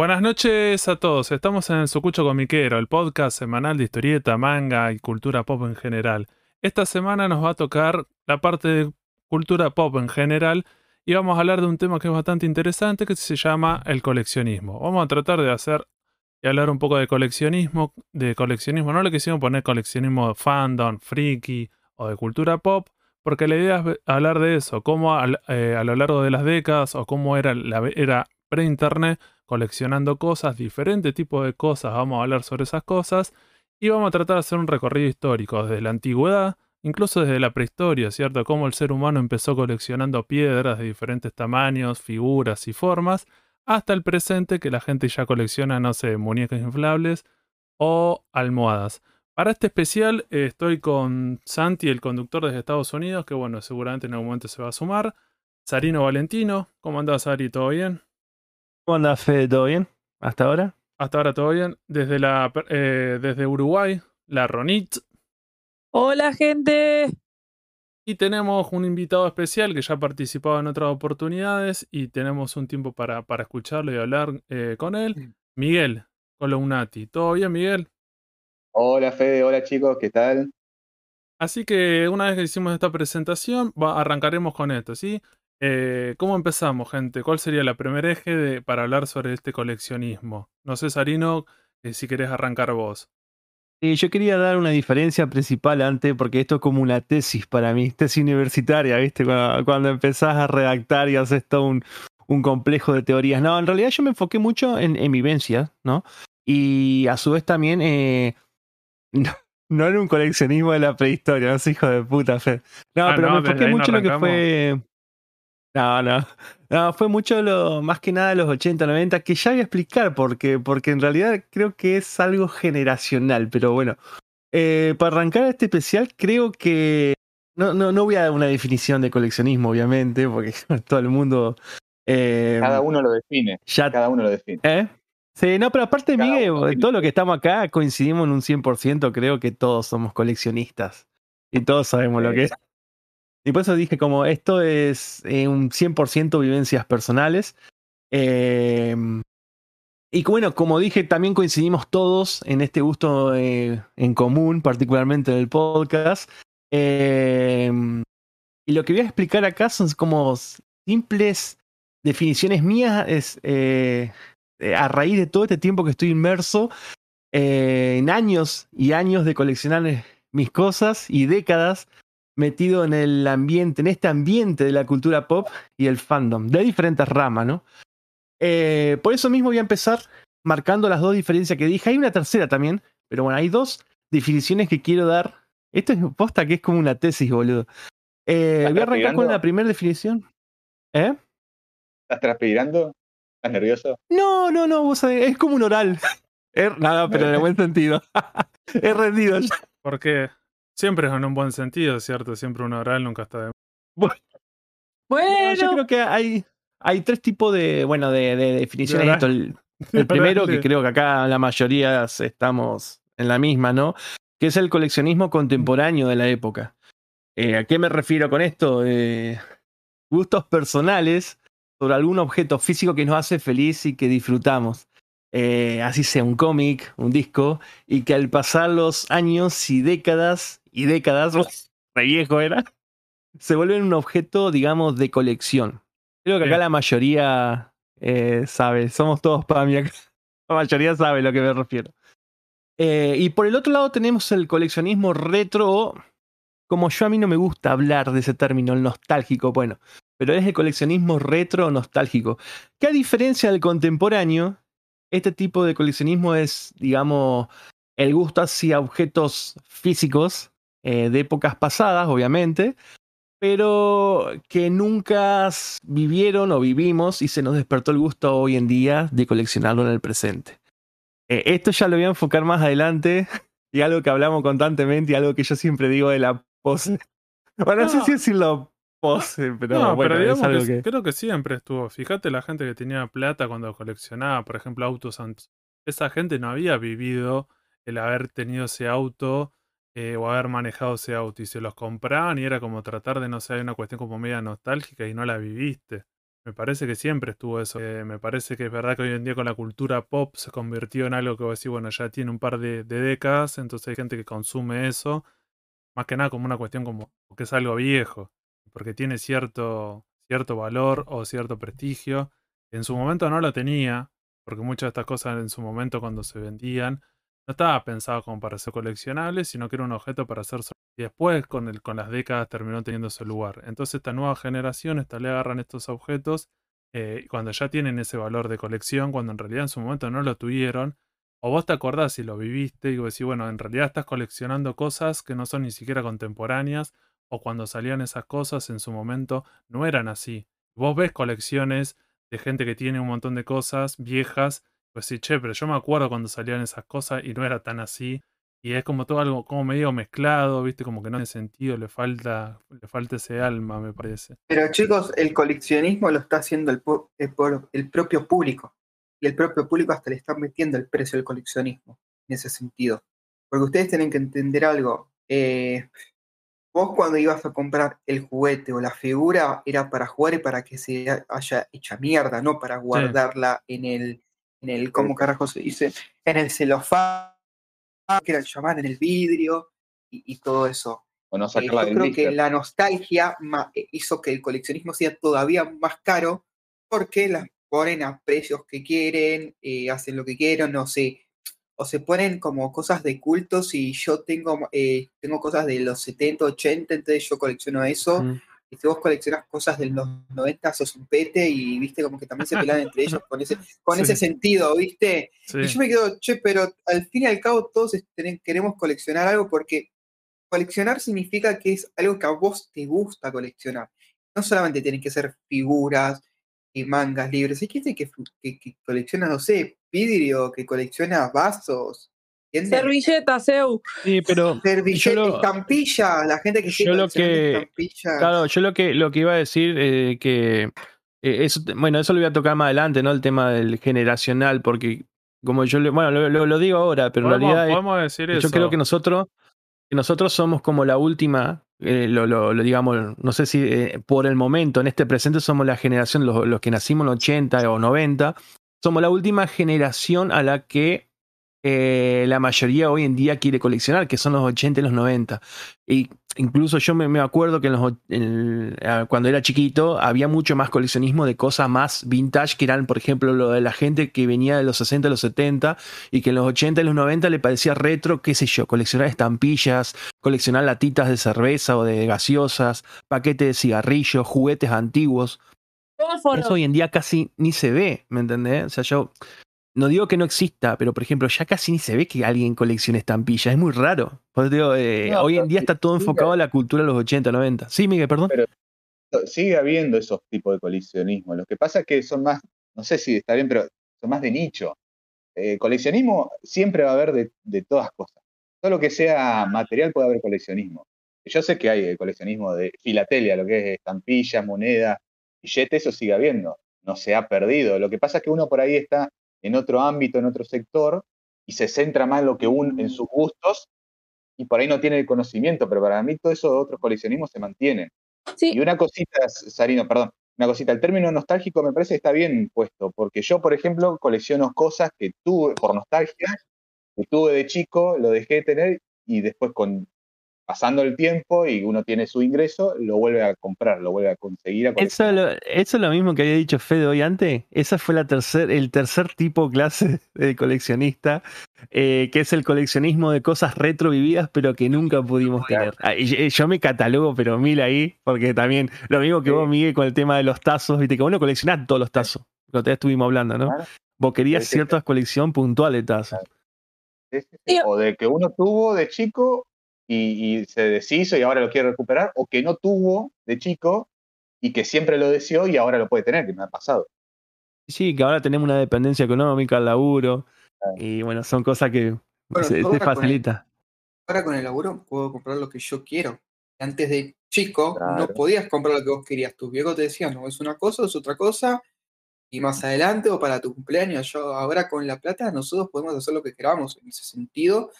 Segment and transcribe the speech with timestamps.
[0.00, 1.30] Buenas noches a todos.
[1.30, 5.76] Estamos en el Sucucho Comiquero, el podcast semanal de historieta, manga y cultura pop en
[5.76, 6.26] general.
[6.62, 8.92] Esta semana nos va a tocar la parte de
[9.28, 10.64] cultura pop en general
[11.04, 14.00] y vamos a hablar de un tema que es bastante interesante que se llama el
[14.00, 14.80] coleccionismo.
[14.80, 15.86] Vamos a tratar de hacer
[16.40, 21.68] y hablar un poco de coleccionismo, de coleccionismo, no le quisimos poner coleccionismo fandom, freaky
[21.96, 22.88] o de cultura pop,
[23.22, 25.14] porque la idea es hablar de eso, cómo
[25.48, 30.56] eh, a lo largo de las décadas o cómo era la era pre-internet coleccionando cosas,
[30.56, 33.34] diferentes tipos de cosas, vamos a hablar sobre esas cosas
[33.80, 37.50] y vamos a tratar de hacer un recorrido histórico desde la antigüedad, incluso desde la
[37.50, 38.44] prehistoria, ¿cierto?
[38.44, 43.26] Cómo el ser humano empezó coleccionando piedras de diferentes tamaños, figuras y formas,
[43.66, 47.24] hasta el presente que la gente ya colecciona, no sé, muñecas inflables
[47.76, 49.02] o almohadas.
[49.34, 54.06] Para este especial eh, estoy con Santi, el conductor desde Estados Unidos, que bueno, seguramente
[54.06, 55.12] en algún momento se va a sumar.
[55.64, 57.50] Sarino Valentino, ¿cómo andás, Sari?
[57.50, 58.00] ¿Todo bien?
[58.84, 59.48] ¿Cómo anda, Fede?
[59.48, 59.86] ¿Todo bien?
[60.20, 60.74] ¿Hasta ahora?
[60.98, 61.76] Hasta ahora todo bien.
[61.86, 64.96] Desde, la, eh, desde Uruguay, la Ronit.
[65.92, 67.10] Hola, gente.
[68.06, 72.66] Y tenemos un invitado especial que ya ha participado en otras oportunidades y tenemos un
[72.66, 75.34] tiempo para, para escucharlo y hablar eh, con él.
[75.56, 76.04] Miguel
[76.38, 77.06] Columnati.
[77.06, 77.88] ¿Todo bien, Miguel?
[78.72, 79.44] Hola, Fede.
[79.44, 79.98] Hola, chicos.
[80.00, 80.50] ¿Qué tal?
[81.38, 85.22] Así que una vez que hicimos esta presentación, arrancaremos con esto, ¿sí?
[85.62, 87.22] Eh, ¿Cómo empezamos, gente?
[87.22, 90.48] ¿Cuál sería la primera eje de, para hablar sobre este coleccionismo?
[90.64, 91.44] No sé, Sarino,
[91.82, 93.10] eh, si querés arrancar vos.
[93.82, 97.74] Sí, yo quería dar una diferencia principal antes, porque esto es como una tesis para
[97.74, 99.24] mí, tesis universitaria, ¿viste?
[99.24, 101.84] Cuando, empezás a redactar y haces todo un,
[102.26, 103.40] un, complejo de teorías.
[103.40, 106.04] No, en realidad yo me enfoqué mucho en, en vivencias, ¿no?
[106.46, 108.34] Y a su vez también, eh,
[109.70, 112.62] no, en un coleccionismo de la prehistoria, no soy hijo de puta, fe.
[112.94, 114.80] No, ah, pero me enfoqué mucho en lo que fue
[115.74, 116.26] no, no.
[116.68, 120.14] No, fue mucho lo, más que nada los 80, 90, que ya voy a explicar
[120.14, 123.96] porque, porque en realidad creo que es algo generacional, pero bueno.
[124.52, 127.14] Eh, para arrancar este especial, creo que.
[127.56, 130.54] No, no, no voy a dar una definición de coleccionismo, obviamente, porque
[130.86, 131.56] todo el mundo.
[132.06, 133.58] Eh, cada uno lo define.
[133.66, 134.60] Ya, cada uno lo define.
[134.62, 134.88] ¿Eh?
[135.34, 139.40] Sí, no, pero aparte, Miguel, todo lo que estamos acá coincidimos en un 100%, creo
[139.40, 141.06] que todos somos coleccionistas.
[141.52, 142.52] Y todos sabemos lo que es.
[143.44, 147.56] Y por eso dije como esto es eh, un 100% vivencias personales.
[148.10, 149.22] Em,
[150.12, 155.38] y bueno, como dije, también coincidimos todos en este gusto eh, en común, particularmente en
[155.38, 156.30] el podcast.
[156.70, 158.02] Em,
[158.66, 160.34] y lo que voy a explicar acá son como
[160.86, 161.58] simples
[162.04, 164.12] definiciones mías es, eh,
[164.76, 166.70] a raíz de todo este tiempo que estoy inmerso
[167.32, 171.86] en años y años de coleccionar mis cosas y décadas
[172.40, 176.64] metido en el ambiente, en este ambiente de la cultura pop y el fandom, de
[176.64, 177.64] diferentes ramas, ¿no?
[178.40, 180.00] Eh, por eso mismo voy a empezar
[180.44, 181.90] marcando las dos diferencias que dije.
[181.90, 185.44] Hay una tercera también, pero bueno, hay dos definiciones que quiero dar.
[185.72, 187.66] Esto es posta que es como una tesis, boludo.
[188.26, 190.24] Eh, voy a arrancar con la primera definición.
[190.94, 191.14] ¿Eh?
[192.08, 192.92] ¿Estás transpirando?
[193.36, 193.96] ¿Estás nervioso?
[194.10, 196.00] No, no, no, vos sabés, es como un oral.
[196.78, 198.02] nada, pero en el buen sentido.
[198.74, 199.54] He rendido ya.
[199.82, 200.30] ¿Por qué?
[200.80, 202.34] Siempre es en un buen sentido, ¿cierto?
[202.36, 203.50] Siempre un oral nunca está de...
[205.10, 206.44] Bueno, yo creo que hay,
[206.80, 209.56] hay tres tipos de, bueno, de, definiciones El,
[210.08, 213.94] primero, que creo que acá la mayoría estamos en la misma, ¿no?
[214.40, 216.76] Que es el coleccionismo contemporáneo de la época.
[217.36, 218.82] Eh, ¿A qué me refiero con esto?
[218.86, 219.38] Eh,
[220.10, 221.38] gustos personales
[221.78, 224.88] sobre algún objeto físico que nos hace feliz y que disfrutamos.
[225.32, 230.60] Eh, así sea un cómic, un disco, y que al pasar los años y décadas
[230.72, 231.34] y décadas,
[231.94, 232.64] re viejo era,
[233.38, 235.82] se vuelven un objeto, digamos, de colección.
[236.24, 239.90] Creo que acá la mayoría eh, sabe, somos todos para acá.
[240.48, 241.92] La mayoría sabe a lo que me refiero.
[242.76, 245.94] Eh, y por el otro lado tenemos el coleccionismo retro,
[246.66, 249.78] como yo a mí no me gusta hablar de ese término, el nostálgico, bueno,
[250.16, 252.38] pero es el coleccionismo retro nostálgico,
[252.80, 254.59] que a diferencia del contemporáneo,
[255.10, 257.48] este tipo de coleccionismo es, digamos,
[257.96, 260.50] el gusto hacia objetos físicos
[260.82, 262.76] eh, de épocas pasadas, obviamente,
[263.40, 265.48] pero que nunca
[265.82, 269.92] vivieron o vivimos y se nos despertó el gusto hoy en día de coleccionarlo en
[269.92, 270.58] el presente.
[271.28, 273.28] Eh, esto ya lo voy a enfocar más adelante
[273.72, 276.98] y algo que hablamos constantemente y algo que yo siempre digo de la pose.
[277.62, 278.69] Bueno, no, sé si decirlo
[279.00, 281.88] pose, pero bueno, es algo que, creo que siempre estuvo.
[281.88, 285.50] Fíjate la gente que tenía plata cuando coleccionaba, por ejemplo, autos antes.
[285.86, 287.48] Esa gente no había vivido
[287.86, 289.52] el haber tenido ese auto
[289.94, 293.28] eh, o haber manejado ese auto y se los compraban y era como tratar de,
[293.28, 296.04] no sé, una cuestión como media nostálgica y no la viviste.
[296.44, 297.80] Me parece que siempre estuvo eso.
[297.80, 300.50] Eh, me parece que es verdad que hoy en día con la cultura pop se
[300.50, 303.96] convirtió en algo que vos decís, bueno, ya tiene un par de, décadas, entonces hay
[303.96, 305.24] gente que consume eso,
[305.94, 308.30] más que nada como una cuestión como que es algo viejo,
[308.72, 312.30] porque tiene cierto, cierto valor o cierto prestigio.
[312.72, 314.10] En su momento no lo tenía,
[314.44, 317.02] porque muchas de estas cosas en su momento cuando se vendían
[317.46, 320.60] no estaba pensado como para ser coleccionable, sino que era un objeto para hacer
[320.96, 323.62] y después con, el, con las décadas terminó teniendo ese lugar.
[323.66, 326.50] Entonces esta nueva generación, esta le agarran estos objetos
[326.92, 330.22] eh, cuando ya tienen ese valor de colección, cuando en realidad en su momento no
[330.22, 330.96] lo tuvieron,
[331.42, 334.76] o vos te acordás y lo viviste y vos decís, bueno, en realidad estás coleccionando
[334.76, 336.92] cosas que no son ni siquiera contemporáneas,
[337.30, 340.46] o cuando salían esas cosas en su momento no eran así.
[340.74, 341.96] Vos ves colecciones
[342.30, 345.74] de gente que tiene un montón de cosas viejas, pues sí, che, pero yo me
[345.74, 348.20] acuerdo cuando salían esas cosas y no era tan así.
[348.62, 350.84] Y es como todo algo como medio mezclado, ¿viste?
[350.84, 354.36] Como que no tiene sentido, le falta, le falta ese alma, me parece.
[354.46, 356.82] Pero chicos, el coleccionismo lo está haciendo el,
[357.16, 357.32] el,
[357.72, 358.74] el propio público.
[359.22, 361.98] Y el propio público hasta le está metiendo el precio del coleccionismo,
[362.28, 363.02] en ese sentido.
[363.48, 365.10] Porque ustedes tienen que entender algo.
[365.28, 365.88] Eh,
[366.80, 370.64] vos cuando ibas a comprar el juguete o la figura era para jugar y para
[370.64, 374.22] que se haya hecha mierda, no para guardarla en el,
[374.62, 375.92] en el, ¿cómo carajo se dice?
[376.24, 377.30] En el celofán
[378.24, 379.70] que era el chamán en el vidrio
[380.10, 381.04] y, todo eso.
[381.30, 383.36] Eh, yo creo que la nostalgia
[383.72, 386.46] eh, hizo que el coleccionismo sea todavía más caro
[386.88, 391.28] porque las ponen a precios que quieren, eh, hacen lo que quieren, no sé,
[391.80, 394.68] o se ponen como cosas de cultos y yo tengo,
[395.18, 398.22] tengo cosas de los 70, 80, entonces yo colecciono eso.
[398.68, 402.26] Y si vos coleccionas cosas de los 90, sos un pete y viste como que
[402.26, 405.30] también se pelean entre ellos con ese, con ese sentido, ¿viste?
[405.54, 407.96] Y yo me quedo, che, pero al fin y al cabo todos
[408.44, 409.88] queremos coleccionar algo porque
[410.50, 413.88] coleccionar significa que es algo que a vos te gusta coleccionar.
[414.36, 416.20] No solamente tienen que ser figuras
[416.74, 418.10] y mangas libres, hay gente que,
[418.42, 422.10] que, colecciona, no sé, vidrio, que colecciona vasos,
[422.52, 423.80] Servilletas, Eu.
[424.02, 424.60] Sí, pero.
[424.62, 427.70] Servilletas, estampilla, la gente que yo lo que,
[428.02, 430.70] Claro, yo lo que, lo que iba a decir, eh, que.
[431.22, 433.12] Eh, eso, bueno, eso lo voy a tocar más adelante, ¿no?
[433.12, 435.04] El tema del generacional, porque
[435.44, 437.68] como yo bueno, lo, lo, digo ahora, pero en realidad.
[437.68, 439.28] Podemos decir yo creo que nosotros,
[439.88, 444.34] que nosotros somos como la última, eh, lo, lo, digamos, no sé si por el
[444.34, 448.34] momento, en este presente somos la generación, los, los que nacimos en 80 o 90,
[448.82, 451.10] somos la última generación a la que
[451.62, 455.40] eh, la mayoría hoy en día quiere coleccionar, que son los 80 y los 90.
[455.86, 457.68] Y incluso yo me, acuerdo que
[459.08, 463.34] cuando era chiquito había mucho más coleccionismo de cosas más vintage, que eran, por ejemplo,
[463.34, 465.76] lo de la gente que venía de los 60 a los 70
[466.10, 469.08] y que en los 80 y los 90 le parecía retro, qué sé yo, coleccionar
[469.08, 475.40] estampillas, coleccionar latitas de cerveza o de gaseosas, paquetes de cigarrillos, juguetes antiguos.
[476.14, 478.64] Eso hoy en día casi ni se ve, ¿me entendés?
[478.64, 479.12] O sea, yo
[479.74, 482.54] no digo que no exista, pero por ejemplo, ya casi ni se ve que alguien
[482.54, 483.52] coleccione estampillas.
[483.52, 484.20] Es muy raro.
[484.76, 487.68] Eh, hoy en día está todo enfocado a la cultura de los 80, 90.
[487.68, 488.28] Sí, Miguel, perdón.
[488.28, 488.46] Pero
[489.26, 491.34] sigue habiendo esos tipos de coleccionismo.
[491.34, 492.40] Lo que pasa es que son más,
[492.74, 493.62] no sé si está bien, pero
[494.00, 494.76] son más de nicho.
[495.34, 498.22] Eh, coleccionismo siempre va a haber de, de, todas cosas.
[498.60, 500.86] Todo lo que sea material puede haber coleccionismo.
[501.24, 504.98] Yo sé que hay eh, coleccionismo de filatelia, lo que es estampillas, monedas,
[505.42, 506.58] billetes, eso sigue habiendo.
[506.82, 507.78] No se ha perdido.
[507.78, 509.10] Lo que pasa es que uno por ahí está
[509.42, 511.04] en otro ámbito, en otro sector,
[511.46, 513.68] y se centra más en lo que un, en sus gustos,
[514.36, 517.30] y por ahí no tiene el conocimiento, pero para mí todo eso de otros coleccionismos
[517.30, 517.90] se mantiene.
[518.40, 522.50] Y una cosita, Sarino, perdón, una cosita, el término nostálgico me parece que está bien
[522.54, 526.28] puesto, porque yo, por ejemplo, colecciono cosas que tuve por nostalgia,
[526.96, 529.86] que tuve de chico, lo dejé de tener y después con
[530.50, 534.16] pasando el tiempo y uno tiene su ingreso, lo vuelve a comprar, lo vuelve a
[534.16, 534.74] conseguir.
[534.78, 535.04] eso,
[535.46, 537.44] es lo mismo que había dicho Fede hoy antes.
[537.52, 541.22] Esa fue la tercer, el tercer tipo clase de coleccionista,
[541.70, 545.72] eh, que es el coleccionismo de cosas retro vividas, pero que nunca pudimos tener.
[545.78, 549.86] Ah, yo me catalogo, pero mil ahí, porque también lo mismo que vos, Miguel, con
[549.86, 552.72] el tema de los tazos, viste que vos no coleccionás todos los tazos, lo que
[552.72, 553.54] estuvimos hablando, ¿no?
[554.00, 556.18] Vos querías cierta colección puntual de tazos.
[557.64, 559.46] O de que uno tuvo de chico
[559.92, 563.88] y, se deshizo y ahora lo quiere recuperar, o que no tuvo de chico
[564.40, 566.86] y que siempre lo deseó y ahora lo puede tener, que me ha pasado.
[567.68, 570.26] Sí, que ahora tenemos una dependencia económica al laburo,
[570.76, 571.96] y bueno, son cosas que
[572.42, 573.46] se, facilita.
[574.06, 576.20] ahora con el laburo puedo comprar lo que yo quiero.
[576.58, 579.34] Antes de chico no podías comprar lo que vos querías.
[579.34, 581.62] Tus viejos te decían, no, es una cosa, es otra cosa,
[582.30, 584.12] y más adelante o para tu cumpleaños.
[584.12, 587.70] Yo ahora con la plata nosotros podemos hacer lo que queramos en ese sentido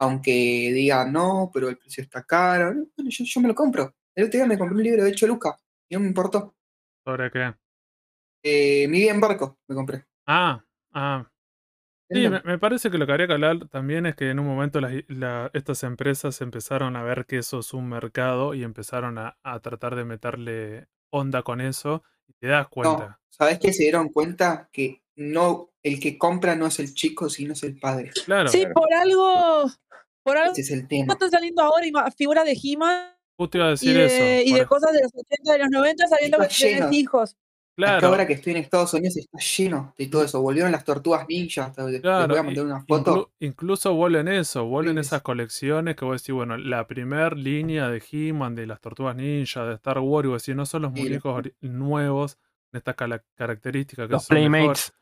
[0.00, 3.94] aunque diga no, pero el precio está caro, bueno, yo, me lo compro.
[4.14, 5.56] El otro día me compré un libro de hecho Luca
[5.88, 6.56] y no me importó.
[7.04, 7.54] ¿Sobre qué?
[8.42, 10.06] Eh, mi bien barco me compré.
[10.26, 11.30] Ah, ah.
[12.08, 14.80] Sí, me, parece que lo que habría que hablar también es que en un momento
[15.52, 20.04] estas empresas empezaron a ver que eso es un mercado y empezaron a, tratar de
[20.04, 23.20] meterle onda con eso y te das cuenta.
[23.28, 27.52] ¿Sabes que se dieron cuenta que no el que compra no es el chico, sino
[27.52, 28.10] es el padre?
[28.24, 28.48] Claro.
[28.48, 29.70] Sí, por algo.
[30.22, 30.52] Por algo.
[30.52, 31.14] Ese es el tema.
[31.14, 33.12] Están saliendo ahora figuras de He-Man.
[33.36, 34.50] Justo iba a decir y de, eso.
[34.50, 37.36] Y de cosas de los 80 de los 90 sabiendo que tienes hijos.
[37.76, 38.08] Claro.
[38.08, 40.42] ahora que estoy en Estados Unidos está lleno de todo eso.
[40.42, 41.72] Volvieron las tortugas ninja.
[41.72, 43.32] Claro, voy a mandar una foto.
[43.40, 48.54] incluso vuelven eso, vuelven esas colecciones que vos decís, bueno, la primer línea de He-Man,
[48.54, 52.38] de las tortugas ninja, de Star Wars, y vos decís, no son los muñecos nuevos
[52.72, 52.96] en estas
[53.36, 54.92] características que los son Playmates.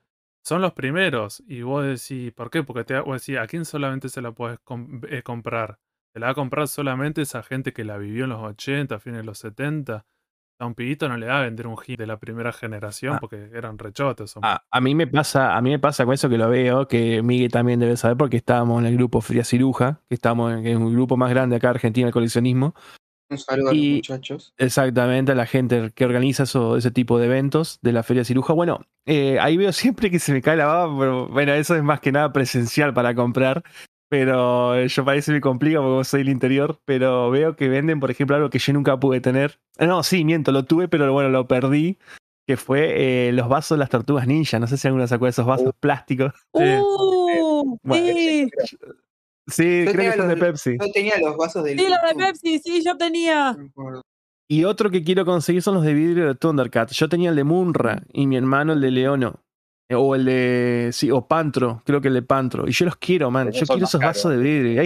[0.44, 1.42] Son los primeros.
[1.46, 2.62] Y vos decís, ¿por qué?
[2.62, 4.58] Porque te, vos decís, ¿a quién solamente se la puedes
[5.08, 5.78] eh, comprar?
[6.12, 9.18] Se la va a comprar solamente esa gente que la vivió en los 80, fines
[9.18, 10.06] de los 70
[10.60, 13.18] a un pibito no le va a vender un hit de la primera generación ah.
[13.20, 14.34] porque eran rechotes.
[14.42, 17.22] Ah, a mí me pasa, a mí me pasa con eso que lo veo, que
[17.22, 20.78] Miguel también debe saber porque estábamos en el grupo Fría Ciruja, que estamos en, el
[20.90, 22.74] grupo más grande acá en Argentina de coleccionismo.
[23.30, 24.54] Un saludo a los muchachos.
[24.56, 28.54] Exactamente, a la gente que organiza eso, ese tipo de eventos de la Feria Ciruja.
[28.54, 31.82] Bueno, eh, ahí veo siempre que se me cae la baba, pero bueno, eso es
[31.82, 33.62] más que nada presencial para comprar.
[34.10, 36.80] Pero yo parece me complica porque soy del interior.
[36.86, 39.60] Pero veo que venden, por ejemplo, algo que yo nunca pude tener.
[39.78, 41.98] Eh, no, sí, miento, lo tuve, pero bueno, lo perdí.
[42.46, 44.58] Que fue eh, los vasos de las tortugas ninja.
[44.58, 45.78] No sé si alguno sacó esos vasos uh.
[45.78, 46.32] plásticos.
[46.52, 48.48] Uh, sí.
[48.64, 48.76] sí.
[49.56, 50.76] Creo que son de Pepsi.
[50.80, 53.56] Yo tenía los vasos de Sí, los de Pepsi, sí, yo tenía.
[54.48, 56.90] Y otro que quiero conseguir son los de vidrio de Thundercat.
[56.92, 59.40] Yo tenía el de Munra y mi hermano el de Leono.
[59.90, 60.90] O el de.
[60.92, 62.68] Sí, o Pantro, creo que el de Pantro.
[62.68, 63.50] Y yo los quiero, man.
[63.52, 64.82] Yo quiero esos vasos de vidrio.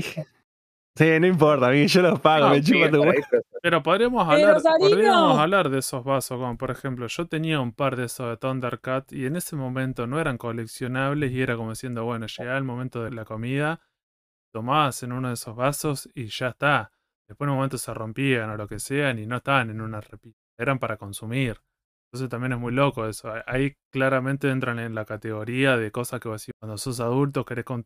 [0.95, 3.03] Sí, no importa, a mí yo los pago, me chupa tu
[3.63, 7.97] Pero podríamos hablar, podríamos hablar de esos vasos, como por ejemplo, yo tenía un par
[7.97, 12.05] de esos de Thundercat y en ese momento no eran coleccionables y era como diciendo,
[12.05, 13.81] bueno, llegaba el momento de la comida,
[14.53, 16.93] tomabas en uno de esos vasos y ya está.
[17.29, 20.01] Después en un momento se rompían o lo que sean y no estaban en una
[20.01, 21.61] repita, eran para consumir.
[22.13, 23.33] Entonces también es muy loco eso.
[23.47, 27.85] Ahí claramente entran en la categoría de cosas que vos cuando sos adulto querés con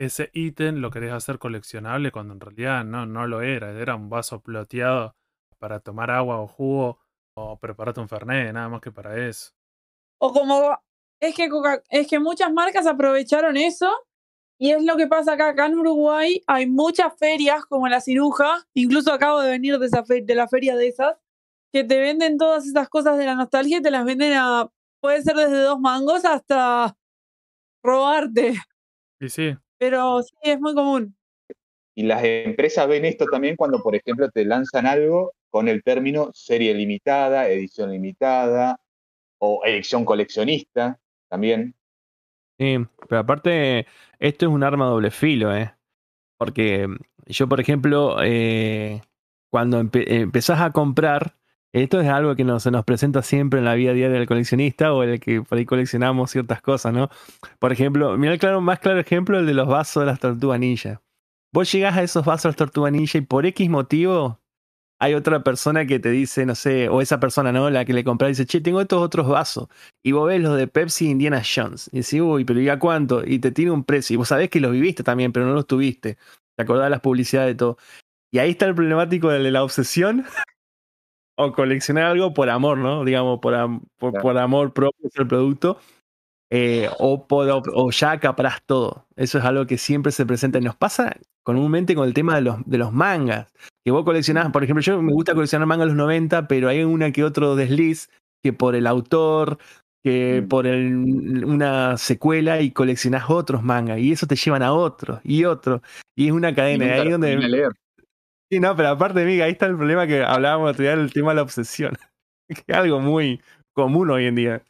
[0.00, 3.72] ese ítem lo querés hacer coleccionable cuando en realidad no, no lo era.
[3.72, 5.14] Era un vaso ploteado
[5.58, 7.00] para tomar agua o jugo
[7.36, 9.50] o prepararte un fernet, nada más que para eso.
[10.18, 10.78] O como
[11.20, 11.48] es que
[11.90, 13.92] es que muchas marcas aprovecharon eso
[14.58, 18.66] y es lo que pasa acá, acá en Uruguay hay muchas ferias como la ciruja,
[18.74, 21.16] incluso acabo de venir de, esa de la feria de esas,
[21.72, 24.68] que te venden todas esas cosas de la nostalgia y te las venden a,
[25.00, 26.96] puede ser desde dos mangos hasta
[27.82, 28.54] robarte.
[29.20, 29.56] Y sí.
[29.78, 31.16] Pero sí, es muy común.
[31.94, 36.30] Y las empresas ven esto también cuando, por ejemplo, te lanzan algo con el término
[36.32, 38.80] serie limitada, edición limitada
[39.38, 40.98] o edición coleccionista
[41.28, 41.74] también.
[42.58, 42.76] Sí,
[43.08, 43.86] pero aparte,
[44.18, 45.74] esto es un arma doble filo, ¿eh?
[46.38, 46.88] Porque
[47.26, 49.00] yo, por ejemplo, eh,
[49.50, 51.36] cuando empezás a comprar,
[51.72, 55.02] esto es algo que se nos presenta siempre en la vida diaria del coleccionista o
[55.02, 57.10] el que por ahí coleccionamos ciertas cosas, ¿no?
[57.58, 61.02] Por ejemplo, mira el más claro ejemplo, el de los vasos de las tortugas ninja.
[61.52, 64.40] Vos llegás a esos vasos de las tortugas ninja y por X motivo
[65.00, 67.70] hay otra persona que te dice, no sé, o esa persona, ¿no?
[67.70, 69.68] La que le compras dice, che, tengo estos otros vasos.
[70.02, 71.88] Y vos ves los de Pepsi e Indiana Jones.
[71.92, 73.24] Y decís, uy, pero ¿y cuánto?
[73.24, 74.14] Y te tiene un precio.
[74.14, 76.18] Y vos sabés que los viviste también, pero no los tuviste.
[76.56, 77.78] Te acordás de las publicidades de todo.
[78.32, 80.24] Y ahí está el problemático de la obsesión
[81.36, 83.04] o coleccionar algo por amor, ¿no?
[83.04, 83.54] Digamos, por,
[83.98, 85.78] por, amor propio el producto.
[86.50, 89.06] Eh, o, o ya acaparás todo.
[89.14, 90.58] Eso es algo que siempre se presenta.
[90.58, 93.52] Y nos pasa comúnmente con el tema de los, de los mangas.
[93.88, 96.84] Que vos coleccionás, por ejemplo, yo me gusta coleccionar mangas de los 90, pero hay
[96.84, 98.10] una que otro desliz
[98.44, 99.56] que por el autor,
[100.04, 100.48] que mm.
[100.48, 103.98] por una secuela y coleccionás otros mangas.
[103.98, 105.80] Y eso te llevan a otros y otros.
[106.14, 106.84] Y es una cadena.
[106.84, 107.70] Y ahí donde.
[108.52, 111.30] Sí, no, pero aparte, amiga, ahí está el problema que hablábamos otro día del tema
[111.30, 111.96] de la obsesión.
[112.46, 113.40] que es algo muy
[113.72, 114.62] común hoy en día.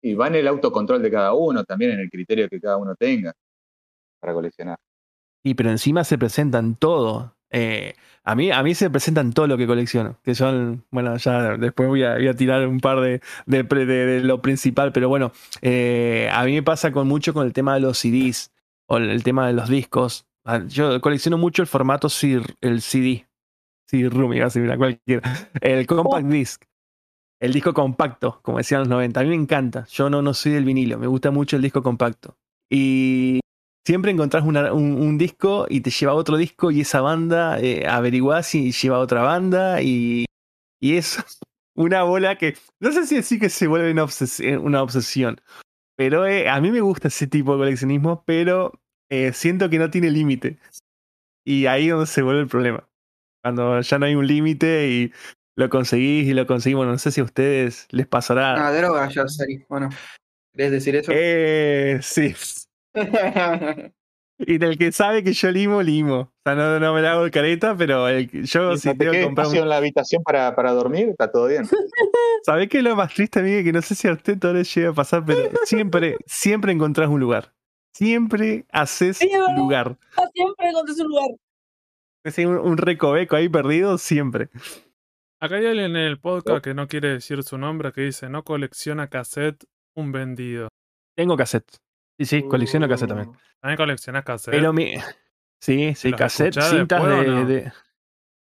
[0.00, 2.94] Y va en el autocontrol de cada uno, también en el criterio que cada uno
[2.94, 3.32] tenga
[4.20, 4.78] para coleccionar.
[5.44, 7.34] Y pero encima se presentan todo.
[7.50, 10.18] Eh, a, mí, a mí se presentan todo lo que colecciono.
[10.22, 14.20] Que son, bueno, ya después voy a, voy a tirar un par de, de, de,
[14.20, 17.80] lo principal, pero bueno, eh, a mí me pasa con mucho con el tema de
[17.80, 18.52] los CDs
[18.86, 20.26] o el tema de los discos.
[20.44, 22.08] Ah, yo colecciono mucho el formato
[22.60, 23.26] el CD.
[23.86, 25.22] CD-ROOM, así mira, cualquiera.
[25.60, 26.30] El compact oh.
[26.30, 26.62] disc.
[27.40, 29.20] El disco compacto, como decían los 90.
[29.20, 29.86] A mí me encanta.
[29.90, 30.98] Yo no, no soy del vinilo.
[30.98, 32.36] Me gusta mucho el disco compacto.
[32.68, 33.40] Y
[33.88, 38.54] siempre encontrás un, disco y te lleva a otro disco y esa banda eh, averiguás
[38.54, 40.26] y lleva a otra banda y,
[40.78, 41.24] y eso
[41.74, 44.06] una bola que no sé si decir que se vuelve una,
[44.60, 45.40] una obsesión,
[45.96, 48.78] pero eh, a mí me gusta ese tipo de coleccionismo, pero
[49.08, 50.58] eh, siento que no tiene límite.
[51.46, 52.86] Y ahí es donde se vuelve el problema.
[53.42, 55.12] Cuando ya no hay un límite y
[55.56, 56.86] lo conseguís y lo conseguimos.
[56.86, 58.66] No sé si a ustedes les pasará.
[58.66, 59.64] Ah, droga, ya salí.
[59.66, 59.88] Bueno,
[60.52, 61.10] ¿querés decir eso?
[61.14, 62.34] Eh, sí.
[64.38, 66.16] y del que sabe que yo limo, limo.
[66.16, 69.54] O sea, no, no me la hago careta, pero yo si tengo que comprar.
[69.54, 71.08] en la habitación para, para dormir?
[71.08, 71.66] Está todo bien.
[72.44, 73.62] ¿Sabés qué es lo más triste, amiga?
[73.62, 77.20] Que no sé si a usted todavía llega a pasar, pero siempre, siempre encontrás un
[77.20, 77.52] lugar.
[77.92, 79.98] Siempre haces un lugar.
[80.32, 81.30] Siempre encontrás un lugar.
[82.24, 84.50] Es un, un recoveco ahí perdido, siempre.
[85.40, 88.42] Acá hay alguien en el podcast que no quiere decir su nombre que dice, no
[88.42, 89.64] colecciona cassette,
[89.94, 90.68] un vendido.
[91.16, 91.78] Tengo cassette.
[92.18, 93.32] Sí, sí, colecciono cassette también.
[93.60, 94.52] También coleccionas cassette.
[94.52, 94.94] Pero mi...
[95.60, 97.02] Sí, sí, cassette, cintas
[97.48, 97.72] de...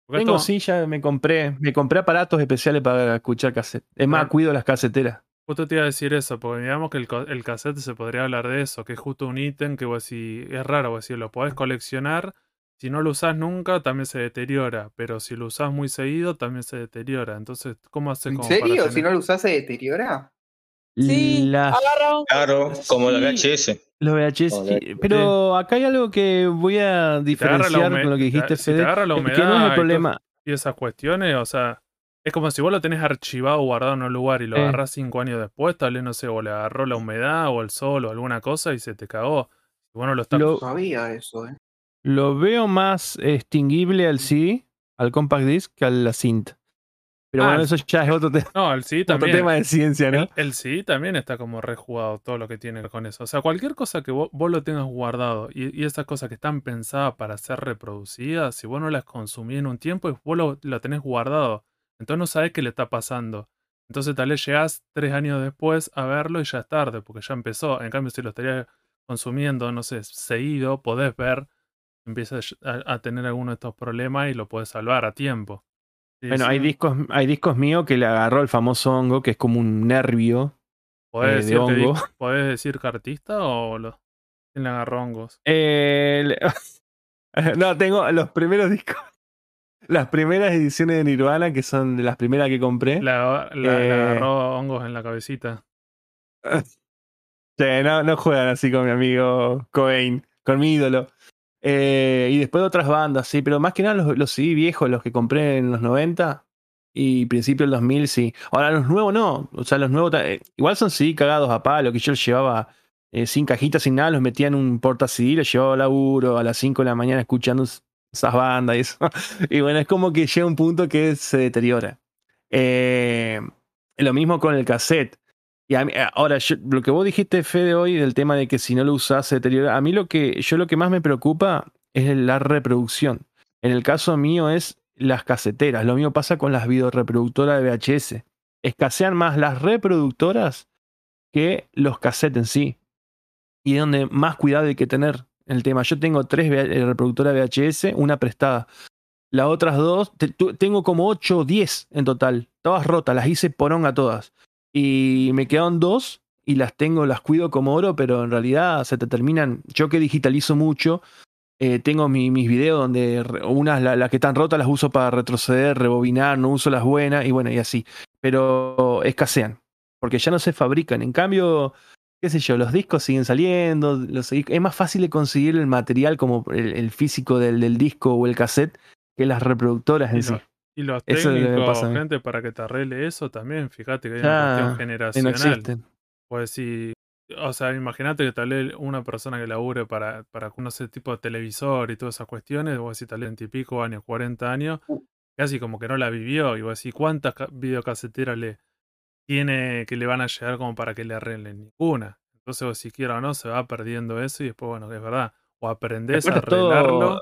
[0.09, 3.85] Tengo, sí, ya me compré, me compré aparatos especiales para escuchar cassette.
[3.95, 5.21] Es más, cuido las caseteras.
[5.45, 8.47] Justo te iba a decir eso, porque digamos que el, el, cassette se podría hablar
[8.47, 11.31] de eso, que es justo un ítem que vos si es raro, vos si lo
[11.31, 12.33] podés coleccionar,
[12.77, 14.91] si no lo usás nunca, también se deteriora.
[14.95, 17.37] Pero si lo usás muy seguido, también se deteriora.
[17.37, 18.91] Entonces, ¿cómo hace ¿En serio?
[18.91, 20.32] Si no lo usás, se deteriora.
[20.95, 21.51] Sí,
[22.27, 23.79] Claro, como la VHS.
[23.99, 24.97] Los VHS.
[25.01, 28.77] Pero acá hay algo que voy a diferenciar con lo que dijiste, Fede.
[28.77, 30.21] Si agarra la humedad que no es el problema.
[30.45, 31.81] Y, esas cuestiones, o sea,
[32.23, 34.61] es como si vos lo tenés archivado o guardado en un lugar y lo eh.
[34.61, 37.69] agarrás cinco años después, tal vez, no sé, o le agarró la humedad o el
[37.69, 39.49] sol o alguna cosa y se te cagó.
[39.93, 40.37] Bueno, lo está...
[40.37, 40.57] Lo...
[40.57, 41.55] sabía eso, eh.
[42.03, 46.59] Lo veo más extinguible al CD, al compact disc, que al la cinta.
[47.33, 50.11] Pero ah, bueno, eso ya es otro, no, el sí también, otro tema de ciencia,
[50.11, 50.29] ¿no?
[50.35, 53.23] El, sí también está como rejugado todo lo que tiene con eso.
[53.23, 57.15] O sea, cualquier cosa que vos, lo tengas guardado y, esas cosas que están pensadas
[57.15, 60.99] para ser reproducidas, si vos no las consumís en un tiempo, vos lo, lo tenés
[61.01, 61.65] guardado.
[61.97, 63.49] Entonces no sabés qué le está pasando.
[63.89, 67.33] Entonces tal vez llegás tres años después a verlo y ya es tarde, porque ya
[67.33, 67.81] empezó.
[67.81, 68.67] En cambio, si lo estarías
[69.07, 71.47] consumiendo, no sé, seguido, podés ver
[72.05, 75.63] empiezas a, tener alguno de estos problemas y lo puedes salvar a tiempo.
[76.29, 79.59] Bueno, hay discos, hay discos míos que le agarró el famoso hongo, que es como
[79.59, 80.57] un nervio
[81.11, 81.93] ¿Podés, eh, decir, hongo.
[82.17, 83.99] ¿Podés decir cartista o lo,
[84.51, 85.41] quién le agarró hongos?
[87.57, 88.97] no, tengo los primeros discos.
[89.87, 93.01] Las primeras ediciones de Nirvana, que son de las primeras que compré.
[93.01, 95.65] La, le eh, agarró hongos en la cabecita.
[97.55, 101.05] Sí, no, no juegan así con mi amigo Cobain, con mi ídolo.
[101.65, 104.89] Eh, y después de otras bandas, sí, pero más que nada los, los CD viejos,
[104.89, 106.45] los que compré en los 90
[106.93, 108.33] y principio del 2000, sí.
[108.51, 111.93] Ahora los nuevos no, o sea, los nuevos, eh, igual son CD cagados a palo,
[111.93, 112.67] que yo los llevaba
[113.13, 116.37] eh, sin cajitas, sin nada, los metía en un porta CD, los llevaba al laburo
[116.37, 118.97] a las 5 de la mañana escuchando esas bandas y eso.
[119.49, 121.99] y bueno, es como que llega un punto que se deteriora.
[123.97, 125.17] lo mismo con el cassette.
[125.73, 125.75] Y
[126.13, 126.37] ahora,
[126.69, 129.35] lo que vos dijiste, Fede, hoy, del tema de que si no lo usás se
[129.37, 133.25] deteriora, a mí lo que, yo lo que más me preocupa es la reproducción.
[133.63, 135.83] En el caso mío es las caseteras.
[135.83, 138.23] Lo mismo pasa con las videoreproductoras de VHS.
[138.61, 140.69] Escasean más las reproductoras
[141.31, 142.77] que los cassettes en sí.
[143.65, 145.81] Y es donde más cuidado hay que tener el tema.
[145.81, 148.67] Yo tengo tres eh, reproductoras VHS, una prestada.
[149.31, 150.11] Las otras dos,
[150.59, 152.49] tengo como 8 o 10 en total.
[152.61, 154.33] Todas rotas, las hice poronga todas.
[154.73, 158.97] Y me quedaron dos y las tengo, las cuido como oro, pero en realidad se
[158.97, 159.61] te terminan.
[159.67, 161.01] Yo que digitalizo mucho,
[161.59, 166.37] eh, tengo mis videos donde unas, las que están rotas, las uso para retroceder, rebobinar,
[166.37, 167.85] no uso las buenas y bueno, y así.
[168.19, 169.59] Pero escasean,
[169.99, 171.01] porque ya no se fabrican.
[171.01, 171.73] En cambio,
[172.21, 176.43] qué sé yo, los discos siguen saliendo, es más fácil de conseguir el material como
[176.51, 178.77] el, físico del, disco o el cassette
[179.15, 180.33] que las reproductoras en sí.
[180.75, 184.77] Y los técnicos, gente, para que te arregle eso también, fíjate que hay una cuestión
[184.77, 185.83] generacional.
[186.27, 186.93] pues si,
[187.37, 191.17] o sea, imagínate que tal vez una persona que labure para, para ese tipo de
[191.19, 194.79] televisor y todas esas cuestiones, vos decís tal vez 20 y pico años, 40 años,
[194.87, 195.03] uh.
[195.37, 198.59] casi como que no la vivió, y vos decís, ¿cuántas videocaseteras le
[199.27, 201.71] tiene que le van a llegar como para que le arreglen?
[201.79, 202.19] Ninguna.
[202.33, 205.33] Entonces, vos, si quiera o no, se va perdiendo eso y después, bueno, es verdad,
[205.59, 207.21] o aprendés a arreglarlo.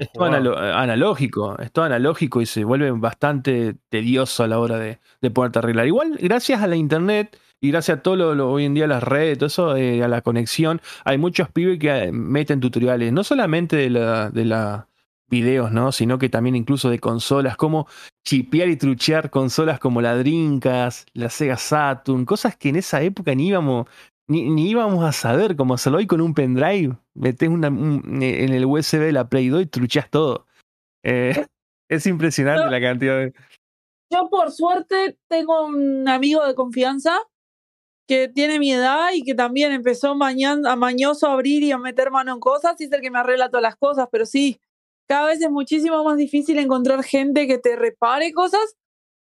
[0.00, 4.98] Es todo analógico, es todo analógico y se vuelve bastante tedioso a la hora de,
[5.22, 5.86] de poderte arreglar.
[5.86, 9.38] Igual, gracias a la internet y gracias a todo lo, hoy en día las redes,
[9.38, 13.76] todo eso, eh, a la conexión, hay muchos pibes que eh, meten tutoriales, no solamente
[13.76, 14.86] de la, de la
[15.28, 15.92] videos, ¿no?
[15.92, 17.86] Sino que también incluso de consolas, como
[18.24, 23.34] chipear y truchear consolas como la Dreamcast, la Sega Saturn, cosas que en esa época
[23.34, 23.86] ni íbamos,
[24.30, 26.96] ni, íbamos a saber cómo hacerlo hoy con un pendrive.
[27.14, 30.46] Metes una, en el USB de la Play 2 y truchas todo.
[31.02, 31.32] Eh,
[31.88, 33.34] es impresionante la cantidad de.
[34.12, 37.18] Yo por suerte tengo un amigo de confianza
[38.06, 41.78] que tiene mi edad y que también empezó mañana, a mañoso a abrir y a
[41.78, 44.60] meter mano en cosas y es el que me arregla todas las cosas, pero sí,
[45.06, 48.76] cada vez es muchísimo más difícil encontrar gente que te repare cosas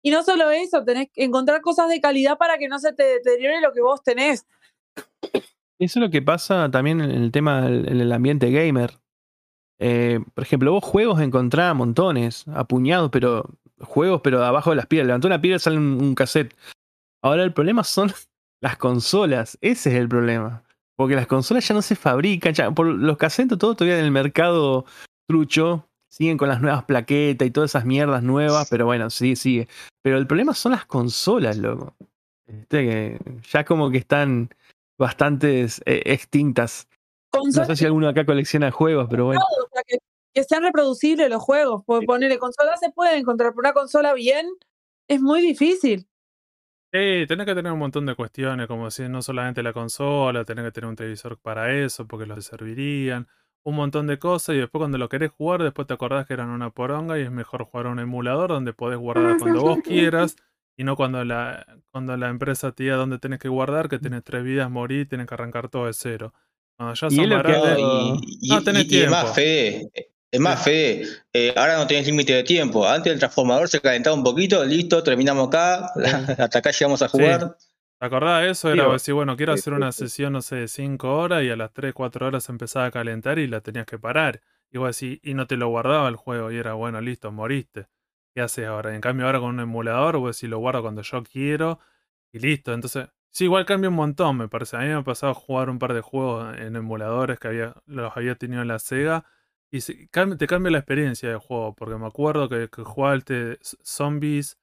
[0.02, 3.02] y no solo eso, tenés que encontrar cosas de calidad para que no se te
[3.02, 4.46] deteriore lo que vos tenés.
[5.78, 8.98] Eso es lo que pasa también en el tema, en el ambiente gamer.
[9.78, 13.44] Eh, por ejemplo, vos juegos encontrás montones, apuñados, pero
[13.80, 15.06] juegos, pero abajo de las piedras.
[15.08, 16.54] Levantó una piedra y sale un, cassette.
[17.22, 18.12] Ahora el problema son
[18.62, 19.58] las consolas.
[19.60, 20.62] Ese es el problema.
[20.96, 22.54] Porque las consolas ya no se fabrican.
[22.54, 24.86] Ya, por los cassettes, todo todavía en el mercado
[25.28, 25.86] trucho.
[26.08, 29.68] Siguen con las nuevas plaquetas y todas esas mierdas nuevas, pero bueno, sí, sigue.
[30.02, 31.94] Pero el problema son las consolas, loco.
[32.70, 34.48] Ya como que están
[34.98, 36.88] bastantes eh, extintas.
[37.32, 39.40] no sé si alguno acá colecciona juegos, pero bueno.
[39.86, 41.82] que, sean reproducibles los juegos.
[41.84, 44.46] Ponerle consola se puede encontrar, pero una consola bien
[45.08, 46.06] es muy difícil.
[46.92, 50.66] Sí, tenés que tener un montón de cuestiones, como si no solamente la consola, tenés
[50.66, 53.26] que tener un televisor para eso, porque los servirían,
[53.64, 56.48] un montón de cosas, y después cuando lo querés jugar, después te acordás que eran
[56.48, 60.36] una poronga y es mejor jugar un emulador donde podés guardar cuando vos quieras
[60.76, 64.22] y no cuando la, cuando la empresa te diga dónde tenés que guardar, que tenés
[64.22, 66.34] tres vidas, morir, tenés que arrancar todo de cero.
[66.76, 67.78] Cuando ya son baratos,
[68.42, 69.16] no tenés tiempo.
[69.16, 69.90] es más fe,
[70.30, 71.02] es más fe.
[71.32, 72.86] Eh, ahora no tenés límite de tiempo.
[72.86, 75.90] Antes el transformador se calentaba un poquito, listo, terminamos acá,
[76.38, 77.56] hasta acá llegamos a jugar.
[77.98, 78.70] ¿Te acordás de eso?
[78.70, 81.72] Era decir, bueno, quiero hacer una sesión, no sé, de 5 horas y a las
[81.72, 84.42] 3, 4 horas empezaba a calentar y la tenías que parar.
[84.70, 87.86] Y vos decís, y no te lo guardaba el juego y era, bueno, listo, moriste.
[88.36, 88.94] ¿Qué haces ahora?
[88.94, 91.80] En cambio, ahora con un emulador, pues si lo guardo cuando yo quiero
[92.32, 92.74] y listo.
[92.74, 94.76] Entonces, sí, igual cambia un montón, me parece.
[94.76, 98.14] A mí me ha pasado jugar un par de juegos en emuladores que había, los
[98.14, 99.24] había tenido en la Sega.
[99.70, 104.58] Y te cambia la experiencia de juego, porque me acuerdo que, que jugaba el Zombies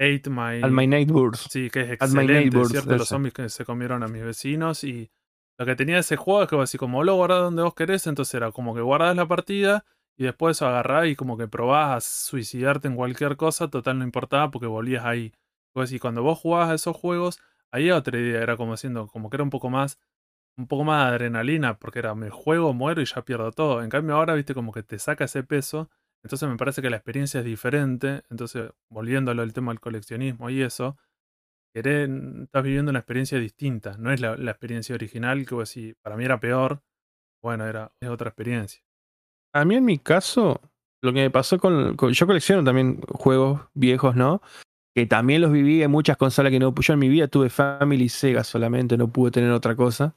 [0.00, 1.46] 8 My, My Neighbors.
[1.50, 2.96] Sí, que es excelente, ¿cierto?
[2.96, 4.82] Los zombies que se comieron a mis vecinos.
[4.82, 5.08] Y
[5.56, 8.34] lo que tenía ese juego es que así como lo guardás donde vos querés, entonces
[8.34, 9.84] era como que guardás la partida
[10.18, 14.50] y después agarrás y como que probás a suicidarte en cualquier cosa, total no importaba
[14.50, 15.32] porque volvías ahí.
[15.72, 19.30] Pues, y cuando vos jugabas a esos juegos, ahí otra idea, era como siendo, como
[19.30, 20.00] que era un poco más,
[20.56, 23.82] un poco más de adrenalina, porque era me juego, muero y ya pierdo todo.
[23.82, 25.88] En cambio ahora, viste, como que te saca ese peso,
[26.24, 28.22] entonces me parece que la experiencia es diferente.
[28.30, 30.98] Entonces, volviéndolo al tema del coleccionismo y eso,
[31.74, 32.10] querés,
[32.44, 33.96] estás viviendo una experiencia distinta.
[33.98, 36.82] No es la, experiencia original que vos para mí era peor.
[37.42, 38.82] Bueno, era, es otra experiencia.
[39.52, 40.60] A mí en mi caso,
[41.02, 44.42] lo que me pasó con, Yo colecciono también juegos viejos, ¿no?
[44.94, 46.74] Que también los viví en muchas consolas que no...
[46.74, 50.14] Yo en mi vida tuve Family Sega solamente, no pude tener otra cosa.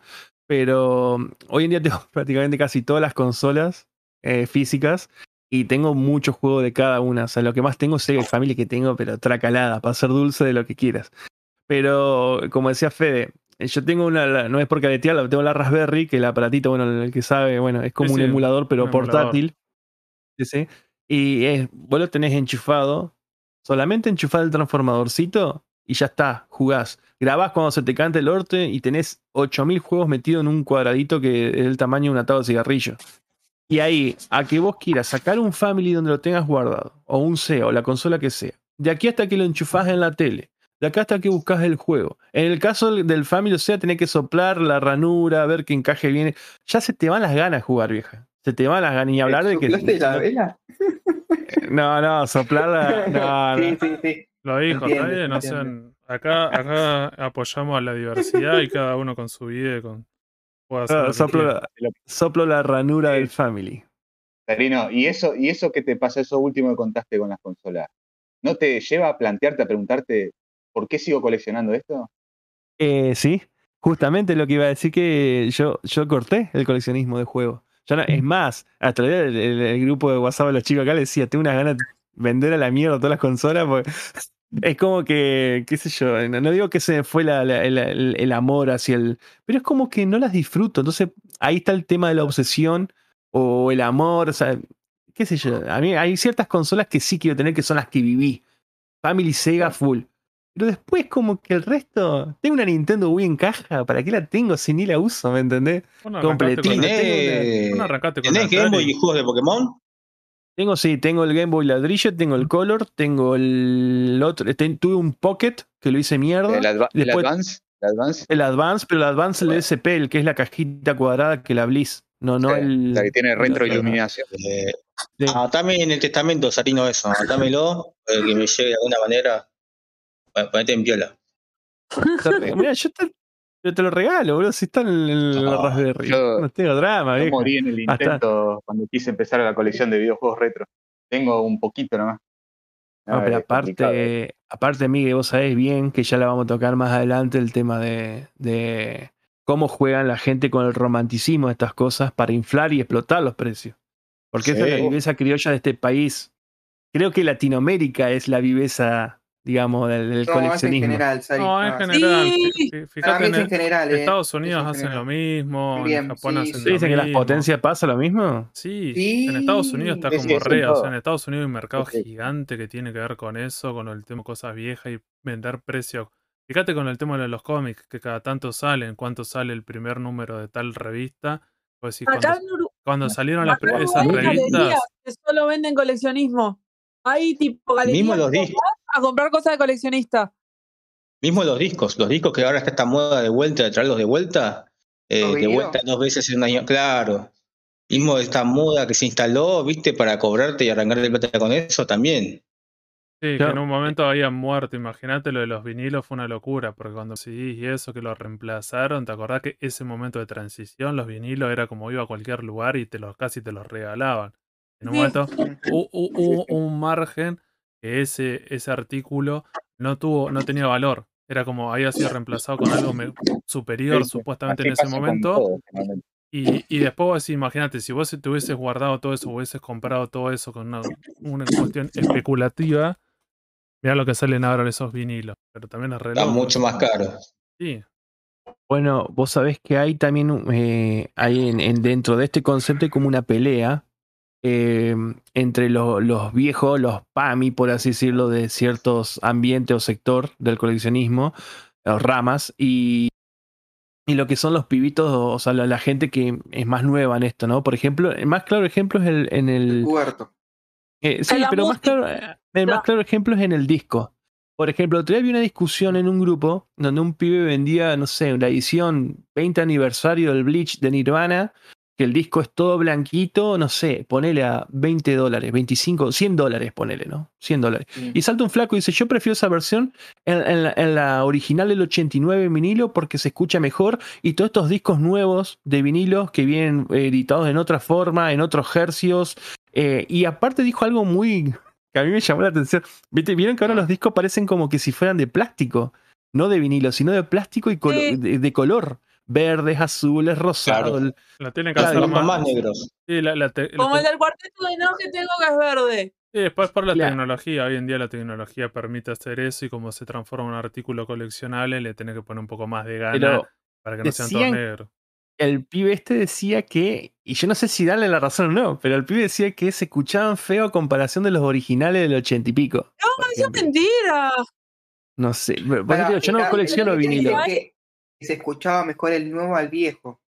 [0.47, 1.17] Pero
[1.47, 3.87] hoy en día tengo prácticamente casi todas las consolas
[4.23, 5.09] eh, físicas
[5.49, 7.25] y tengo muchos juegos de cada una.
[7.25, 10.09] O sea, lo que más tengo es Sega Family que tengo, pero tracalada, para ser
[10.09, 11.11] dulce de lo que quieras.
[11.67, 13.31] Pero, como decía Fede,
[13.67, 17.11] yo tengo una, no es por caletearla, tengo la Raspberry, que el aparatito, bueno, el
[17.11, 19.55] que sabe, bueno, es como un emulador, pero portátil.
[21.07, 23.15] Y es, vos lo tenés enchufado,
[23.63, 26.99] solamente enchufás el transformadorcito y ya está, jugás.
[27.19, 31.19] Grabás cuando se te cante el orte y tenés 8000 juegos metidos en un cuadradito
[31.19, 32.95] que es el tamaño de un atado de cigarrillo.
[33.67, 37.37] Y ahí, a que vos quieras sacar un Family donde lo tengas guardado, o un
[37.37, 40.49] SEA, o la consola que sea, de aquí hasta que lo enchufás en la tele,
[40.81, 42.17] de acá hasta que buscas el juego.
[42.33, 46.07] En el caso del Family, o sea, tenés que soplar la ranura, ver que encaje
[46.07, 46.33] bien.
[46.65, 48.27] Ya se te van las ganas de jugar, vieja.
[48.43, 49.13] Se te van las ganas.
[49.13, 49.69] Y hablar de que.
[49.69, 50.57] la vela?
[51.69, 54.25] No, no, soplar No, sí, sí, sí.
[54.43, 55.93] Lo dijo, está bien.
[56.07, 60.05] acá, acá apoyamos a la diversidad y cada uno con su vida y con.
[60.69, 63.83] Ah, soplo, la, ranura del Family.
[64.45, 67.87] Tarino, ¿y eso, ¿y eso que te pasa, eso último que contaste con las consolas?
[68.41, 70.31] ¿No te lleva a plantearte, a preguntarte
[70.71, 72.09] ¿por qué sigo coleccionando esto?
[72.77, 73.41] Eh, sí,
[73.79, 77.61] justamente lo que iba a decir que yo, yo corté el coleccionismo de juegos.
[78.07, 81.41] es más, hasta el, el, grupo de WhatsApp de los chicos acá le decía, tengo
[81.41, 83.91] unas ganas de vender a la mierda todas las consolas porque
[84.61, 89.19] es como que, qué sé yo, no, digo que se fue el, amor hacia el...
[89.45, 90.81] Pero es como que no las disfruto.
[90.81, 92.91] Entonces ahí está el tema de la obsesión
[93.31, 94.59] o el amor, o sea,
[95.13, 95.61] qué sé yo.
[95.69, 98.43] A mí hay ciertas consolas que sí quiero tener que son las que viví.
[99.01, 100.01] Family Sega full.
[100.53, 102.37] Pero después como que el resto...
[102.41, 105.31] Tengo una Nintendo Wii en caja, ¿para qué la tengo si ni la uso?
[105.31, 105.83] ¿Me entendés?
[106.03, 106.69] Completita.
[108.21, 109.81] ¿Tenés Game Boy y juegos de Pokémon?
[110.55, 115.13] Tengo, sí, tengo el Game Boy ladrillo, tengo el Color, tengo el otro, tuve un
[115.13, 116.57] Pocket que lo hice mierda.
[116.57, 117.59] ¿El, Advance?
[118.27, 118.85] ¿El Advance?
[118.87, 122.03] pero el Advance el SP, el que es la cajita cuadrada que la Bliss.
[122.19, 122.93] No, no el.
[122.93, 124.27] La que tiene retroiluminación.
[124.47, 124.71] Eh,
[125.33, 127.09] Atame en el testamento, Sarino, eso.
[127.09, 129.47] Atámelo, para que me llegue de alguna manera.
[130.33, 131.17] Ponete en piola.
[132.55, 133.11] Mira, yo te,
[133.63, 134.51] yo te lo regalo, boludo.
[134.51, 136.09] Si está en el no, Raspberry.
[136.09, 140.39] no tengo drama, Yo morí en el intento cuando quise empezar la colección de videojuegos
[140.39, 140.65] retro.
[141.09, 142.17] Tengo un poquito nomás.
[143.05, 146.91] No, pero aparte, aparte, Miguel, vos sabés bien que ya la vamos a tocar más
[146.91, 149.11] adelante el tema de, de
[149.43, 153.35] cómo juegan la gente con el romanticismo de estas cosas para inflar y explotar los
[153.35, 153.75] precios.
[154.31, 156.31] Porque esa es la viveza criolla de este país.
[156.93, 160.85] Creo que Latinoamérica es la viveza digamos, del, coleccionismo.
[160.85, 162.31] En general, no, en general.
[162.89, 166.71] Fíjate, en, general, eh, Estados Unidos hacen lo mismo, en Japón hacen lo mismo.
[166.71, 168.49] ¿Dicen que las potencias pasa lo mismo?
[168.53, 171.85] Sí, en Estados Unidos está como re, o sea, en Estados Unidos hay un mercado
[171.85, 175.59] gigante que tiene que ver con eso, con el tema de cosas viejas y vender
[175.61, 176.07] precios.
[176.47, 179.99] Fíjate con el tema de los cómics, que cada tanto salen, cuánto sale el primer
[179.99, 181.41] número de tal revista.
[181.79, 182.03] Pues,
[182.83, 184.79] cuando, salieron las, esas revistas...
[185.03, 186.61] Que solo venden coleccionismo.
[187.03, 188.61] Hay tipo Mismo los discos.
[188.93, 190.33] A comprar cosas de coleccionista.
[191.21, 191.97] Mismo los discos.
[191.97, 194.71] Los discos que ahora está esta moda de vuelta, de traerlos de vuelta.
[195.07, 196.65] Eh, de vuelta dos veces en un año.
[196.65, 197.31] Claro.
[197.89, 201.85] Mismo esta moda que se instaló, viste, para cobrarte y arrancar el plata con eso
[201.85, 202.41] también.
[203.21, 204.75] Sí, que en un momento habían muerto.
[204.75, 208.15] Imagínate lo de los vinilos fue una locura, porque cuando sí y eso que lo
[208.15, 212.43] reemplazaron, ¿te acordás que ese momento de transición, los vinilos era como iba a cualquier
[212.43, 214.33] lugar y te los casi te los regalaban?
[214.79, 215.27] En un momento
[215.69, 217.39] hubo un margen
[217.81, 219.45] que ese, ese artículo
[219.77, 221.07] no tuvo, no tenía valor.
[221.27, 222.93] Era como había sido reemplazado con algo
[223.45, 225.59] superior supuestamente en ese momento.
[226.31, 230.31] y, y, después vos imagínate, si vos te hubieses guardado todo eso, hubieses comprado todo
[230.31, 230.81] eso con una,
[231.21, 232.99] una cuestión especulativa,
[233.81, 235.37] mira lo que salen ahora esos vinilos.
[235.53, 237.13] Pero también es Está mucho más caro.
[237.59, 237.81] Sí.
[238.67, 243.07] Bueno, vos sabés que hay también, eh, hay en, dentro de este concepto hay como
[243.07, 243.85] una pelea
[244.43, 244.95] eh,
[245.33, 251.33] entre los viejos, los PAMI, por así decirlo, de ciertos ambientes o sector del coleccionismo,
[251.85, 253.09] los ramas, y,
[254.07, 257.23] y lo que son los pibitos, o sea, la, gente que es más nueva en
[257.23, 257.63] esto, ¿no?
[257.63, 259.83] Por ejemplo, el más claro ejemplo es el, en el...
[259.85, 260.33] Huerto.
[261.03, 264.15] Eh, sí, pero más claro, eh, el más claro ejemplo es en el disco.
[264.55, 268.05] Por ejemplo, otro día había una discusión en un grupo donde un pibe vendía, no
[268.05, 271.53] sé, la edición 20 aniversario del Bleach de Nirvana
[272.01, 276.71] que el disco es todo blanquito, no sé, ponele a 20 dólares, 25, 100 dólares,
[276.73, 277.29] ponele, ¿no?
[277.37, 277.85] 100 dólares.
[278.15, 279.93] Y salta un flaco y dice, yo prefiero esa versión
[280.25, 285.59] en, la, original del 89 vinilo porque se escucha mejor y todos estos discos nuevos
[285.63, 289.35] de vinilos que vienen editados en otra forma, en otros hercios.
[289.71, 291.53] Eh, y aparte dijo algo muy...
[291.93, 292.81] que a mí me llamó la atención.
[293.11, 295.93] ¿Vieron que ahora los discos parecen como que si fueran de plástico?
[296.33, 298.97] No de vinilo, sino de plástico y de color
[299.31, 301.13] verdes, azules, rosados.
[301.39, 302.93] La tienen que hacer más, negros.
[303.77, 306.15] Como el del cuarteto de no que tengo que es verde.
[306.33, 307.65] Sí, después por la tecnología.
[307.65, 311.05] Hoy en día la tecnología permite hacer eso y como se transforma en un artículo
[311.05, 313.41] coleccionable, le tenés que poner un poco más de gana
[313.83, 314.89] para que no sean todos negros.
[315.37, 318.79] El pibe este decía que, y yo no sé si darle la razón o no,
[318.79, 322.49] pero el pibe decía que se escuchaban feo a comparación de los originales del ochenta
[322.51, 322.93] y pico.
[323.01, 324.31] No, eso es mentira.
[325.17, 327.35] No sé, yo no colecciono vinilo
[328.25, 330.19] se escuchaba mejor el nuevo al viejo.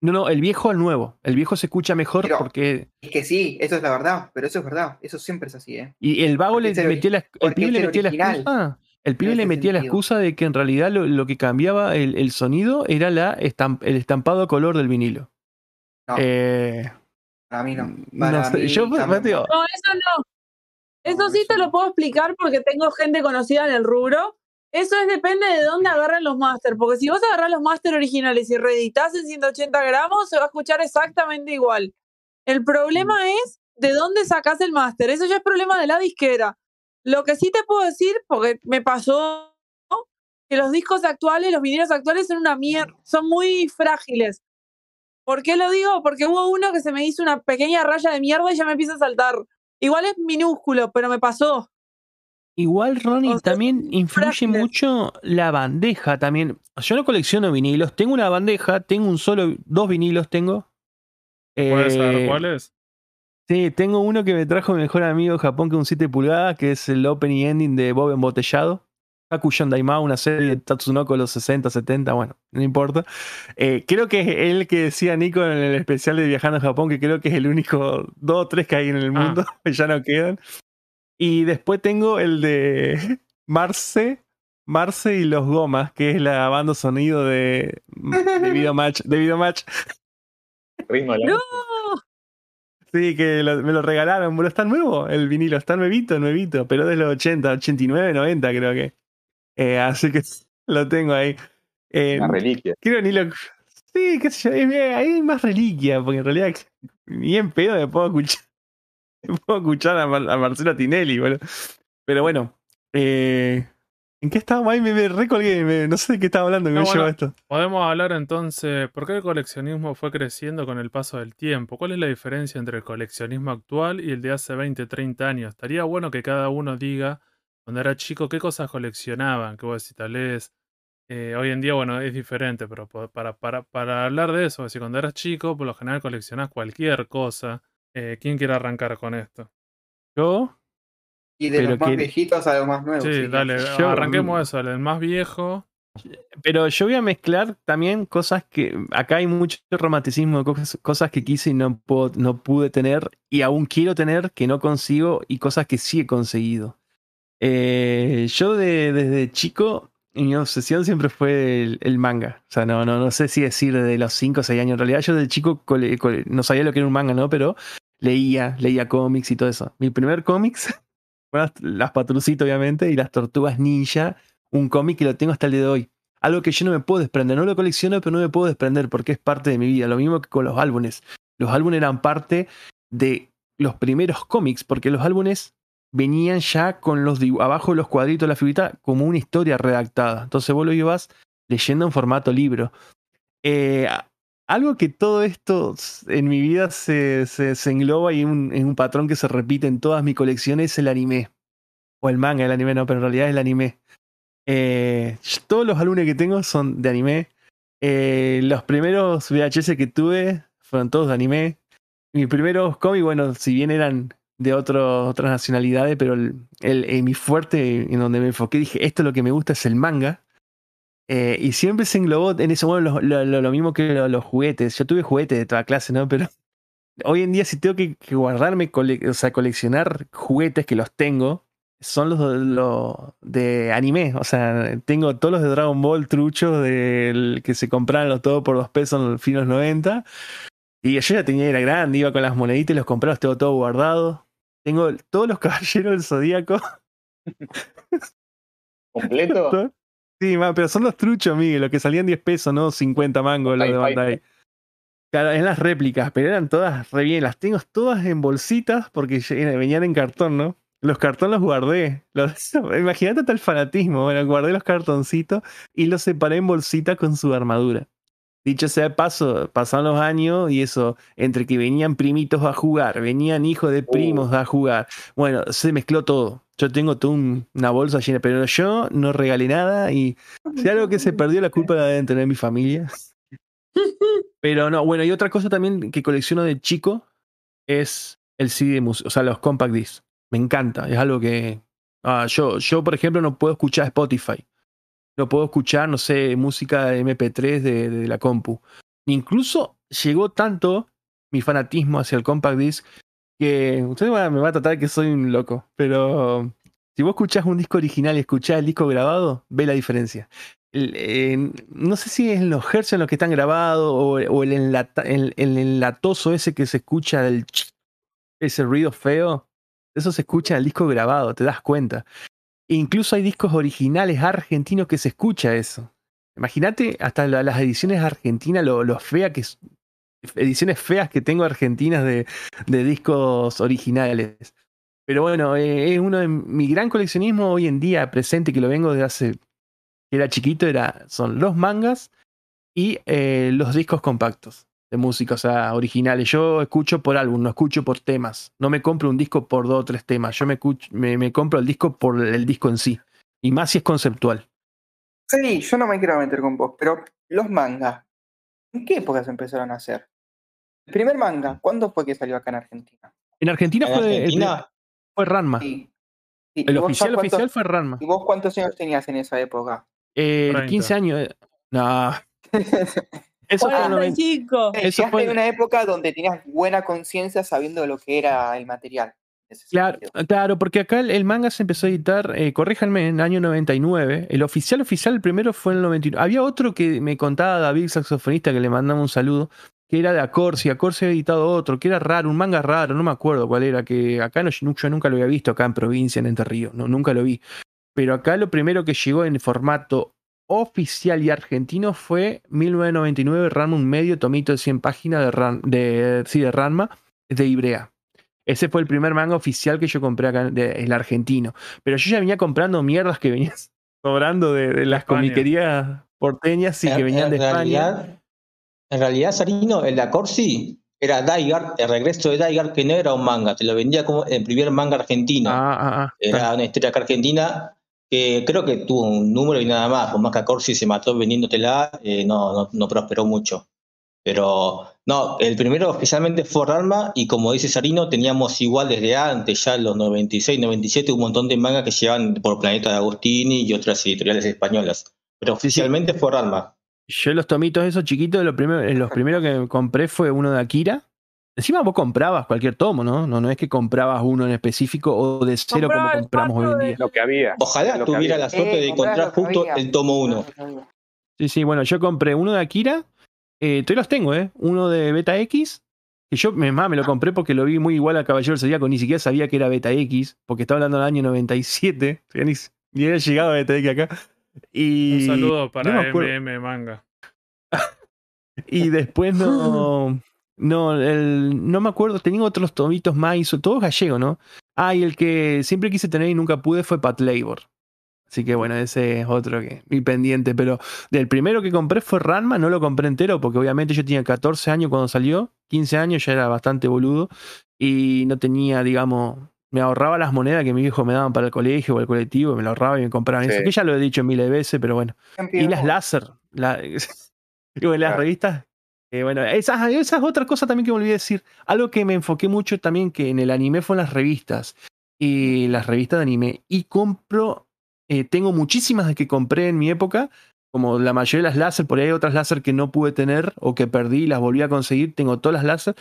[0.00, 1.16] No, no, el viejo al nuevo.
[1.22, 2.88] El viejo se escucha mejor porque.
[3.00, 4.98] Es que sí, eso es la verdad, pero eso es verdad.
[5.00, 5.94] Eso siempre es así, ¿eh?
[6.00, 8.78] Y el vago le metió la, el pibe le metió la excusa.
[9.04, 12.84] El pibe le metía la excusa de que en realidad lo, que cambiaba el, sonido
[12.88, 15.30] era la el estampado color del vinilo.
[16.08, 16.16] No.
[16.18, 16.90] Eh,
[17.48, 17.84] para mí no.
[17.84, 20.24] no, yo, no, eso no.
[21.04, 24.36] Eso sí te lo puedo explicar porque tengo gente conocida en el rubro
[24.72, 28.50] eso es depende de dónde agarran los máster, porque si vos agarrás los máster originales
[28.50, 31.94] y reeditas en 180 gramos, se va a escuchar exactamente igual.
[32.46, 33.28] El problema mm.
[33.44, 35.10] es de dónde sacás el máster.
[35.10, 36.58] Eso ya es problema de la disquera.
[37.04, 39.54] Lo que sí te puedo decir, porque me pasó,
[40.48, 44.42] que los discos actuales, los vinilos actuales son una mierda, son muy frágiles.
[45.24, 46.02] ¿Por qué lo digo?
[46.02, 48.72] Porque hubo uno que se me hizo una pequeña raya de mierda y ya me
[48.72, 49.36] empieza a saltar.
[49.80, 51.71] Igual es minúsculo, pero me pasó.
[52.54, 56.58] Igual, Ronnie, también influye mucho la bandeja también.
[56.76, 60.70] Yo no colecciono vinilos, tengo una bandeja, tengo un solo, dos vinilos tengo.
[61.54, 62.74] ¿Puedes saber eh, cuáles?
[63.48, 66.08] Sí, tengo uno que me trajo mi mejor amigo de Japón, que es un 7
[66.08, 68.86] pulgadas, que es el opening ending de Bob embotellado.
[69.30, 73.04] Hakushan Daima, una serie de Tatsunoko de los 60, 70, bueno, no importa.
[73.56, 76.90] Eh, creo que es el que decía Nico en el especial de Viajando a Japón,
[76.90, 79.20] que creo que es el único dos o tres que hay en el ah.
[79.20, 80.38] mundo, ya no quedan.
[81.24, 82.98] Y después tengo el de
[83.46, 84.24] Marce,
[84.66, 89.02] Marce y los Gomas, que es la banda sonido de, de Video Match.
[89.04, 89.62] De Video Match.
[90.88, 91.38] ¡No!
[92.92, 94.34] Sí, que me lo regalaron.
[94.34, 98.72] Bueno, está nuevo el vinilo, está nuevito, nuevito, pero de los 80, 89, 90 creo
[98.72, 98.92] que.
[99.54, 100.22] Eh, así que
[100.66, 101.36] lo tengo ahí.
[101.90, 102.74] Eh, Una reliquia.
[102.80, 103.30] Creo ni lo.
[103.94, 106.52] Sí, qué sé yo, hay más reliquia, porque en realidad
[107.06, 108.42] bien pedo me puedo escuchar.
[109.46, 111.38] Puedo escuchar a, Marcelo Tinelli, boludo.
[112.04, 112.58] Pero bueno,
[112.92, 113.66] eh,
[114.22, 114.80] ¿En qué estaba ahí?
[114.80, 117.34] Me, recolgué, no sé de qué estaba hablando, me llevó esto.
[117.48, 121.76] Podemos hablar entonces, ¿por qué el coleccionismo fue creciendo con el paso del tiempo?
[121.76, 125.48] ¿Cuál es la diferencia entre el coleccionismo actual y el de hace 20, 30 años?
[125.48, 127.20] Estaría bueno que cada uno diga,
[127.64, 130.52] cuando era chico, qué cosas coleccionaban, que vos decís, tal vez,
[131.08, 134.78] eh, hoy en día, bueno, es diferente, pero para, para, para hablar de eso, si
[134.78, 137.64] cuando eras chico, por lo general coleccionás cualquier cosa.
[137.94, 139.50] Eh, ¿Quién quiere arrancar con esto?
[140.16, 140.58] ¿Yo?
[141.38, 143.04] Y de los más viejitos a los más nuevos.
[143.04, 145.66] Sí, dale, arranquemos eso, el más viejo.
[146.42, 148.74] Pero yo voy a mezclar también cosas que.
[148.92, 150.44] Acá hay mucho romanticismo,
[150.80, 154.60] cosas, que quise y no, puedo, no pude tener, y aún quiero tener, que no
[154.60, 156.78] consigo, y cosas que sí he conseguido.
[157.40, 162.42] Eh, yo desde chico, mi obsesión siempre fue el, manga.
[162.42, 164.72] O sea, no, no, no sé si decir de los 5 o 6 años.
[164.74, 165.64] En realidad, yo desde chico
[166.26, 167.28] no sabía lo que era un manga, ¿no?
[167.28, 167.56] Pero
[168.02, 169.74] leía, leía cómics y todo eso.
[169.78, 170.74] Mi primer cómics
[171.60, 174.16] las Patrucitas, obviamente, y las Tortugas Ninja,
[174.50, 175.90] un cómic que lo tengo hasta el día de hoy.
[176.20, 178.88] Algo que yo no me puedo desprender, no lo colecciono, pero no me puedo desprender
[178.88, 179.88] porque es parte de mi vida.
[179.88, 181.02] Lo mismo que con los álbumes.
[181.38, 182.48] Los álbumes eran parte
[182.90, 185.54] de los primeros cómics, porque los álbumes
[185.92, 190.24] venían ya con los abajo los cuadritos de la figurita como una historia redactada.
[190.24, 191.08] Entonces vos lo ibas
[191.48, 192.72] leyendo en formato libro.
[193.42, 193.88] Eh,
[194.46, 195.74] algo que todo esto
[196.08, 200.02] en mi vida se, se, engloba y es un, patrón que se repite en todas
[200.02, 201.30] mis colecciones es el anime.
[202.00, 203.78] O el manga, el anime no, pero en realidad es el anime.
[204.46, 207.28] Eh, todos los álbumes que tengo son de anime.
[207.80, 211.58] Eh, los primeros VHS que tuve fueron todos de anime.
[212.12, 217.92] Mis primeros cómics, bueno, si bien eran de otras nacionalidades, pero el, el, mi fuerte
[217.92, 220.20] en donde me enfoqué, dije, esto es lo que me gusta es el manga.
[221.08, 224.76] Eh, y siempre se englobó en ese modo lo, mismo que los juguetes.
[224.78, 226.08] Yo tuve juguetes de toda clase, ¿no?
[226.08, 226.28] Pero
[227.04, 228.70] hoy en día si tengo que, guardarme,
[229.08, 231.44] o sea, coleccionar juguetes que los tengo,
[231.80, 234.14] son los, de anime.
[234.16, 238.42] O sea, tengo todos los de Dragon Ball truchos del que se compraron los todos
[238.42, 240.04] por dos pesos en los finos 90.
[240.84, 243.36] Y yo ya tenía, era grande, iba con las moneditas y los compré, los tengo
[243.36, 244.26] todo guardado.
[244.64, 246.60] Tengo todos los caballeros del zodíaco.
[248.92, 249.72] ¿Completo?
[250.22, 253.66] Sí, pero son los truchos, Miguel, los que salían 10 pesos, no 50 mangos los
[253.66, 254.22] de Bandai.
[255.10, 257.24] Claro, en las réplicas, pero eran todas re bien.
[257.24, 260.56] Las tengo todas en bolsitas porque venían en cartón, ¿no?
[260.80, 262.04] Los cartones los guardé.
[262.78, 264.04] imagínate tal fanatismo.
[264.04, 265.42] Bueno, guardé los cartoncitos
[265.74, 267.88] y los separé en bolsita con su armadura.
[268.44, 273.00] Dicho sea de paso, pasaron los años y eso, entre que venían primitos a jugar,
[273.00, 276.44] venían hijos de primos a jugar, bueno, se mezcló todo.
[276.62, 280.16] Yo tengo toda una bolsa llena, pero yo no regalé nada y
[280.54, 282.88] si algo que se perdió, la culpa la deben tener mi familia.
[284.40, 287.06] Pero no, bueno, y otra cosa también que colecciono de chico
[287.66, 290.02] es el CD de música, o sea, los compact discs.
[290.30, 291.60] Me encanta, es algo que...
[292.04, 294.44] Ah, yo, yo, por ejemplo, no puedo escuchar Spotify
[295.16, 298.60] no puedo escuchar, no sé, música de MP3 de, la compu.
[299.06, 300.88] Incluso llegó tanto
[301.30, 302.86] mi fanatismo hacia el compact disc
[303.42, 306.54] que usted me va a tratar que soy un loco, pero
[306.96, 310.28] si vos escuchás un disco original y escuchás el disco grabado, ve la diferencia.
[310.72, 315.58] no sé si es en los hertz en los que están grabados o, el, el,
[315.58, 317.44] enlatoso ese que se escucha, el
[318.40, 319.48] ese ruido feo.
[319.96, 322.04] Eso se escucha en el disco grabado, te das cuenta.
[322.68, 325.92] E incluso hay discos originales argentinos que se escucha eso.
[326.36, 329.42] Imagínate hasta las ediciones argentinas, lo, fea que
[330.34, 332.26] ediciones feas que tengo argentinas de,
[332.66, 334.54] discos originales.
[335.04, 338.68] Pero bueno, eh, es uno de mi gran coleccionismo hoy en día presente que lo
[338.68, 339.32] vengo desde hace
[340.12, 342.10] que era chiquito, era, son los mangas
[342.76, 346.30] y eh, los discos compactos de música, o sea, originales.
[346.30, 348.52] Yo escucho por álbum, no escucho por temas.
[348.58, 350.36] No me compro un disco por dos o tres temas.
[350.36, 353.00] Yo me, me, compro el disco por el disco en sí.
[353.42, 354.46] Y más si es conceptual.
[355.26, 358.04] Sí, yo no me quiero meter con vos, pero los mangas,
[358.74, 360.10] ¿en qué época se empezaron a hacer?
[360.86, 363.12] El primer manga, ¿cuándo fue que salió acá en Argentina?
[363.40, 364.28] En Argentina fue,
[365.14, 365.60] fue Ranma.
[365.60, 365.90] Sí.
[366.54, 367.98] el oficial oficial fue Ranma.
[368.00, 369.86] ¿Y vos cuántos años tenías en esa época?
[370.14, 371.20] Eh, 15 años.
[371.20, 371.34] Eh.
[371.70, 372.12] No.
[373.48, 374.12] Eso fue,
[374.82, 379.14] Eso fue en una época donde tenías buena conciencia sabiendo lo que era el material.
[379.70, 383.40] Claro, claro, porque acá el, manga se empezó a editar, eh, corríjanme, en el año
[383.40, 384.26] 99.
[384.30, 386.22] El oficial oficial, el primero fue en el 99.
[386.22, 389.50] Había otro que me contaba David, saxofonista, que le mandamos un saludo,
[389.92, 393.02] que era de Acorsi, Acorsi había editado otro, que era raro, un manga raro, no
[393.02, 396.18] me acuerdo cuál era, que acá no, yo nunca lo había visto acá en provincia,
[396.18, 397.42] en Entre Ríos, no, nunca lo vi.
[397.94, 400.14] Pero acá lo primero que llegó en formato
[400.46, 406.40] oficial y argentino fue 1999 Ranma, un medio tomito de 100 páginas de, de, sí,
[406.40, 406.88] de Ranma,
[407.28, 407.92] de Ibrea.
[408.46, 411.52] Ese fue el primer manga oficial que yo compré acá, el argentino.
[411.82, 413.52] Pero yo ya venía comprando mierdas que venían
[414.02, 418.21] sobrando de, las comiquerías porteñas y que venían de España.
[418.92, 423.14] En realidad, Sarino, el de Corsi era Daigar, el regreso de Daigar, que no era
[423.14, 425.48] un manga, te lo vendía como el primer manga argentino.
[425.48, 427.74] Ah, ah, ah, era una historia argentina
[428.10, 431.16] que creo que tuvo un número y nada más, por más que Corsi se mató
[431.16, 433.66] vendiéndotela, eh, no, no, no prosperó mucho.
[434.22, 439.64] Pero no, el primero oficialmente fue Ranma y como dice Sarino, teníamos igual desde antes,
[439.64, 443.62] ya en los 96, 97, un montón de mangas que llevan por Planeta de Agostini
[443.62, 445.06] y otras editoriales españolas.
[445.38, 446.76] Pero oficialmente fue Ranma.
[447.14, 451.02] Yo los tomitos esos chiquitos, los primeros, los primeros que compré fue uno de Akira.
[451.54, 453.26] Encima vos comprabas cualquier tomo, ¿no?
[453.26, 456.78] No, no es que comprabas uno en específico o de cero como compramos hoy en
[456.78, 456.96] día.
[456.98, 457.54] Lo que había.
[457.58, 460.46] Ojalá tuviera la suerte de encontrar justo el tomo uno.
[461.38, 463.04] Sí, sí, bueno, yo compré uno de Akira
[463.64, 464.50] eh, todavía los tengo, ¿eh?
[464.56, 465.84] Uno de Beta X,
[466.28, 468.88] que yo me, me lo compré porque lo vi muy igual a Caballero del Zodíaco,
[468.88, 472.54] ni siquiera sabía que era Beta X, porque estaba hablando del año 97, ni,
[472.92, 474.18] ni había llegado a Beta X acá.
[474.72, 477.04] Y, Un saludo para MM Manga.
[478.66, 480.20] y después no.
[480.56, 484.38] No, el, no me acuerdo, tenía otros tomitos más, todos gallegos, ¿no?
[484.76, 487.62] Ah, y el que siempre quise tener y nunca pude fue Pat Labor.
[488.32, 490.54] Así que bueno, ese es otro que mi pendiente.
[490.54, 490.78] Pero
[491.10, 494.70] del primero que compré fue Ranma, no lo compré entero porque obviamente yo tenía 14
[494.70, 497.28] años cuando salió, 15 años ya era bastante boludo
[497.78, 499.38] y no tenía, digamos,
[499.72, 502.54] me ahorraba las monedas que mi hijo me daban para el colegio o el colectivo,
[502.54, 504.80] me lo ahorraba y me compraban eso, que ya lo he dicho miles de veces,
[504.80, 505.16] pero bueno.
[505.52, 506.80] Y las láser, la,
[507.74, 508.64] y bueno, las revistas.
[509.10, 511.42] Eh, bueno, esas, esas es otra cosa también que me olvidé decir.
[511.66, 514.74] Algo que me enfoqué mucho también que en el anime fue en las revistas.
[515.18, 516.62] Y las revistas de anime.
[516.66, 517.66] Y compro
[518.12, 520.28] eh, tengo muchísimas de que compré en mi época,
[520.70, 523.54] como la mayoría de las láser, por ahí hay otras láser que no pude tener
[523.58, 525.94] o que perdí y las volví a conseguir, tengo todas las láser.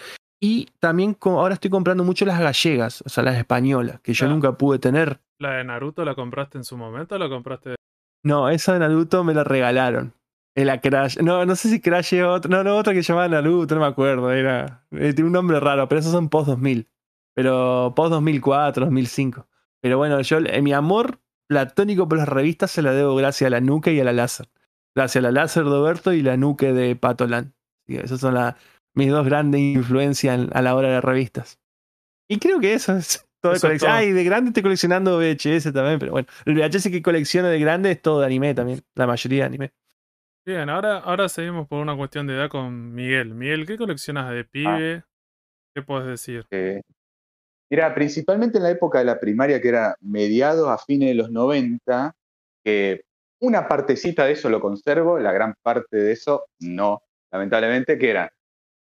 [0.44, 4.58] Y también ahora estoy comprando mucho las gallegas, o sea, las españolas, que yo nunca
[4.58, 5.20] pude tener.
[5.38, 7.76] ¿La de Naruto la compraste en su momento o la compraste?
[8.24, 10.14] No, esa de Naruto me la regalaron.
[10.56, 11.20] En la Crash.
[11.20, 12.50] No, no sé si Crash es otra.
[12.50, 14.32] No, no, otra que llamaba Naruto, no me acuerdo.
[14.32, 14.84] Era.
[14.92, 16.90] Eh, tiene un nombre raro, pero esos son post 2000.
[17.36, 19.48] Pero post 2004, 2005.
[19.80, 23.52] Pero bueno, yo, en mi amor platónico por las revistas se la debo gracias a
[23.52, 24.50] la Nuke y a la Láser.
[24.96, 27.54] Gracias a la Láser de Oberto y la Nuke de Patolan.
[27.88, 28.34] Esas son
[28.94, 31.60] mis dos grandes influencias a la hora de revistas.
[32.28, 33.92] Y creo que eso es todo de colección.
[33.92, 37.60] Ah, y de grande estoy coleccionando VHS también, pero bueno, el VHS que colecciono de
[37.60, 39.74] grande es todo de anime también, la mayoría de anime.
[40.46, 43.36] Bien, ahora, ahora seguimos por una cuestión de edad con Miguel.
[43.36, 45.04] Miguel, ¿qué coleccionas de pibe?
[45.76, 46.46] ¿Qué puedes decir?
[46.50, 46.82] Eh,
[47.70, 51.32] era principalmente en la época de la primaria, que era mediados a fines de los
[51.32, 52.14] 90,
[52.64, 53.04] que
[53.40, 58.30] una partecita de eso lo conservo, la gran parte de eso no, lamentablemente, que eran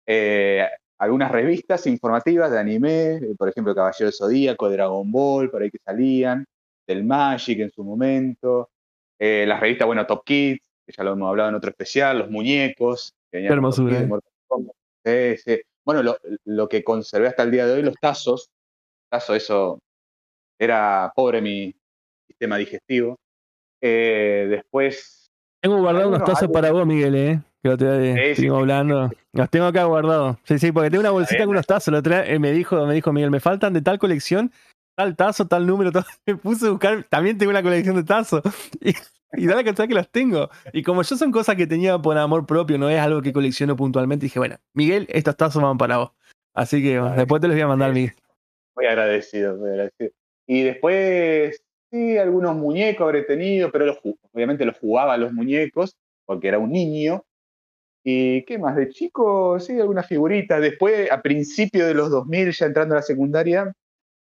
[0.06, 5.62] eh, algunas revistas informativas de anime, eh, por ejemplo, Caballero del Zodíaco, Dragon Ball, por
[5.62, 6.46] ahí que salían,
[6.88, 8.70] del Magic en su momento,
[9.20, 12.30] eh, las revistas, bueno, Top Kids, que ya lo hemos hablado en otro especial, los
[12.30, 13.14] muñecos.
[13.32, 14.08] Que hermosura.
[15.84, 18.50] Bueno, lo, lo, que conservé hasta el día de hoy, los tazos,
[19.08, 19.78] caso eso
[20.60, 21.76] era pobre mi
[22.28, 23.20] sistema digestivo.
[23.80, 25.28] Después.
[25.62, 27.40] Tengo guardado unos tazos para vos, Miguel, ¿eh?
[27.66, 29.10] Que lo te, hablando.
[29.34, 30.38] Los tengo acá guardados.
[30.44, 31.92] Sí, sí, porque tengo una bolsita con unos tazos.
[31.92, 34.52] Lo eh, me, dijo, me dijo Miguel, me faltan de tal colección,
[34.96, 35.90] tal tazo, tal número.
[36.28, 37.06] Me puse a buscar.
[37.10, 38.44] También tengo una colección de tazos.
[39.38, 40.50] Y, da la cantidad que los tengo.
[40.72, 43.76] Y como yo son cosas que tenía por amor propio, no es algo que colecciono
[43.76, 46.12] puntualmente, dije, bueno, Miguel, estos tazos van para vos.
[46.54, 48.14] Así que después te los voy a mandar, Miguel.
[48.78, 50.12] Muy agradecido, muy agradecido.
[50.48, 51.62] Y después,
[51.92, 53.98] sí, algunos muñecos habré tenido, pero
[54.32, 57.26] obviamente los jugaba a los muñecos, porque era un niño.
[58.08, 58.76] ¿Y qué más?
[58.76, 60.62] De chico, sí, algunas figuritas.
[60.62, 63.74] Después, a principios de los 2000, ya entrando a la secundaria,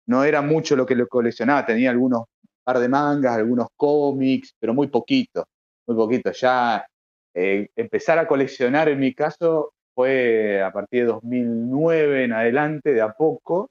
[0.06, 1.66] no era mucho lo que lo coleccionaba.
[1.66, 2.24] Tenía algunos
[2.64, 5.46] par de mangas, algunos cómics, pero muy poquito,
[5.86, 6.32] muy poquito.
[6.32, 6.86] Ya
[7.34, 13.02] eh, empezar a coleccionar, en mi caso, fue a partir de 2009 en adelante, de
[13.02, 13.70] a poco,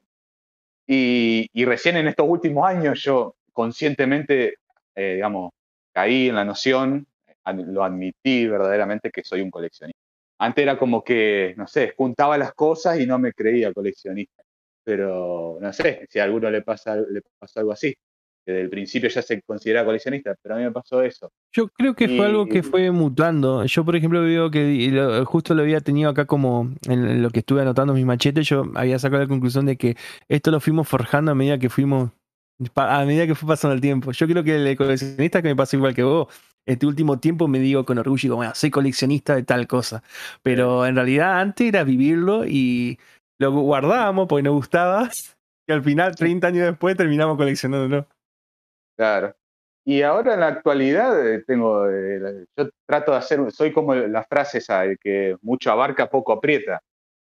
[0.86, 4.54] y, recién en estos últimos años yo conscientemente,
[4.94, 5.50] eh, digamos,
[5.92, 7.06] caí en la noción,
[7.52, 10.00] lo admití verdaderamente que soy un coleccionista.
[10.40, 14.42] Antes era como que, no sé, juntaba las cosas y no me creía coleccionista.
[14.84, 17.94] Pero no sé si a alguno le pasa, le pasa algo así.
[18.48, 21.30] que del principio ya se considera coleccionista, pero a mí me pasó eso.
[21.52, 23.62] Yo creo que fue algo que fue mutando.
[23.66, 24.90] Yo, por ejemplo, veo que
[25.26, 28.98] justo lo había tenido acá como en lo que estuve anotando mis machetes, yo había
[28.98, 29.98] sacado la conclusión de que
[30.30, 32.10] esto lo fuimos forjando a medida que fuimos,
[32.74, 34.12] a medida que fue pasando el tiempo.
[34.12, 36.28] Yo creo que el coleccionista que me pasa igual que vos,
[36.68, 40.02] este último tiempo me digo con orgullo, bueno, soy coleccionista de tal cosa.
[40.42, 42.98] Pero en realidad antes era vivirlo y
[43.40, 45.08] lo guardábamos porque nos gustaba.
[45.70, 48.08] Y al final, 30 años después, terminamos coleccionándolo.
[48.96, 49.36] Claro.
[49.84, 54.24] Y ahora en la actualidad eh, tengo, eh, yo trato de hacer, soy como la
[54.24, 56.80] frase esa, que mucho abarca, poco aprieta.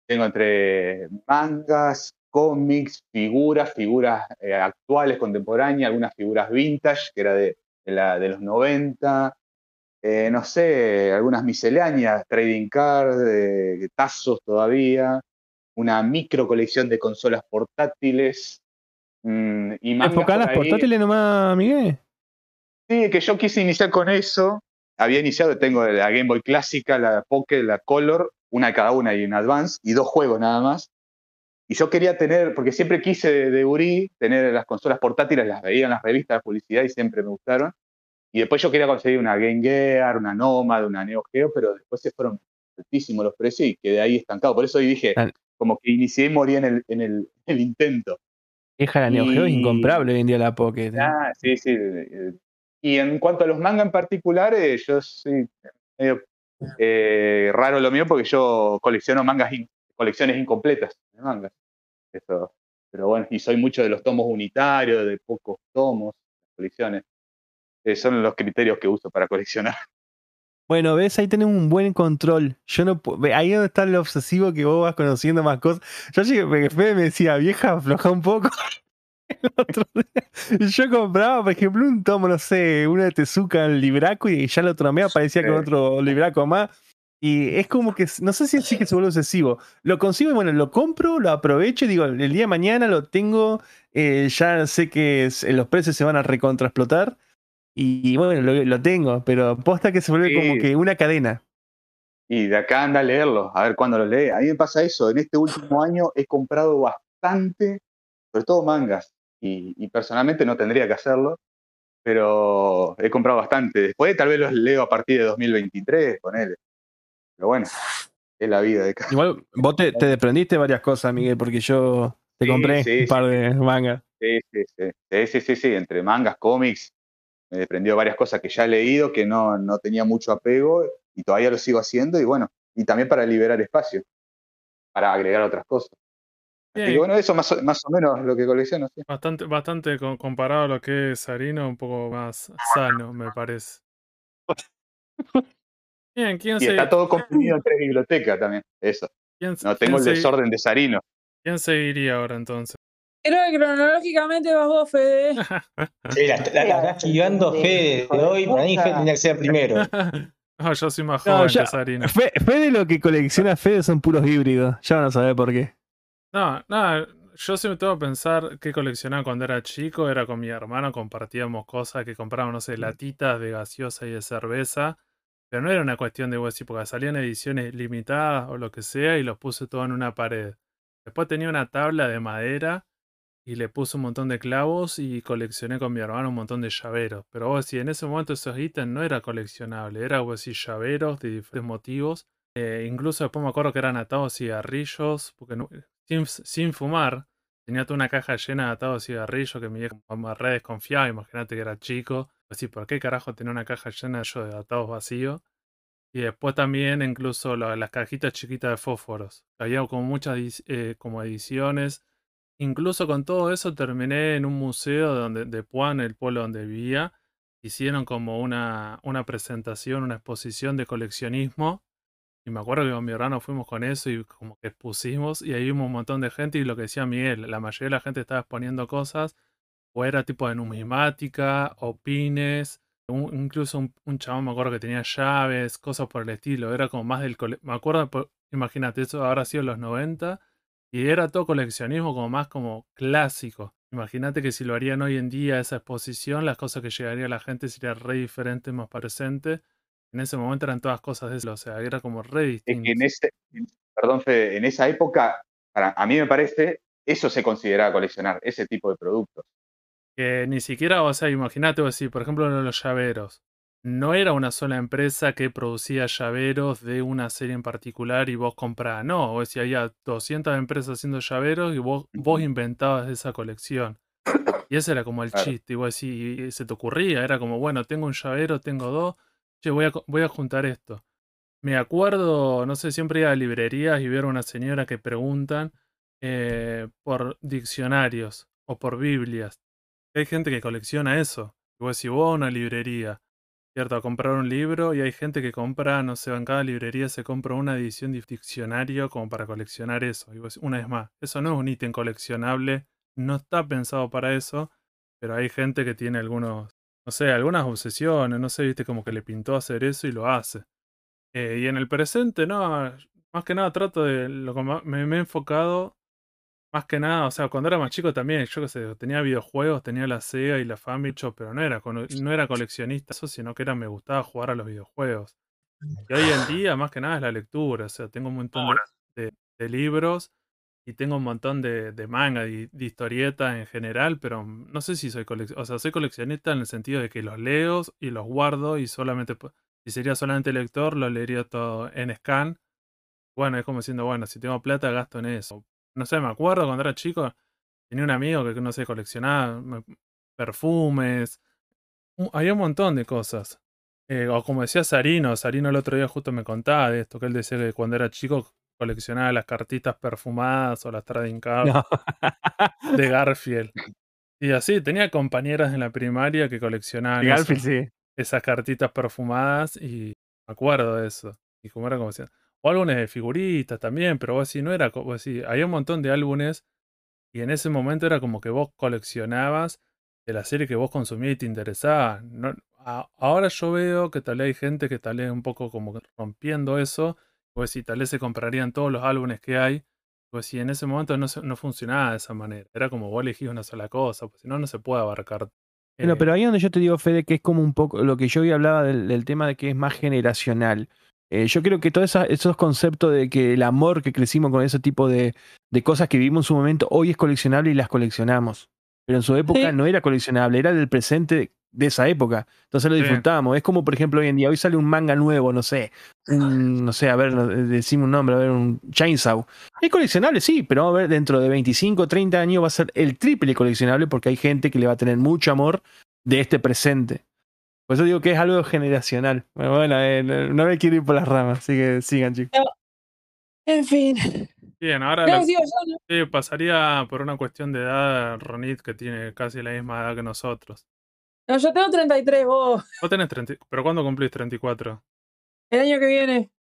[0.07, 7.57] Tengo entre mangas, cómics, figuras, figuras eh, actuales, contemporáneas, algunas figuras vintage, que era de,
[7.85, 9.37] la, de los 90,
[10.31, 15.21] no sé, algunas misceláneas, trading cards, tazos todavía,
[15.77, 18.63] una micro colección de consolas portátiles,
[19.23, 21.99] Mm, y las portátiles nomás, Miguel?
[22.89, 24.61] Sí, que yo quise iniciar con eso.
[24.99, 29.15] Había iniciado, tengo la Game Boy clásica, la Pocket, la Color, una de cada una
[29.15, 30.91] y un Advance, y dos juegos nada más.
[31.71, 35.85] Y yo quería tener, porque siempre quise de, Uri, tener las consolas portátiles, las veía
[35.85, 37.71] en las revistas de publicidad y siempre me gustaron.
[38.33, 42.01] Y después yo quería conseguir una Game Gear, una Nomad, una Neo Geo, pero después
[42.01, 42.41] se fueron
[42.77, 44.53] altísimos los precios y quedé ahí estancado.
[44.53, 45.15] Por eso dije,
[45.57, 47.29] como que inicié y morí en el, en el
[47.61, 48.19] intento.
[48.77, 50.93] Deja la Neo Geo es incomparable hoy en día la Pocket.
[50.93, 50.99] ¿eh?
[51.01, 51.77] Ah, sí, sí.
[52.83, 55.49] Y en cuanto a los mangas en particular, eh, yo soy
[55.97, 56.21] medio
[56.79, 59.53] eh, raro lo mío porque yo colecciono mangas,
[59.95, 61.53] colecciones incompletas de mangas.
[62.13, 62.53] Eso.
[62.91, 66.15] Pero bueno, y soy mucho de los tomos unitarios, de pocos tomos,
[66.57, 67.05] colecciones.
[67.95, 69.75] son los criterios que uso para coleccionar.
[70.69, 72.57] Bueno, ves, ahí tenemos un buen control.
[72.69, 73.03] Yo no
[73.35, 75.83] ahí donde está el obsesivo que vos vas conociendo más cosas.
[76.13, 78.51] Yo llegué, me decía, vieja, afloja un poco.
[80.61, 84.63] yo compraba, por ejemplo, un tomo, no sé, una de Tezuka en libraco y ya
[84.63, 86.71] el otro me aparecía con otro libraco más.
[87.23, 89.59] Y es como que, no sé si sí que se vuelve obsesivo.
[89.83, 93.05] Lo consigo y bueno, lo compro, lo aprovecho y digo, el día de mañana lo
[93.05, 93.61] tengo,
[93.93, 97.19] eh, ya sé que los precios se van a recontraexplotar
[97.75, 101.43] y bueno, lo, tengo, pero posta que se vuelve como que una cadena.
[102.29, 104.31] Y de acá anda a leerlo, a ver cuándo lo lee.
[104.31, 107.81] A mí me pasa eso, en este último año he comprado bastante,
[108.33, 111.39] sobre todo mangas, y, personalmente no tendría que hacerlo,
[112.03, 113.81] pero he comprado bastante.
[113.81, 116.57] Después tal vez los leo a partir de 2023, con él.
[117.41, 117.67] Pero bueno,
[118.39, 122.15] es la vida de cada Igual vos te, te desprendiste varias cosas, Miguel, porque yo
[122.37, 124.03] te compré un par de mangas.
[124.21, 126.93] Sí, sí, sí, sí, sí, sí, entre mangas, cómics,
[127.51, 130.85] me desprendió varias cosas que ya he leído, que no, no tenía mucho apego
[131.15, 134.03] y todavía lo sigo haciendo y bueno, y también para liberar espacio,
[134.93, 135.99] para agregar otras cosas.
[136.75, 138.87] Y bueno, eso más, más o menos lo que colecciono.
[139.09, 143.81] Bastante, bastante comparado a lo que es Sarino, un poco más sano, me parece.
[146.15, 149.09] Bien, ¿quién y está todo comprimido en tres bibliotecas también, eso.
[149.41, 151.01] no tengo el desorden de Sarino.
[151.43, 152.77] ¿Quién seguiría ahora entonces?
[153.23, 155.35] Creo que cronológicamente vas vos, Fede.
[156.11, 158.47] Sí, la, estás esquivando Fede de hoy.
[158.47, 159.77] Para mí Fede tenía que ser primero.
[160.61, 162.07] No, yo soy más joven que Sarina.
[162.07, 164.77] Fede lo que colecciona Fede son puros híbridos.
[164.83, 165.75] Ya van a saber por qué.
[166.35, 170.11] No, no, yo siempre tengo que pensar que coleccionaba cuando era chico.
[170.11, 174.21] Era con mi hermano, compartíamos cosas que comprábamos, no sé, latitas de gaseosa y de
[174.21, 174.99] cerveza.
[175.51, 179.19] Pero no era una cuestión de decir, porque salían ediciones limitadas o lo que sea
[179.19, 180.55] y los puse todo en una pared.
[181.05, 182.87] Después tenía una tabla de madera
[183.45, 186.71] y le puse un montón de clavos y coleccioné con mi hermano un montón de
[186.71, 187.25] llaveros.
[187.31, 191.31] Pero vos si en ese momento esos ítems no era coleccionable, era decir llaveros de
[191.31, 192.29] diferentes motivos.
[192.55, 195.57] Eh, incluso después me acuerdo que eran atados cigarrillos, porque
[196.27, 197.27] sin, fumar,
[197.67, 201.57] tenía toda una caja llena de atados cigarrillos que me vieja me re desconfiaba, imagínate
[201.57, 202.31] que era chico.
[202.51, 205.43] Así, ¿por qué carajo tenía una caja llena yo de atados vacíos?
[206.13, 209.45] Y después también incluso las cajitas chiquitas de fósforos.
[209.59, 212.05] Había como muchas eh, como ediciones
[212.61, 217.15] Incluso con todo eso terminé en un museo donde, de Puan, el pueblo donde vivía.
[217.63, 221.83] Hicieron como una, una presentación, una exposición de coleccionismo.
[222.45, 225.55] Y me acuerdo que con mi hermano fuimos con eso y como que expusimos y
[225.55, 228.01] ahí vimos un montón de gente y lo que decía Miguel, la mayoría de la
[228.01, 229.37] gente estaba exponiendo cosas
[229.93, 235.03] o era tipo de numismática o pines, incluso un, un, chabón me acuerdo que tenía
[235.03, 237.37] llaves, cosas por el estilo, era como más del...
[237.63, 240.41] Me acuerdo, imagínate, eso ahora ha sido en los 90
[240.93, 243.75] y era todo coleccionismo como más como clásico.
[243.93, 247.29] Imagínate que si lo harían hoy en día esa exposición, las cosas que llegaría a
[247.29, 249.61] la gente serían re diferentes, más presentes.
[250.13, 252.91] En ese momento eran todas cosas de eso, o sea, era como re distinto.
[252.91, 253.31] En ese,
[253.95, 258.67] perdón, Fede, en esa época, para, a mí me parece, eso se consideraba coleccionar, ese
[258.67, 259.45] tipo de productos.
[260.21, 263.43] Que ni siquiera, o sea, imagínate, o por ejemplo, los llaveros.
[263.83, 268.55] No era una sola empresa que producía llaveros de una serie en particular y vos
[268.55, 269.03] comprabas.
[269.03, 273.99] No, o sea, había 200 empresas haciendo llaveros y vos, vos inventabas esa colección.
[274.69, 275.75] Y ese era como el chiste.
[275.75, 279.15] Vos decís, se te ocurría, era como, bueno, tengo un llavero, tengo dos,
[279.63, 281.03] che, voy a, voy a juntar esto.
[281.63, 285.73] Me acuerdo, no sé, siempre iba a librerías y ver a una señora que preguntan
[286.21, 289.63] eh, por diccionarios o por Biblias.
[290.15, 291.55] Hay gente que colecciona eso.
[291.79, 293.23] Vos decís, vos a una librería,
[293.75, 293.95] ¿cierto?
[293.97, 297.23] A comprar un libro y hay gente que compra, no sé, en cada librería se
[297.23, 300.33] compra una edición de diccionario como para coleccionar eso.
[300.61, 302.87] Una vez más, eso no es un ítem coleccionable,
[303.17, 304.71] no está pensado para eso,
[305.21, 306.71] pero hay gente que tiene algunos,
[307.07, 310.27] no sé, algunas obsesiones, no sé, viste, como que le pintó hacer eso y lo
[310.27, 310.65] hace.
[311.35, 312.93] Eh, y en el presente, no,
[313.33, 314.55] más que nada trato de, lo
[314.85, 315.97] me, me, he enfocado,
[316.73, 319.83] más que nada, o sea, cuando era más chico también, yo qué sé, tenía videojuegos,
[319.83, 321.83] tenía la Sega y la Famicom, pero no era,
[322.21, 325.37] no era coleccionista eso, sino que era, me gustaba jugar a los videojuegos.
[326.09, 328.77] Y hoy en día, más que nada, es la lectura, o sea, tengo un montón
[329.17, 330.31] de, de, libros
[330.87, 334.95] y tengo un montón de, de manga y de, historietas en general, pero no sé
[334.97, 338.11] si soy coleccionista, o sea, soy coleccionista en el sentido de que los leo y
[338.11, 339.37] los guardo y solamente
[339.85, 342.59] si sería solamente lector, lo leería todo en scan.
[343.37, 345.65] Bueno, es como diciendo, bueno, si tengo plata, gasto en eso.
[346.01, 347.33] No sé, me acuerdo cuando era chico,
[347.89, 349.63] tenía un amigo que, no sé, coleccionaba
[350.37, 351.41] perfumes.
[352.33, 353.61] Había un montón de cosas.
[354.09, 357.27] Eh, o como decía Sarino, Sarino el otro día justo me contaba de esto, que
[357.27, 361.73] él decía que cuando era chico coleccionaba las cartitas perfumadas o las trading cards
[362.97, 363.71] de Garfield.
[364.41, 367.25] Y así, tenía compañeras en la primaria que coleccionaban.
[367.25, 367.91] Garfield, sí
[368.21, 371.39] esas cartitas perfumadas y me acuerdo de eso.
[371.63, 372.13] Y como era como
[372.63, 375.43] O álbumes de figuritas también, pero vos sí, no era como así.
[375.43, 376.65] Había un montón de álbumes
[377.33, 379.81] y en ese momento era como que vos coleccionabas
[380.27, 382.21] de la serie que vos consumías y te interesaba.
[382.23, 382.55] No,
[383.17, 386.79] ahora yo veo que tal vez hay gente que tal vez un poco como rompiendo
[386.79, 387.17] eso.
[387.55, 389.85] Pues si tal vez se comprarían todos los álbumes que hay.
[390.31, 392.69] Pues si en ese momento no, no funcionaba de esa manera.
[392.75, 394.29] Era como vos elegís una sola cosa.
[394.29, 395.51] Pues si no, no se puede abarcar
[396.01, 398.29] bueno, pero ahí donde yo te digo, Fede, que es como un poco lo que
[398.29, 400.89] yo hoy hablaba del, tema de que es más generacional.
[401.31, 404.81] Eh, yo creo que todos esos conceptos de que el amor que crecimos con ese
[404.81, 405.35] tipo de,
[405.71, 408.69] de, cosas que vivimos en su momento, hoy es coleccionable y las coleccionamos.
[409.07, 412.47] Pero en su época no era coleccionable, era del presente de esa época.
[412.65, 413.57] Entonces lo disfrutábamos.
[413.57, 415.93] Es como, por ejemplo, hoy en día, hoy sale un manga nuevo, no sé,
[416.27, 417.35] no sé, a ver,
[417.67, 419.47] decimos un nombre, a ver, un Chainsaw.
[419.81, 422.91] Es coleccionable, sí, pero vamos a ver, dentro de 25, 30 años va a ser
[422.95, 425.83] el triple coleccionable porque hay gente que le va a tener mucho amor
[426.25, 427.25] de este presente.
[427.91, 429.47] Por eso digo que es algo generacional.
[429.53, 432.61] Bueno, eh, no me quiero ir por las ramas, así que sigan, chicos.
[433.67, 434.17] En fin.
[434.79, 435.27] Bien, ahora
[436.31, 440.87] pasaría por una cuestión de edad Ronit, que tiene casi la misma edad que nosotros.
[441.49, 442.85] No, yo tengo 33, vos.
[443.01, 443.55] Vos tenés 30.
[443.69, 445.03] ¿Pero cuándo cumplís 34?
[445.71, 446.53] El año que viene.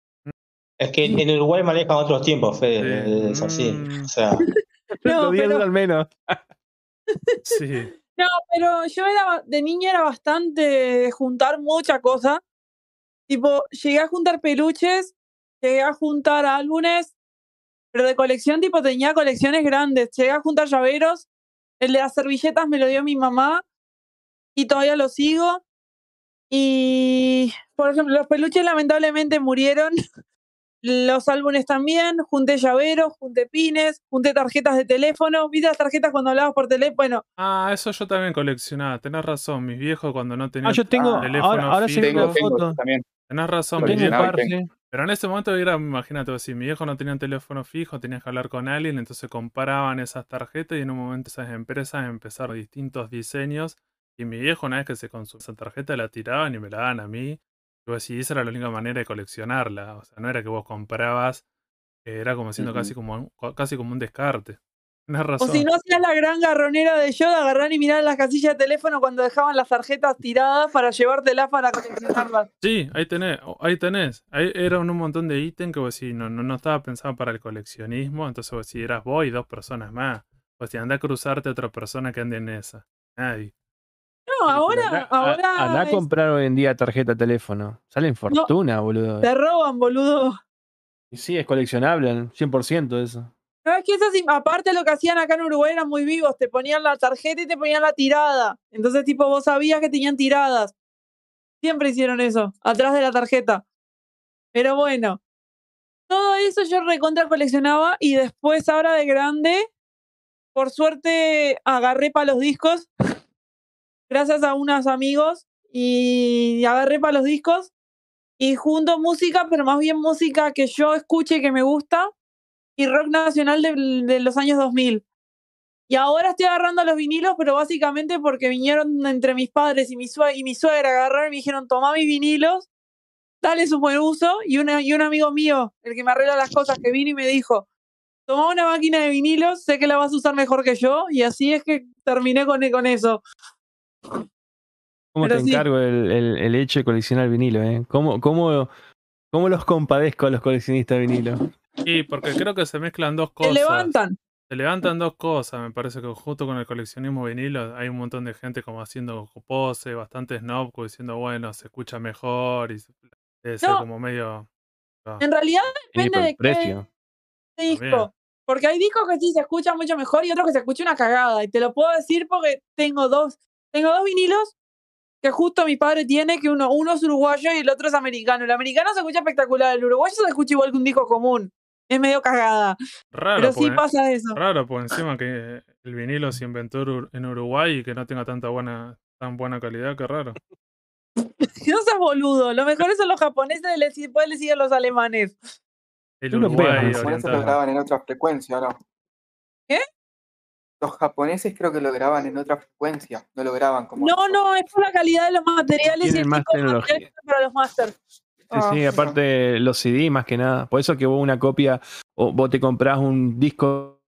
[0.80, 3.30] Es que en Uruguay manejan otros tiempos, Fede.
[3.30, 3.70] Es así.
[3.70, 4.04] Mm.
[4.04, 4.32] O sea.
[5.04, 5.62] no, pero...
[5.62, 6.08] al menos.
[7.44, 7.88] sí.
[8.20, 12.42] No, pero yo era, de niña era bastante juntar mucha cosa.
[13.28, 15.14] Tipo, llegué a juntar peluches,
[15.62, 17.16] llegué a juntar álbumes,
[17.92, 20.10] pero de colección, tipo, tenía colecciones grandes.
[20.16, 21.28] Llegué a juntar llaveros.
[21.80, 23.64] El de las servilletas me lo dio mi mamá
[24.56, 25.64] y todavía lo sigo.
[26.50, 29.92] Y, por ejemplo, los peluches lamentablemente murieron.
[30.82, 35.48] Los álbumes también, junté llaveros, junté pines, junté tarjetas de teléfono.
[35.50, 37.24] ¿Viste las tarjetas cuando hablabas por teléfono?
[37.36, 38.98] Ah, eso yo también coleccionaba.
[38.98, 42.74] Tenés razón, mis viejos cuando no tenían ah, yo tengo, teléfono ahora, sí tengo, foto.
[42.74, 43.02] También.
[43.28, 48.00] Tenés razón, Pero en ese momento era, imagínate, si mi viejo no tenía teléfono fijo,
[48.00, 52.08] tenías que hablar con alguien, entonces comparaban esas tarjetas y en un momento esas empresas
[52.08, 53.76] empezaron distintos diseños
[54.16, 56.78] y mi viejo, una vez que se consumió esa tarjeta, la tiraban y me la
[56.78, 57.40] daban a mí.
[57.94, 59.96] Decía, esa era la única manera de coleccionarla.
[59.96, 61.46] O sea, no era que vos comprabas,
[62.04, 64.58] era como siendo casi, como un, casi como un descarte.
[65.40, 68.56] O si no hacías la gran garronera de yo de agarrar y mirar las casillas
[68.56, 72.50] de teléfono cuando dejaban las tarjetas tiradas para llevártelas para coleccionarlas.
[72.62, 74.24] Sí, ahí tenés, ahí tenés.
[74.30, 77.40] Ahí era un montón de ítems que vos si no, no, estaba pensado para el
[77.40, 80.22] coleccionismo, entonces vos si eras vos y dos personas más.
[80.58, 82.86] O si anda a cruzarte a otra persona que ande en esa.
[83.16, 83.54] Nadie.
[84.26, 85.08] No, ahora.
[85.10, 87.80] ahora anda a comprar hoy en día tarjeta teléfono.
[87.88, 89.20] Salen fortuna, boludo.
[89.20, 90.38] Te roban, boludo.
[91.10, 93.32] Y sí, es coleccionable, 100% eso.
[93.64, 96.48] No, es que eso aparte lo que hacían acá en Uruguay eran muy vivos, te
[96.48, 98.58] ponían la tarjeta y te ponían la tirada.
[98.70, 100.74] Entonces, tipo, vos sabías que tenían tiradas.
[101.60, 103.66] Siempre hicieron eso, atrás de la tarjeta.
[104.52, 105.20] Pero bueno,
[106.08, 109.66] todo eso yo recontra coleccionaba y después, ahora de grande,
[110.52, 112.88] por suerte agarré para los discos
[114.10, 117.72] gracias a unos amigos y agarré para los discos
[118.36, 122.10] y junto música, pero más bien música que yo escuche que me gusta
[122.76, 125.04] y rock nacional de, los años 2000.
[125.88, 130.06] Y ahora estoy agarrando los vinilos, pero básicamente porque vinieron entre mis padres y mi,
[130.34, 132.68] y mi suegra a agarrar y me dijeron, toma mis vinilos,
[133.42, 134.38] dale su buen uso.
[134.46, 137.14] Y, una, y un amigo mío, el que me arregla las cosas, que vino y
[137.14, 137.68] me dijo,
[138.24, 141.06] toma una máquina de vinilos, sé que la vas a usar mejor que yo.
[141.10, 143.22] Y así es que terminé con, con eso.
[145.12, 147.62] ¿Cómo te encargo el, el, hecho de coleccionar vinilo?
[147.62, 147.84] Eh?
[147.88, 148.68] ¿Cómo, cómo,
[149.32, 151.36] ¿Cómo los compadezco a los coleccionistas de vinilo?
[151.84, 153.52] Sí, porque creo que se mezclan dos cosas.
[153.52, 154.18] Se levantan.
[154.48, 158.24] Se levantan dos cosas, me parece que justo con el coleccionismo vinilo hay un montón
[158.24, 162.82] de gente como haciendo pose, bastante snob, diciendo, bueno, se escucha mejor y
[163.44, 164.48] es como medio...
[165.20, 165.62] En realidad
[165.94, 166.88] depende de precio.
[167.56, 168.12] qué disco.
[168.44, 170.96] Porque hay discos que sí se escuchan mucho mejor y otros que se escucha una
[170.96, 171.44] cagada.
[171.44, 173.38] Y te lo puedo decir porque tengo dos,
[173.72, 174.56] tengo dos vinilos
[175.22, 178.44] que justo mi padre tiene, que uno, uno es uruguayo y el otro es americano.
[178.44, 181.52] El americano se escucha espectacular, el uruguayo se escucha igual que un disco común.
[181.88, 182.76] Es medio cagada.
[183.10, 183.40] Raro.
[183.40, 184.34] Pero sí pues, pasa eso.
[184.34, 188.48] Raro, pues encima que el vinilo se inventó en Uruguay y que no tenga tanta
[188.48, 190.32] buena, tan buena calidad, qué raro.
[191.16, 192.52] no seas boludo.
[192.52, 193.62] Lo mejor son los japoneses,
[193.96, 195.36] después le siguen los alemanes.
[196.20, 196.86] El Uruguay.
[196.86, 198.78] Los japoneses lo graban en otra frecuencia, ¿no?
[199.68, 199.80] ¿Qué?
[200.80, 204.06] Los japoneses creo que lo graban en otra frecuencia, no lo graban como.
[204.06, 207.12] No, no, es por la calidad de los materiales y el más tecnología.
[207.24, 208.00] para los masters.
[208.08, 210.66] Sí, sí, ah, aparte los CD más que nada.
[210.66, 211.80] Por eso que vos una copia,
[212.16, 214.02] o vos te comprás un disco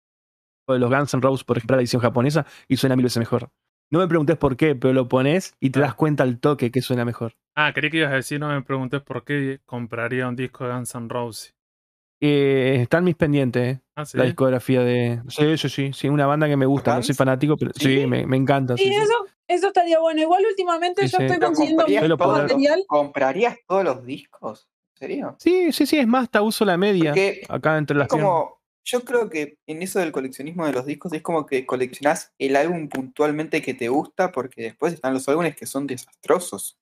[0.66, 3.51] de los Guns N' Roses, por ejemplo, la edición japonesa, y suena mil veces mejor.
[3.91, 5.83] No me preguntes por qué, pero lo pones y te ah.
[5.83, 7.35] das cuenta al toque que suena mejor.
[7.55, 10.73] Ah, quería que ibas a decir, no me preguntes por qué compraría un disco de
[10.73, 11.55] Guns N' Roses.
[12.25, 15.20] Eh, están mis pendientes, eh, ah, la discografía de.
[15.27, 18.25] Sí, sí, sí, sí, una banda que me gusta, no soy fanático, pero sí, me,
[18.25, 18.77] me, encanta.
[18.77, 20.20] Sí, eso, eso estaría bueno.
[20.20, 22.85] Igual últimamente yo estoy consiguiendo material.
[22.87, 24.68] ¿Comprarías todos los discos?
[24.95, 25.37] ¿En serio?
[25.41, 27.12] Sí, sí, sí, es más, hasta uso la media
[27.49, 31.22] acá entre las como, yo creo que en eso del coleccionismo de los discos es
[31.22, 35.66] como que coleccionás el álbum puntualmente que te gusta, porque después están los álbumes que
[35.66, 36.76] son desastrosos.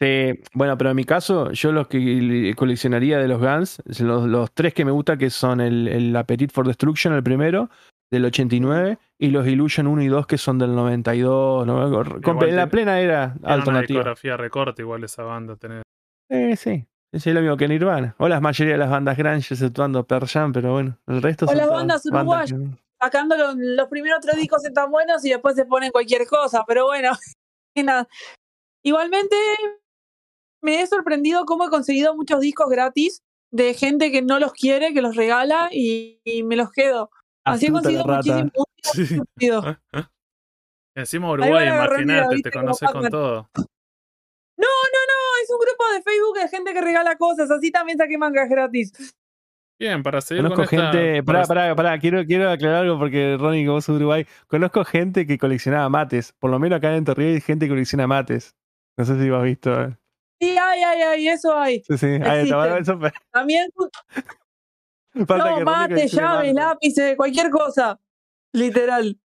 [0.54, 4.84] bueno, pero en mi caso, yo los que coleccionaría de los Guns, los, tres que
[4.84, 7.68] me gusta, que son el, el Appetite for Destruction, el primero,
[8.10, 11.66] del 89, y los Illusion 1 y 2, que son del 92.
[11.66, 13.70] en la plena era alternativa.
[13.70, 15.56] Una discografía recorte, igual esa banda.
[15.56, 15.82] Tener.
[16.28, 16.86] Eh, sí.
[17.12, 18.14] Es lo mismo que Nirvana.
[18.18, 21.54] O la mayoría de las bandas grandes exceptuando Pearl Jam, pero bueno, el resto o
[21.54, 22.58] las bandas uruguayas.
[23.00, 27.10] Sacando los, primeros tres discos están buenos y después se ponen cualquier cosa, pero bueno,
[27.74, 28.06] nada.
[28.84, 29.36] Igualmente,
[30.62, 34.94] me he sorprendido cómo he conseguido muchos discos gratis de gente que no los quiere,
[34.94, 37.10] que los regala y, me los quedo.
[37.44, 38.52] Así he conseguido muchísimos
[38.92, 39.18] sí.
[40.94, 43.50] Encima Uruguay, imagínate, te conoces con todo.
[45.42, 49.14] Es un grupo de Facebook de gente que regala cosas, así también saqué mangas gratis.
[49.78, 53.70] Bien, para seguir Conozco gente, pará, pará, pará, quiero, quiero aclarar algo porque Ronnie, que
[53.70, 57.40] vos sos Uruguay, conozco gente que coleccionaba mates, por lo menos acá en Torreón hay
[57.40, 58.54] gente que colecciona mates.
[58.98, 59.72] No sé si lo has visto.
[59.80, 59.96] Eh.
[60.38, 61.82] Sí, hay, hay, hay, eso hay.
[61.84, 62.98] Sí, sí, está, eso
[63.30, 63.70] También.
[65.14, 67.98] no, mates, llaves, lápices, cualquier cosa.
[68.52, 69.18] Literal.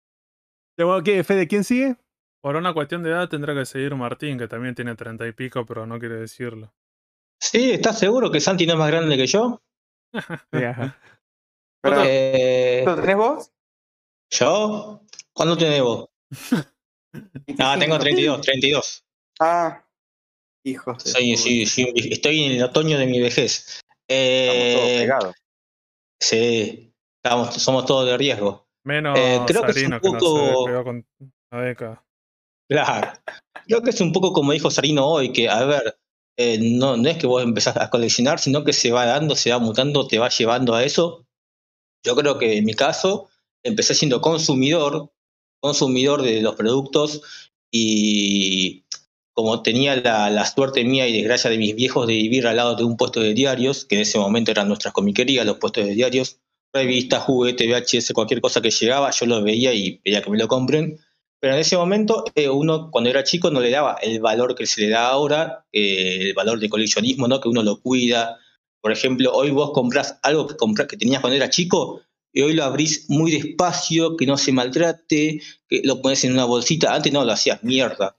[1.04, 1.96] ¿Qué, Fede, quién sigue?
[2.42, 5.64] Por una cuestión de edad tendrá que seguir Martín, que también tiene treinta y pico,
[5.64, 6.74] pero no quiere decirlo.
[7.40, 9.62] Sí, ¿estás seguro que Santi no es más grande que yo?
[11.84, 13.52] Eh, ¿Lo tenés vos?
[14.30, 15.00] ¿Yo?
[15.32, 16.10] ¿Cuándo tenés vos?
[17.58, 19.04] ah, tengo 32, 32.
[19.40, 19.84] Ah,
[20.64, 20.96] hijo.
[21.00, 23.80] Sí, sí, sí, estoy en el otoño de mi vejez.
[24.06, 25.34] Eh, estamos todos pegados.
[26.20, 28.68] Sí, estamos, somos todos de riesgo.
[28.84, 30.68] Menos eh, creo que, es un poco...
[30.70, 31.06] no se con
[31.50, 32.04] la década.
[32.72, 33.12] Claro.
[33.66, 35.98] Creo que es un poco como dijo Sarino hoy, que, a ver,
[36.38, 39.50] eh, no, no es que vos empezás a coleccionar, sino que se va dando, se
[39.50, 41.26] va mutando, te va llevando a eso.
[42.02, 43.28] Yo creo que en mi caso
[43.62, 45.12] empecé siendo consumidor,
[45.60, 47.20] consumidor de los productos
[47.70, 48.84] y
[49.34, 52.74] como tenía la, la, suerte mía y desgracia de mis viejos de vivir al lado
[52.74, 55.94] de un puesto de diarios, que en ese momento eran nuestras comiquerías, los puestos de
[55.94, 56.38] diarios,
[56.72, 60.48] revistas, juguetes, VHS, cualquier cosa que llegaba, yo lo veía y pedía que me lo
[60.48, 60.98] compren.
[61.42, 64.64] Pero en ese momento eh, uno cuando era chico no le daba el valor que
[64.64, 67.40] se le da ahora, eh, el valor de coleccionismo, ¿no?
[67.40, 68.38] que uno lo cuida.
[68.80, 70.54] Por ejemplo, hoy vos compras algo que,
[70.86, 72.00] que tenías cuando era chico
[72.32, 76.44] y hoy lo abrís muy despacio, que no se maltrate, que lo pones en una
[76.44, 76.94] bolsita.
[76.94, 78.16] Antes no, lo hacías mierda.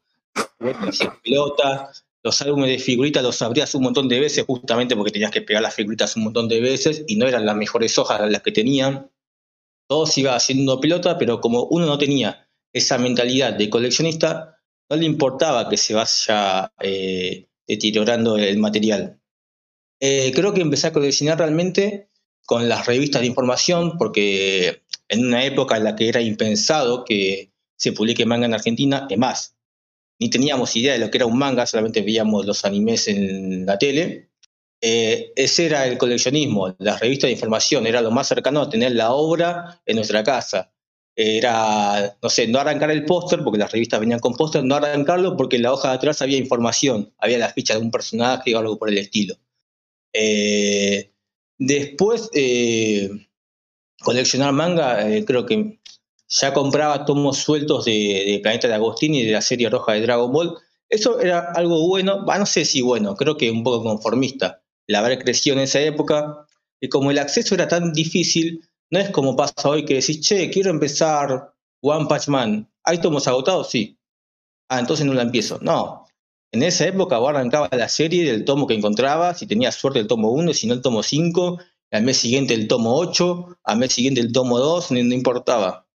[0.60, 1.94] hacías pelota,
[2.24, 5.64] los álbumes de figuritas los abrías un montón de veces justamente porque tenías que pegar
[5.64, 9.10] las figuritas un montón de veces y no eran las mejores hojas las que tenían.
[9.88, 12.43] Todo se iba haciendo pelota, pero como uno no tenía
[12.74, 14.60] esa mentalidad de coleccionista,
[14.90, 19.20] no le importaba que se vaya eh, deteriorando el material.
[20.00, 22.10] Eh, creo que empecé a coleccionar realmente
[22.46, 27.54] con las revistas de información, porque en una época en la que era impensado que
[27.78, 29.56] se publique manga en Argentina, es más,
[30.20, 33.78] ni teníamos idea de lo que era un manga, solamente veíamos los animes en la
[33.78, 34.30] tele.
[34.82, 38.92] Eh, ese era el coleccionismo, las revistas de información, era lo más cercano a tener
[38.92, 40.73] la obra en nuestra casa.
[41.16, 45.38] Era, no sé, no arrancar el póster, porque las revistas venían con póster, no arrancarlo
[45.38, 48.60] porque en la hoja de atrás había información, había la ficha de un personaje o
[48.60, 49.36] algo por el estilo.
[50.12, 51.12] Eh,
[51.60, 53.10] después, eh,
[54.02, 55.80] coleccionar manga, creo que
[56.34, 60.32] ya compraba tomos sueltos de, Planeta de Agostini y de la serie roja de Dragon
[60.32, 60.58] Ball.
[60.90, 65.20] Eso era algo bueno, no sé si bueno, creo que un poco conformista, el haber
[65.20, 66.46] crecido en esa época.
[66.82, 68.62] Y como el acceso era tan difícil,
[68.94, 72.72] no es como pasa hoy que decís, che, quiero empezar One Punch Man.
[72.84, 73.72] ¿Hay tomos agotados?
[73.72, 73.98] Sí.
[74.70, 75.58] Ah, entonces no la empiezo.
[75.64, 76.06] No.
[76.52, 80.06] En esa época vos arrancaba la serie del tomo que encontrabas, si tenías suerte el
[80.06, 81.58] tomo 1, si no el tomo 5,
[81.90, 85.88] al mes siguiente el tomo 8, al mes siguiente el tomo 2, no importaba.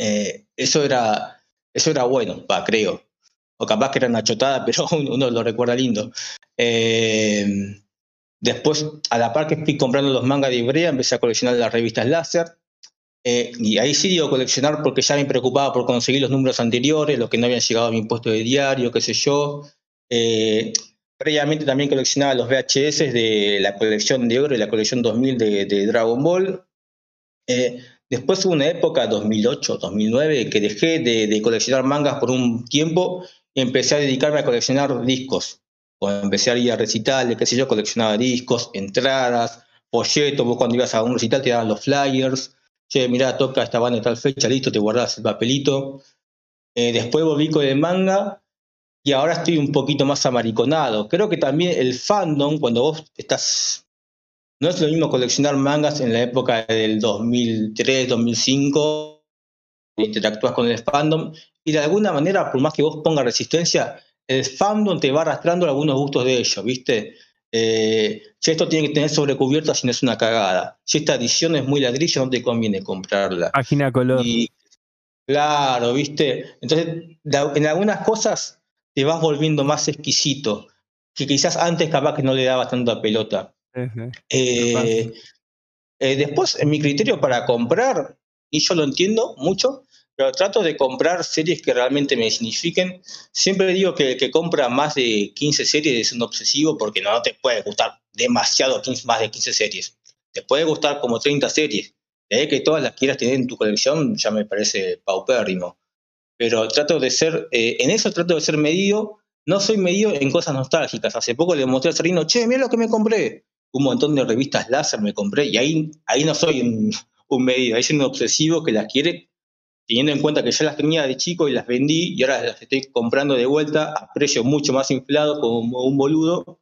[0.00, 1.40] Eh, eso, era,
[1.72, 3.00] eso era bueno, va, creo.
[3.58, 6.10] O capaz que era una chotada, pero uno lo recuerda lindo.
[6.56, 7.46] Eh,
[8.44, 11.72] después, a la par que estoy comprando los mangas de Ibrea, empecé a coleccionar las
[11.72, 12.46] revistas láser.
[13.26, 17.18] Eh, y ahí sí digo coleccionar porque ya me preocupaba por conseguir los números anteriores,
[17.18, 19.62] los que no habían llegado a mi impuesto de diario, qué sé yo.
[21.18, 25.64] previamente también coleccionaba los VHS de la colección de oro y la colección 2000 de,
[25.64, 26.64] de Dragon Ball.
[28.14, 33.60] Después hubo una época, 2008, 2009, que dejé de, coleccionar mangas por un tiempo y
[33.60, 35.63] empecé a dedicarme a coleccionar discos.
[36.04, 40.44] Cuando empecé a ir a recitales, qué sé yo, coleccionaba discos, entradas, folletos.
[40.44, 42.54] Vos cuando ibas a un recital te daban los flyers.
[42.90, 46.02] Che, mirá, toca esta banda tal fecha, listo, te guardás el papelito.
[46.74, 48.42] Eh, después volví con el manga
[49.02, 51.08] y ahora estoy un poquito más amariconado.
[51.08, 53.86] Creo que también el fandom, cuando vos estás
[54.60, 59.24] no es lo mismo coleccionar mangas en la época del 2003, 2005,
[59.96, 61.32] interactúas con el fandom,
[61.64, 65.66] y de alguna manera, por más que vos pongas resistencia, el fandom te va arrastrando
[65.66, 67.14] algunos gustos de ellos, ¿viste?
[67.52, 70.80] Eh, si esto tiene que tener sobrecubierta, si no es una cagada.
[70.84, 73.52] Si esta edición es muy ladrillo, no te conviene comprarla.
[73.52, 74.24] Página color.
[75.24, 76.56] claro, ¿viste?
[76.60, 78.60] Entonces, en algunas cosas
[78.92, 80.66] te vas volviendo más exquisito,
[81.14, 83.54] que quizás antes capaz que no le daba tanta pelota.
[84.28, 85.12] Eh,
[86.00, 88.16] eh, después, en mi criterio para comprar,
[88.50, 89.83] y yo lo entiendo mucho,
[90.16, 93.02] pero trato de comprar series que realmente me signifiquen.
[93.32, 97.20] Siempre digo que el que compra más de 15 series es un obsesivo porque no
[97.22, 99.98] te puede gustar demasiado más de 15 series.
[100.32, 101.94] Te puede gustar como 30 series.
[102.30, 105.78] De que todas las quieras tener en tu colección ya me parece paupérrimo.
[106.36, 109.18] Pero trato de ser, eh, en eso trato de ser medido.
[109.46, 111.14] No soy medido en cosas nostálgicas.
[111.14, 113.44] Hace poco le mostré a Serino, che, mira lo que me compré
[113.74, 116.92] un montón de revistas láser me compré y ahí, ahí no soy un,
[117.28, 119.30] un medido, ahí soy un obsesivo que las quiere
[119.86, 122.60] teniendo en cuenta que ya las tenía de chico y las vendí y ahora las
[122.60, 126.60] estoy comprando de vuelta a precio mucho más inflado como un boludo.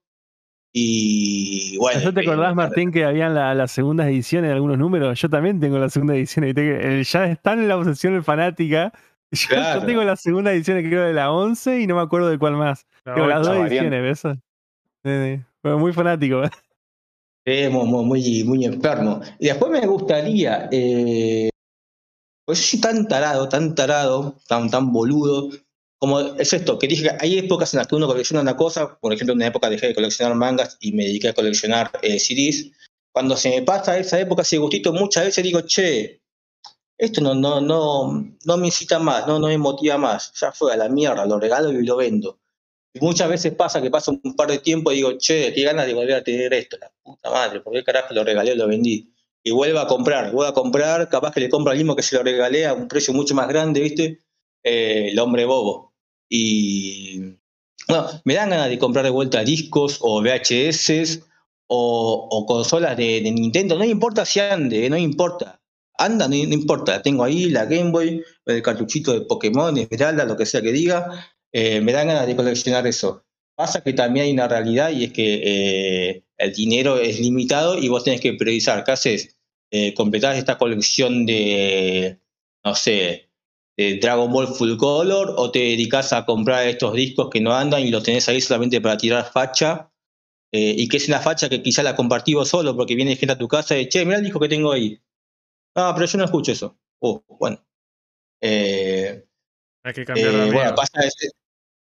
[0.75, 2.01] Y bueno.
[2.01, 5.21] ¿Yo te acordás, Martín, que habían las la segundas ediciones de algunos números?
[5.21, 6.47] Yo también tengo la segunda edición.
[7.05, 8.93] ya están en la obsesión obsesiones
[9.33, 12.57] Yo, tengo la segunda edición, creo, de la 11 y no me acuerdo de cuál
[12.57, 12.87] más.
[13.05, 14.25] tengo las dos ediciones,
[15.05, 15.39] ¿ves?
[15.63, 16.43] muy fanático.
[17.71, 19.21] muy, muy, enfermo.
[19.39, 21.51] Y después me gustaría, eh,
[22.45, 25.51] pues yo soy tan tarado, tan tarado, tan, tan boludo,
[26.03, 28.99] como es esto, que dije que hay épocas en las que uno colecciona una cosa,
[28.99, 32.19] por ejemplo, en una época dejé de coleccionar mangas y me dediqué a coleccionar eh,
[32.19, 32.73] CDs.
[33.13, 36.23] Cuando se me pasa esa época, ese gustito, muchas veces digo, che,
[36.99, 40.73] esto no, no, no, no me incita más, no, no me motiva más, ya fue
[40.73, 42.41] a la mierda, lo regalo y lo vendo.
[42.93, 45.87] Y muchas veces pasa que pasa un par de tiempo y digo, che, qué ganas
[45.87, 48.67] de volver a tener esto, la puta madre, ¿por qué carajo lo regalé o lo
[48.67, 49.09] vendí?
[49.45, 52.17] Y vuelvo a comprar, vuelvo a comprar, capaz que le compro al mismo que se
[52.17, 54.21] lo regalé a un precio mucho más grande, ¿viste?
[54.63, 55.95] Eh, el hombre bobo.
[56.29, 57.21] Y
[57.89, 61.21] bueno, me dan ganas de comprar de vuelta discos o VHS
[61.75, 65.61] o, consolas de, Nintendo, no importa si ande, no importa.
[65.99, 70.47] Anda, no, importa, tengo ahí la Game Boy, el cartuchito de Pokémon, Esmeralda, lo que
[70.47, 73.25] sea que diga, eh, me dan ganas de coleccionar eso.
[73.55, 77.89] Pasa que también hay una realidad y es que eh, el dinero es limitado y
[77.89, 78.85] vos tenés que priorizar.
[78.85, 79.37] ¿Qué haces?
[79.71, 82.21] Eh, completar esta colección de,
[82.65, 83.31] no sé,
[83.77, 87.83] de Dragon Ball Full Color o te dedicas a comprar estos discos que no andan
[87.83, 89.91] y los tenés ahí solamente para tirar facha
[90.55, 93.39] y que es una facha que quizá la compartí vos solo porque viene gente a
[93.39, 95.01] tu casa y, che, mira el disco que tengo ahí.
[95.75, 96.79] Ah, pero yo no escucho eso.
[96.99, 97.65] Oh, bueno.
[98.43, 101.01] Hay que cambiar la bueno, pasa,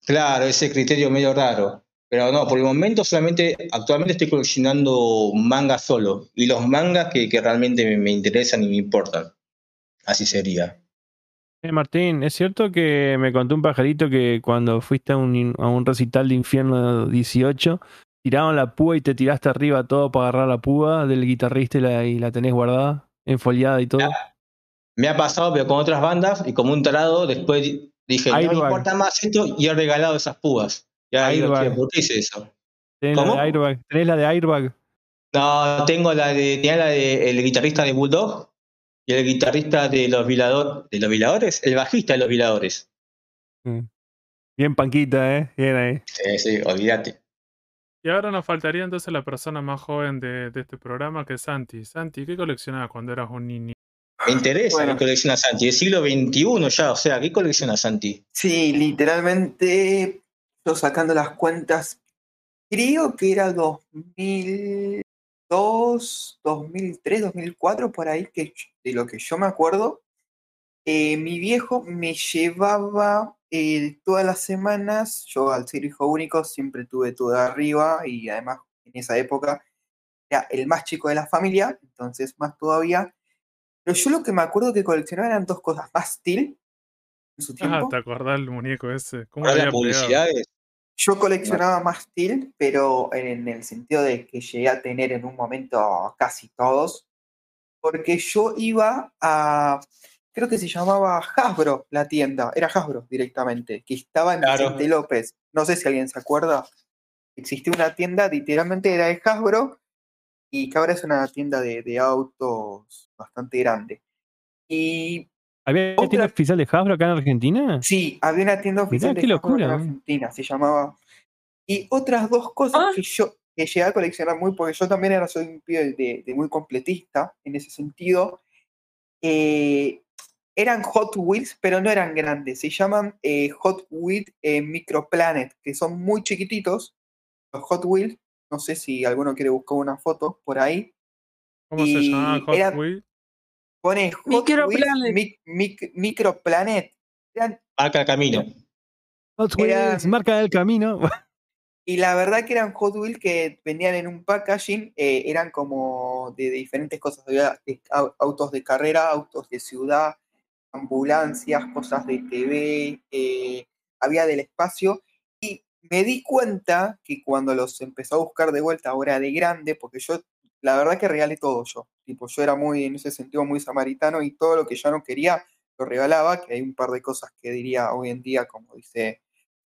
[0.05, 1.83] Claro, ese criterio medio raro.
[2.09, 6.27] Pero no, por el momento solamente, actualmente estoy coleccionando mangas solo.
[6.33, 9.31] Y los mangas que, realmente me, interesan y me importan.
[10.05, 10.81] Así sería.
[11.61, 15.67] Eh, Martín, ¿es cierto que me contó un pajarito que cuando fuiste a un, a
[15.67, 17.79] un recital de Infierno 18,
[18.23, 21.81] tiraron la púa y te tiraste arriba todo para agarrar la púa del guitarrista y
[21.81, 24.09] la, y la tenés guardada, enfoliada y todo?
[24.95, 27.61] Me ha pasado, pero con otras bandas y como un tarado, después
[28.07, 30.88] dije, no me importa más esto y he regalado esas púas.
[31.11, 31.75] Ya Airbag.
[31.75, 32.51] ¿Por qué eso?
[32.99, 33.35] ¿Tenés ¿Cómo?
[33.35, 33.79] La de Airbag?
[33.87, 34.75] ¿Tenés la de Airbag?
[35.33, 38.51] No, tengo la de, tenía la de el guitarrista de Bulldog
[39.07, 42.91] y el guitarrista de los viladores, de los viladores, el bajista de los viladores.
[43.63, 43.81] Mm.
[44.57, 45.51] Bien panquita, ¿eh?
[45.55, 46.01] Bien ahí.
[46.05, 47.21] Sí, sí, olvídate.
[48.03, 51.41] Y ahora nos faltaría entonces la persona más joven de, de este programa, que es
[51.41, 51.85] Santi.
[51.85, 53.73] Santi, ¿qué coleccionabas cuando eras un niño?
[54.25, 58.23] Me interesa qué colecciona Santi, del siglo XXI ya, o sea, ¿qué colecciona Santi?
[58.31, 60.23] Sí, literalmente,
[60.65, 62.01] yo sacando las cuentas,
[62.69, 68.53] creo que era 2002, 2003, 2004, por ahí, que
[68.83, 70.01] de lo que yo me acuerdo,
[70.85, 76.85] eh, mi viejo me llevaba eh, todas las semanas, yo al ser hijo único siempre
[76.85, 79.63] tuve todo arriba y además en esa época
[80.29, 83.13] era el más chico de la familia, entonces más todavía
[83.89, 85.89] pero yo lo que me acuerdo que coleccionaba eran dos cosas.
[85.93, 86.21] Más
[87.39, 87.77] en su ah, tiempo.
[87.77, 89.25] Ah, ¿te acordás el muñeco ese?
[89.27, 90.45] ¿Cómo las publicidades?
[90.97, 95.35] Yo coleccionaba más Steel, pero en el sentido de que llegué a tener en un
[95.35, 97.07] momento casi todos.
[97.81, 99.79] Porque yo iba a.
[100.33, 102.51] Creo que se llamaba Hasbro la tienda.
[102.53, 103.83] Era Hasbro directamente.
[103.85, 105.33] Que estaba en Vicente López.
[105.53, 106.67] No sé si alguien se acuerda.
[107.37, 109.79] Existía una tienda, literalmente era de Hasbro
[110.51, 114.01] y que ahora es una tienda de, autos bastante grande.
[114.67, 115.29] Y
[115.65, 117.79] ¿Había una tienda oficial de Hasbro acá en Argentina?
[117.81, 120.95] Sí, había una tienda oficial de Hasbro en Argentina, se llamaba.
[121.67, 122.91] Y otras dos cosas ah.
[122.95, 126.33] que yo que llegué a coleccionar muy, porque yo también era soy un pibe de,
[126.33, 128.41] muy completista en ese sentido.
[129.21, 130.01] Eh,
[130.55, 132.61] eran Hot Wheels, pero no eran grandes.
[132.61, 136.95] Se llaman eh, Hot Wheels eh, Microplanet, que son muy chiquititos,
[137.53, 138.17] los Hot Wheels,
[138.49, 140.93] no sé si alguno quiere buscar una foto por ahí.
[141.69, 143.03] ¿Cómo se llama Hot Wheels?
[143.81, 145.39] Pone Hot Microplanet.
[145.93, 146.93] Microplanet.
[147.77, 148.45] marca el camino.
[149.37, 150.99] Hot Wheels, marca del camino.
[151.85, 156.35] Y la verdad que eran Hot Wheels que vendían en un packaging, eh, eran como
[156.37, 157.25] de, diferentes cosas.
[157.27, 157.59] Había
[158.19, 160.15] autos de carrera, autos de ciudad,
[160.71, 163.65] ambulancias, cosas de TV, eh,
[163.99, 165.01] había del espacio
[165.89, 169.99] me di cuenta que cuando los empezó a buscar de vuelta ahora de grande, porque
[169.99, 170.21] yo,
[170.61, 174.21] la verdad que regalé todo yo, tipo, yo era muy, en ese sentido, muy samaritano
[174.21, 175.45] y todo lo que yo no quería
[175.77, 179.21] lo regalaba, que hay un par de cosas que diría hoy en día, como dice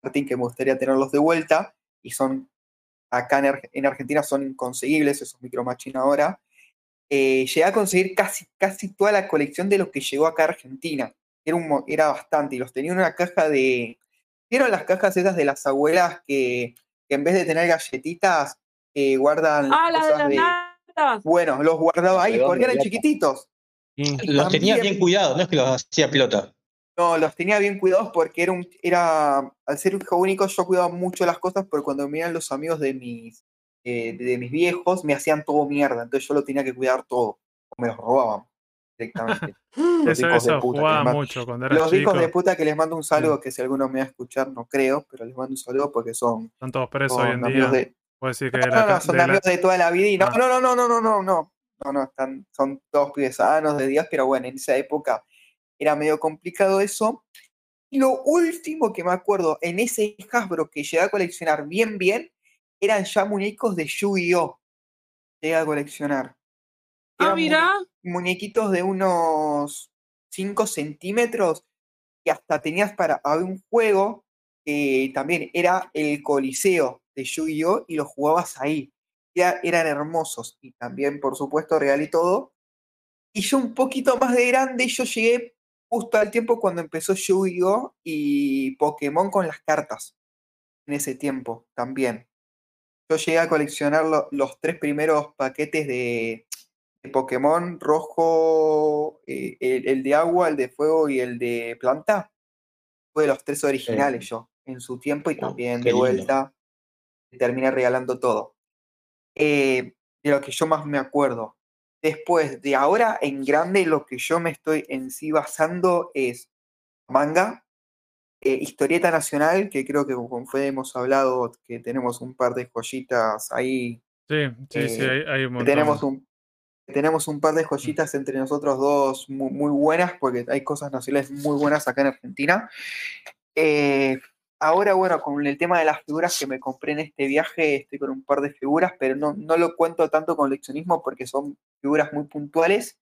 [0.03, 2.51] Martín, que me gustaría tenerlos de vuelta, y son,
[3.09, 3.39] acá
[3.73, 5.65] en, Argentina son inconseguibles esos micro
[5.95, 6.41] ahora.
[7.09, 10.47] Eh, llegué a conseguir casi, casi toda la colección de lo que llegó acá a
[10.47, 11.15] Argentina.
[11.45, 13.99] Era, un, era bastante, y los tenía en una caja de,
[14.53, 16.75] ¿Vieron las cajas esas de las abuelas que,
[17.09, 18.59] en vez de tener galletitas
[18.93, 20.39] eh, guardan ah, cosas de,
[21.25, 23.49] Bueno, los guardaba ahí porque eran chiquititos.
[23.97, 26.53] Los tenía bien cuidados, no es que los hacía pelota.
[26.97, 30.67] No, los tenía bien cuidados porque era un, era, al ser un hijo único, yo
[30.67, 33.45] cuidaba mucho las cosas, porque cuando me iban los amigos de mis,
[33.85, 37.39] eh, de mis viejos, me hacían todo mierda, entonces yo lo tenía que cuidar todo,
[37.71, 38.45] o me los robaban
[38.99, 39.55] directamente.
[40.05, 41.03] Los hijos de puta.
[41.05, 44.05] mucho los hijos de puta que les mando un saludo, que si alguno me va
[44.05, 46.53] a escuchar, no creo, pero les mando un saludo porque son.
[46.61, 47.69] Son todos presos hoy en día.
[47.69, 47.95] De,
[48.31, 50.77] decir que no, no, son amigos de toda la vida y no, no, no, no,
[50.77, 51.53] no, no, no, no.
[51.85, 55.25] No, no, están, son todos pibes sanos de días, pero bueno, en esa época
[55.79, 57.25] era medio complicado eso.
[57.91, 62.31] Y lo último que me acuerdo en ese Hasbro que llegué a coleccionar bien, bien,
[62.81, 64.61] eran ya muñecos de Yu-Gi-Oh!
[65.41, 66.37] Llegué a coleccionar.
[67.19, 67.71] Ah, mira.
[68.03, 69.91] Muñequitos de unos
[70.31, 71.65] 5 centímetros
[72.25, 73.21] y hasta tenías para.
[73.25, 74.25] Había un juego
[74.65, 77.85] que también era el Coliseo de Yu-Gi-Oh!
[77.89, 78.93] y los jugabas ahí.
[79.35, 82.53] Ya eran hermosos y también, por supuesto, real y todo.
[83.35, 85.57] Y yo un poquito más de grande, yo llegué
[85.91, 87.97] justo al tiempo cuando empezó Yu-Gi-Oh!
[88.03, 90.17] y Pokémon con las cartas.
[90.87, 92.29] En ese tiempo también.
[93.11, 96.47] Yo llegué a coleccionar los tres primeros paquetes de,
[97.13, 102.33] Pokémon rojo, eh, el, de agua, el de fuego y el de planta.
[103.13, 106.55] Fue de los tres originales yo, en su tiempo y oh, también de vuelta.
[107.39, 108.55] Terminé regalando todo.
[109.35, 111.57] Eh, de lo que yo más me acuerdo.
[112.03, 116.51] Después, de ahora en grande, lo que yo me estoy en sí basando es
[117.09, 117.65] manga.
[118.41, 122.69] Eh, historieta Nacional, que creo que con Fede hemos hablado que tenemos un par de
[122.73, 124.03] joyitas ahí.
[124.29, 125.67] Sí, sí, sí, eh, hay, un montón.
[125.67, 126.27] Tenemos un,
[126.87, 131.57] tenemos un par de joyitas entre nosotros dos muy, buenas, porque hay cosas nacionales muy
[131.57, 132.69] buenas acá en Argentina.
[133.55, 134.19] Eh,
[134.63, 137.99] ahora, bueno, con el tema de las figuras que me compré en este viaje, estoy
[137.99, 141.59] con un par de figuras, pero no, no lo cuento tanto con leccionismo porque son
[141.81, 142.99] figuras muy puntuales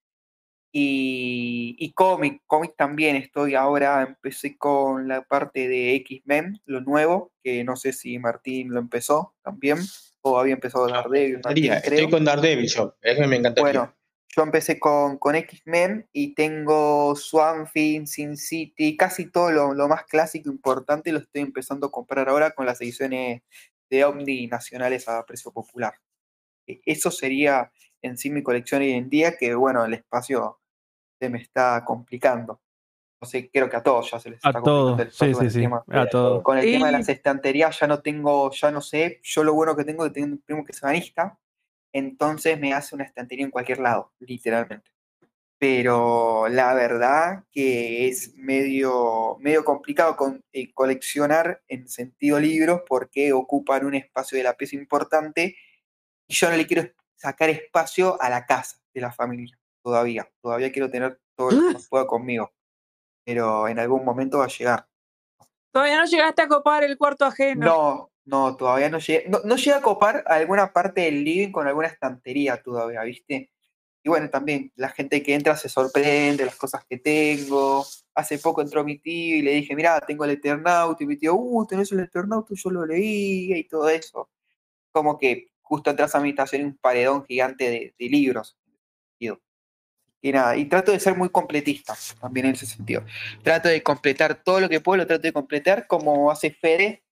[0.73, 7.33] y, y cómic, cómic también estoy ahora, empecé con la parte de X-Men, lo nuevo,
[7.43, 9.79] que no sé si Martín lo empezó también,
[10.23, 11.41] o había empezado Daredevil.
[11.45, 13.61] estoy con Daredevil yo, eso me encanta.
[13.61, 13.95] Bueno,
[14.37, 19.89] yo empecé con, con X-Men y tengo Swamp Thing, Sin City, casi todo lo, lo,
[19.89, 23.43] más clásico importante lo estoy empezando a comprar ahora con las ediciones
[23.91, 25.95] de Omni nacionales a precio popular.
[26.67, 27.73] E, eso sería
[28.03, 30.61] en sí mi colección hoy en día, que bueno, el espacio
[31.21, 32.61] se me está complicando.
[33.21, 35.51] No sé, creo que a todos ya se les está a complicando el sí, sí,
[35.51, 35.69] sí.
[35.89, 36.43] A todos.
[36.43, 39.77] Con el tema de las estanterías ya no tengo, ya no sé, yo lo bueno
[39.77, 41.39] que tengo es que tengo un primo que es banista,
[41.93, 44.91] entonces me hace una estantería en cualquier lado, literalmente.
[45.59, 53.33] Pero la verdad que es medio, medio complicado con, eh, coleccionar en sentido libros porque
[53.33, 55.57] ocupan un espacio de la pieza importante
[56.27, 60.31] y yo no le quiero sacar espacio a la casa de la familia todavía.
[60.41, 62.53] Todavía quiero tener todo lo que pueda conmigo.
[63.25, 64.87] Pero en algún momento va a llegar.
[65.73, 67.67] Todavía no llegaste a copar el cuarto ajeno.
[67.67, 69.29] No, no, todavía no llegué.
[69.29, 73.51] No, no llegué a copar alguna parte del living con alguna estantería todavía, ¿viste?
[74.03, 77.85] Y bueno, también la gente que entra se sorprende las cosas que tengo.
[78.15, 81.01] Hace poco entró mi tío y le dije, mira, tengo el Eternaut.
[81.01, 84.31] Y mi tío, uh, tenés el Eternaut, yo lo leí y todo eso.
[84.93, 88.57] Como que justo entras a mi habitación un paredón gigante de, de libros.
[90.23, 93.05] Y nada, y trato de ser muy completista también en ese sentido.
[93.43, 97.03] Trato de completar todo lo que puedo, lo trato de completar como hace Fede,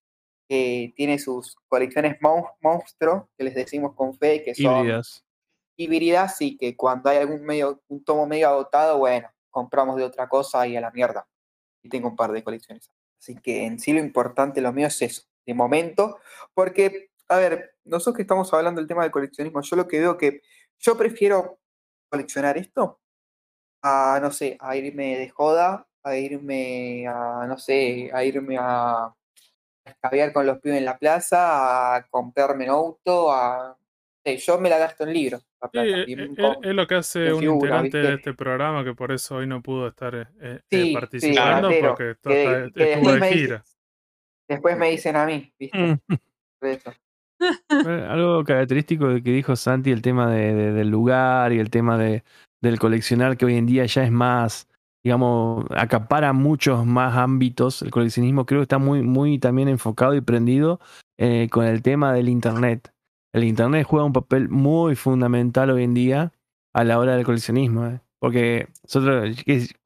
[0.49, 5.24] que tiene sus colecciones monstruo, que les decimos con Fede, que son híbridas.
[5.76, 10.28] híbridas y que cuando hay algún medio, un tomo medio agotado, bueno, compramos de otra
[10.28, 11.28] cosa y a la mierda.
[11.82, 12.90] Y tengo un par de colecciones.
[13.20, 16.18] Así que en sí lo importante, lo mío es eso, de momento,
[16.55, 20.16] porque, a ver, nosotros que estamos hablando del tema del coleccionismo, yo lo que veo
[20.16, 20.40] que
[20.78, 21.59] yo prefiero
[22.09, 23.01] coleccionar esto
[23.82, 29.14] a, no sé, a irme de joda, a irme a, no sé, a irme a
[29.89, 33.76] escabear con los pibes en la plaza, a comprarme un auto, a...
[34.24, 35.49] yo me la gasto en libros.
[35.72, 39.47] Eh, eh, es, lo que hace un integrante de este programa que por eso hoy
[39.47, 43.64] no pudo estar eh, participando porque estuvo de gira.
[44.49, 45.78] después me dicen a mí, ¿viste?
[45.78, 45.99] Mm.
[48.09, 52.22] Algo característico de que dijo Santi, el tema de, del lugar y el tema de,
[52.61, 54.68] del coleccionar, que hoy en día ya es más,
[55.05, 57.82] digamos, acapara muchos más ámbitos.
[57.82, 60.80] El coleccionismo creo que está muy, muy también enfocado y prendido
[61.18, 62.92] eh, con el tema del Internet.
[63.32, 66.32] El Internet juega un papel muy fundamental hoy en día
[66.72, 67.86] a la hora del coleccionismo.
[67.86, 68.01] Eh.
[68.18, 69.36] Porque nosotros,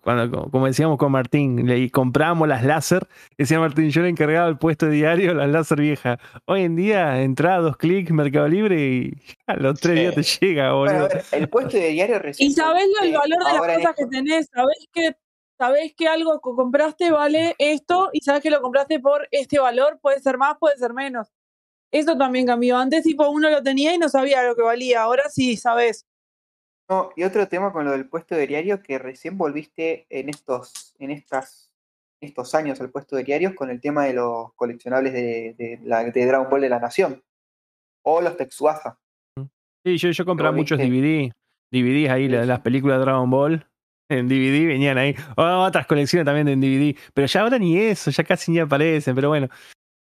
[0.00, 3.06] cuando, como decíamos con Martín, le compramos las láser,
[3.36, 6.18] decía Martín, yo le encargaba el puesto de diario las láser viejas.
[6.46, 9.12] Hoy en día, entra dos clics, Mercado Libre y
[9.46, 11.08] a los tres días te llega, boludo.
[11.32, 12.50] el puesto de diario recién.
[12.50, 15.16] Y sabés el valor de las cosas que tenés, sabés que,
[15.58, 19.98] sabés que algo que compraste vale esto y sabés que lo compraste por este valor,
[20.00, 21.28] puede ser más, puede ser menos.
[21.90, 22.78] Eso también cambió.
[22.78, 25.02] Antes, tipo, uno lo tenía y no sabía lo que valía.
[25.02, 26.06] Ahora sí, sabes
[27.16, 31.10] y otro tema con lo del puesto de diario, que recién volviste en estos, en
[31.10, 31.72] estas,
[32.20, 36.26] estos años al puesto de diarios con el tema de los coleccionables de, la, de
[36.26, 37.22] Dragon Ball de la Nación.
[38.04, 38.98] O los Texuasa.
[39.84, 41.32] Sí, yo, yo compraba muchos DVD.
[41.70, 43.66] DVDs ahí, las, películas de Dragon Ball.
[44.08, 45.14] En DVD venían ahí.
[45.36, 46.94] otras colecciones también en DVD.
[47.14, 49.14] Pero ya ahora ni eso, ya casi ni aparecen.
[49.14, 49.48] Pero bueno.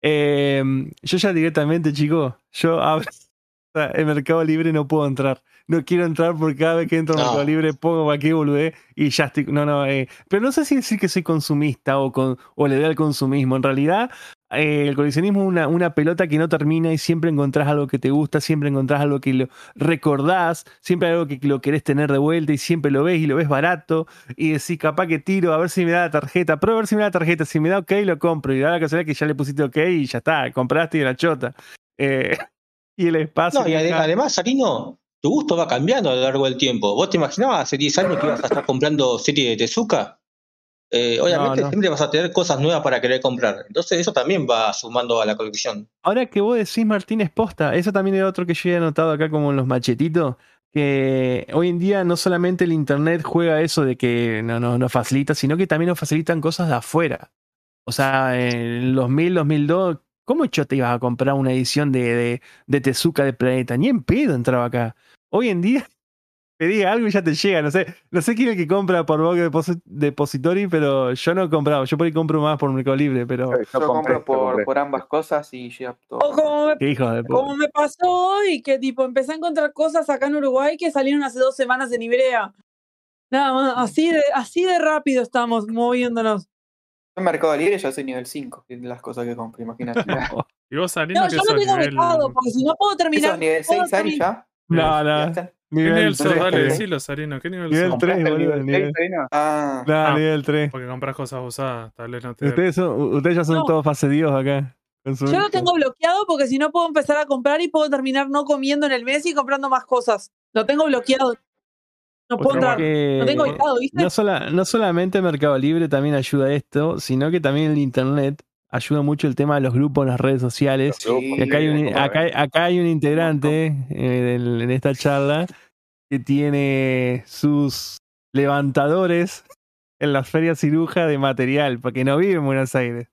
[0.03, 3.09] Em, yo ya directamente, chicos, yo abro
[3.95, 7.23] el Mercado Libre no puedo entrar no quiero entrar porque cada vez que entro en
[7.23, 9.45] Mercado Libre pongo aquí boludé y ya estoy.
[9.47, 10.09] No, no, eh.
[10.29, 13.57] pero no sé si decir que soy consumista o, con, o le doy al consumismo.
[13.57, 14.11] En realidad,
[14.51, 17.99] eh, el coleccionismo es una, una, pelota que no termina y siempre encontrás algo que
[17.99, 22.19] te gusta, siempre encontrás algo que lo recordás, siempre algo que lo querés tener de
[22.19, 25.59] vuelta y siempre lo ves y lo ves barato y decís, capaz que tiro, a
[25.59, 27.59] ver si me da la tarjeta, pruebo a ver si me da la tarjeta, si
[27.59, 30.07] me da ok, lo compro y da la casualidad que ya le pusiste ok y
[30.07, 31.55] ya está, compraste y la chota.
[31.99, 32.37] Eh,
[32.97, 33.61] y el espacio.
[33.61, 36.95] No, y además, Sarino, tu gusto va cambiando a lo largo del tiempo.
[36.95, 40.21] ¿Vos te imaginabas hace 10 años que ibas a estar comprando serie de Tezuka?
[40.91, 43.65] Eh, obviamente siempre vas a tener cosas nuevas para querer comprar.
[43.67, 45.89] Entonces eso también va sumando a la colección.
[46.03, 49.31] Ahora que vos decís Martínez Posta, eso también es otro que yo he notado acá
[49.31, 50.37] como en los machetitos,
[50.71, 54.91] que hoy en día no solamente el internet juega eso de que no nos no
[54.91, 57.33] facilita, sino que también nos facilitan cosas de afuera.
[57.87, 62.15] O sea, en el 2000, 2002, ¿cómo yo te ibas a comprar una edición de,
[62.15, 63.79] de, de Tezuka de Planeta?
[63.79, 64.95] Ni en pedo entraba acá.
[65.37, 65.85] Hoy en día
[66.57, 67.61] pedí algo y ya te llega.
[67.61, 71.43] No sé, no sé quién es el que compra por Box Depository, pero yo no
[71.43, 71.85] he comprado.
[71.85, 73.51] Yo por ahí compro más por Mercado Libre, pero.
[73.73, 76.21] Yo, compro por, por, ambas cosas y ya todo.
[76.21, 80.09] O como me, hijo de como me pasó hoy, que tipo empecé a encontrar cosas
[80.09, 82.55] acá en Uruguay que salieron hace dos semanas en Ibrea.
[83.31, 86.49] Nada más, así de, así de rápido estamos moviéndonos.
[87.17, 90.01] En Mercado Libre ya soy nivel 5, las cosas que compro, imagínate.
[90.71, 93.33] ¿Y vos, No, yo no tengo mercado, porque si no puedo terminar.
[93.33, 94.47] ¿Sos nivel 6, Ari, ya?
[94.69, 95.33] No, no.
[95.33, 96.35] ¿Qué nivel sos?
[96.35, 97.41] Dale, decilo, Sarino.
[97.41, 97.99] ¿Qué nivel, nivel sos?
[97.99, 98.57] 3, boludo.
[98.63, 99.11] Nivel 3.
[99.33, 99.85] Ah.
[99.87, 100.71] No, ah, nivel 3.
[100.71, 101.93] Porque compras cosas usadas.
[101.95, 102.47] Tal vez no te...
[102.47, 103.65] ustedes, son, ustedes ya son no.
[103.65, 104.77] todos facedidos acá.
[105.05, 108.45] Yo lo tengo bloqueado porque si no puedo empezar a comprar y puedo terminar no
[108.45, 110.33] comiendo en el mes y comprando más cosas.
[110.55, 111.35] Lo tengo bloqueado.
[112.31, 112.79] No puedo entrar.
[112.79, 114.03] No tengo ubicado, ¿viste?
[114.03, 118.43] No, sola, no solamente Mercado Libre también ayuda a esto, sino que también el Internet
[118.75, 120.97] ayuda mucho el tema de los grupos en las redes sociales.
[120.99, 125.47] Sí, acá, hay un, acá, acá, hay un, integrante eh, en, en esta charla
[126.11, 127.99] que tiene sus
[128.33, 129.45] levantadores
[130.01, 133.07] en las ferias ciruja de material, porque no vive en Buenos Aires.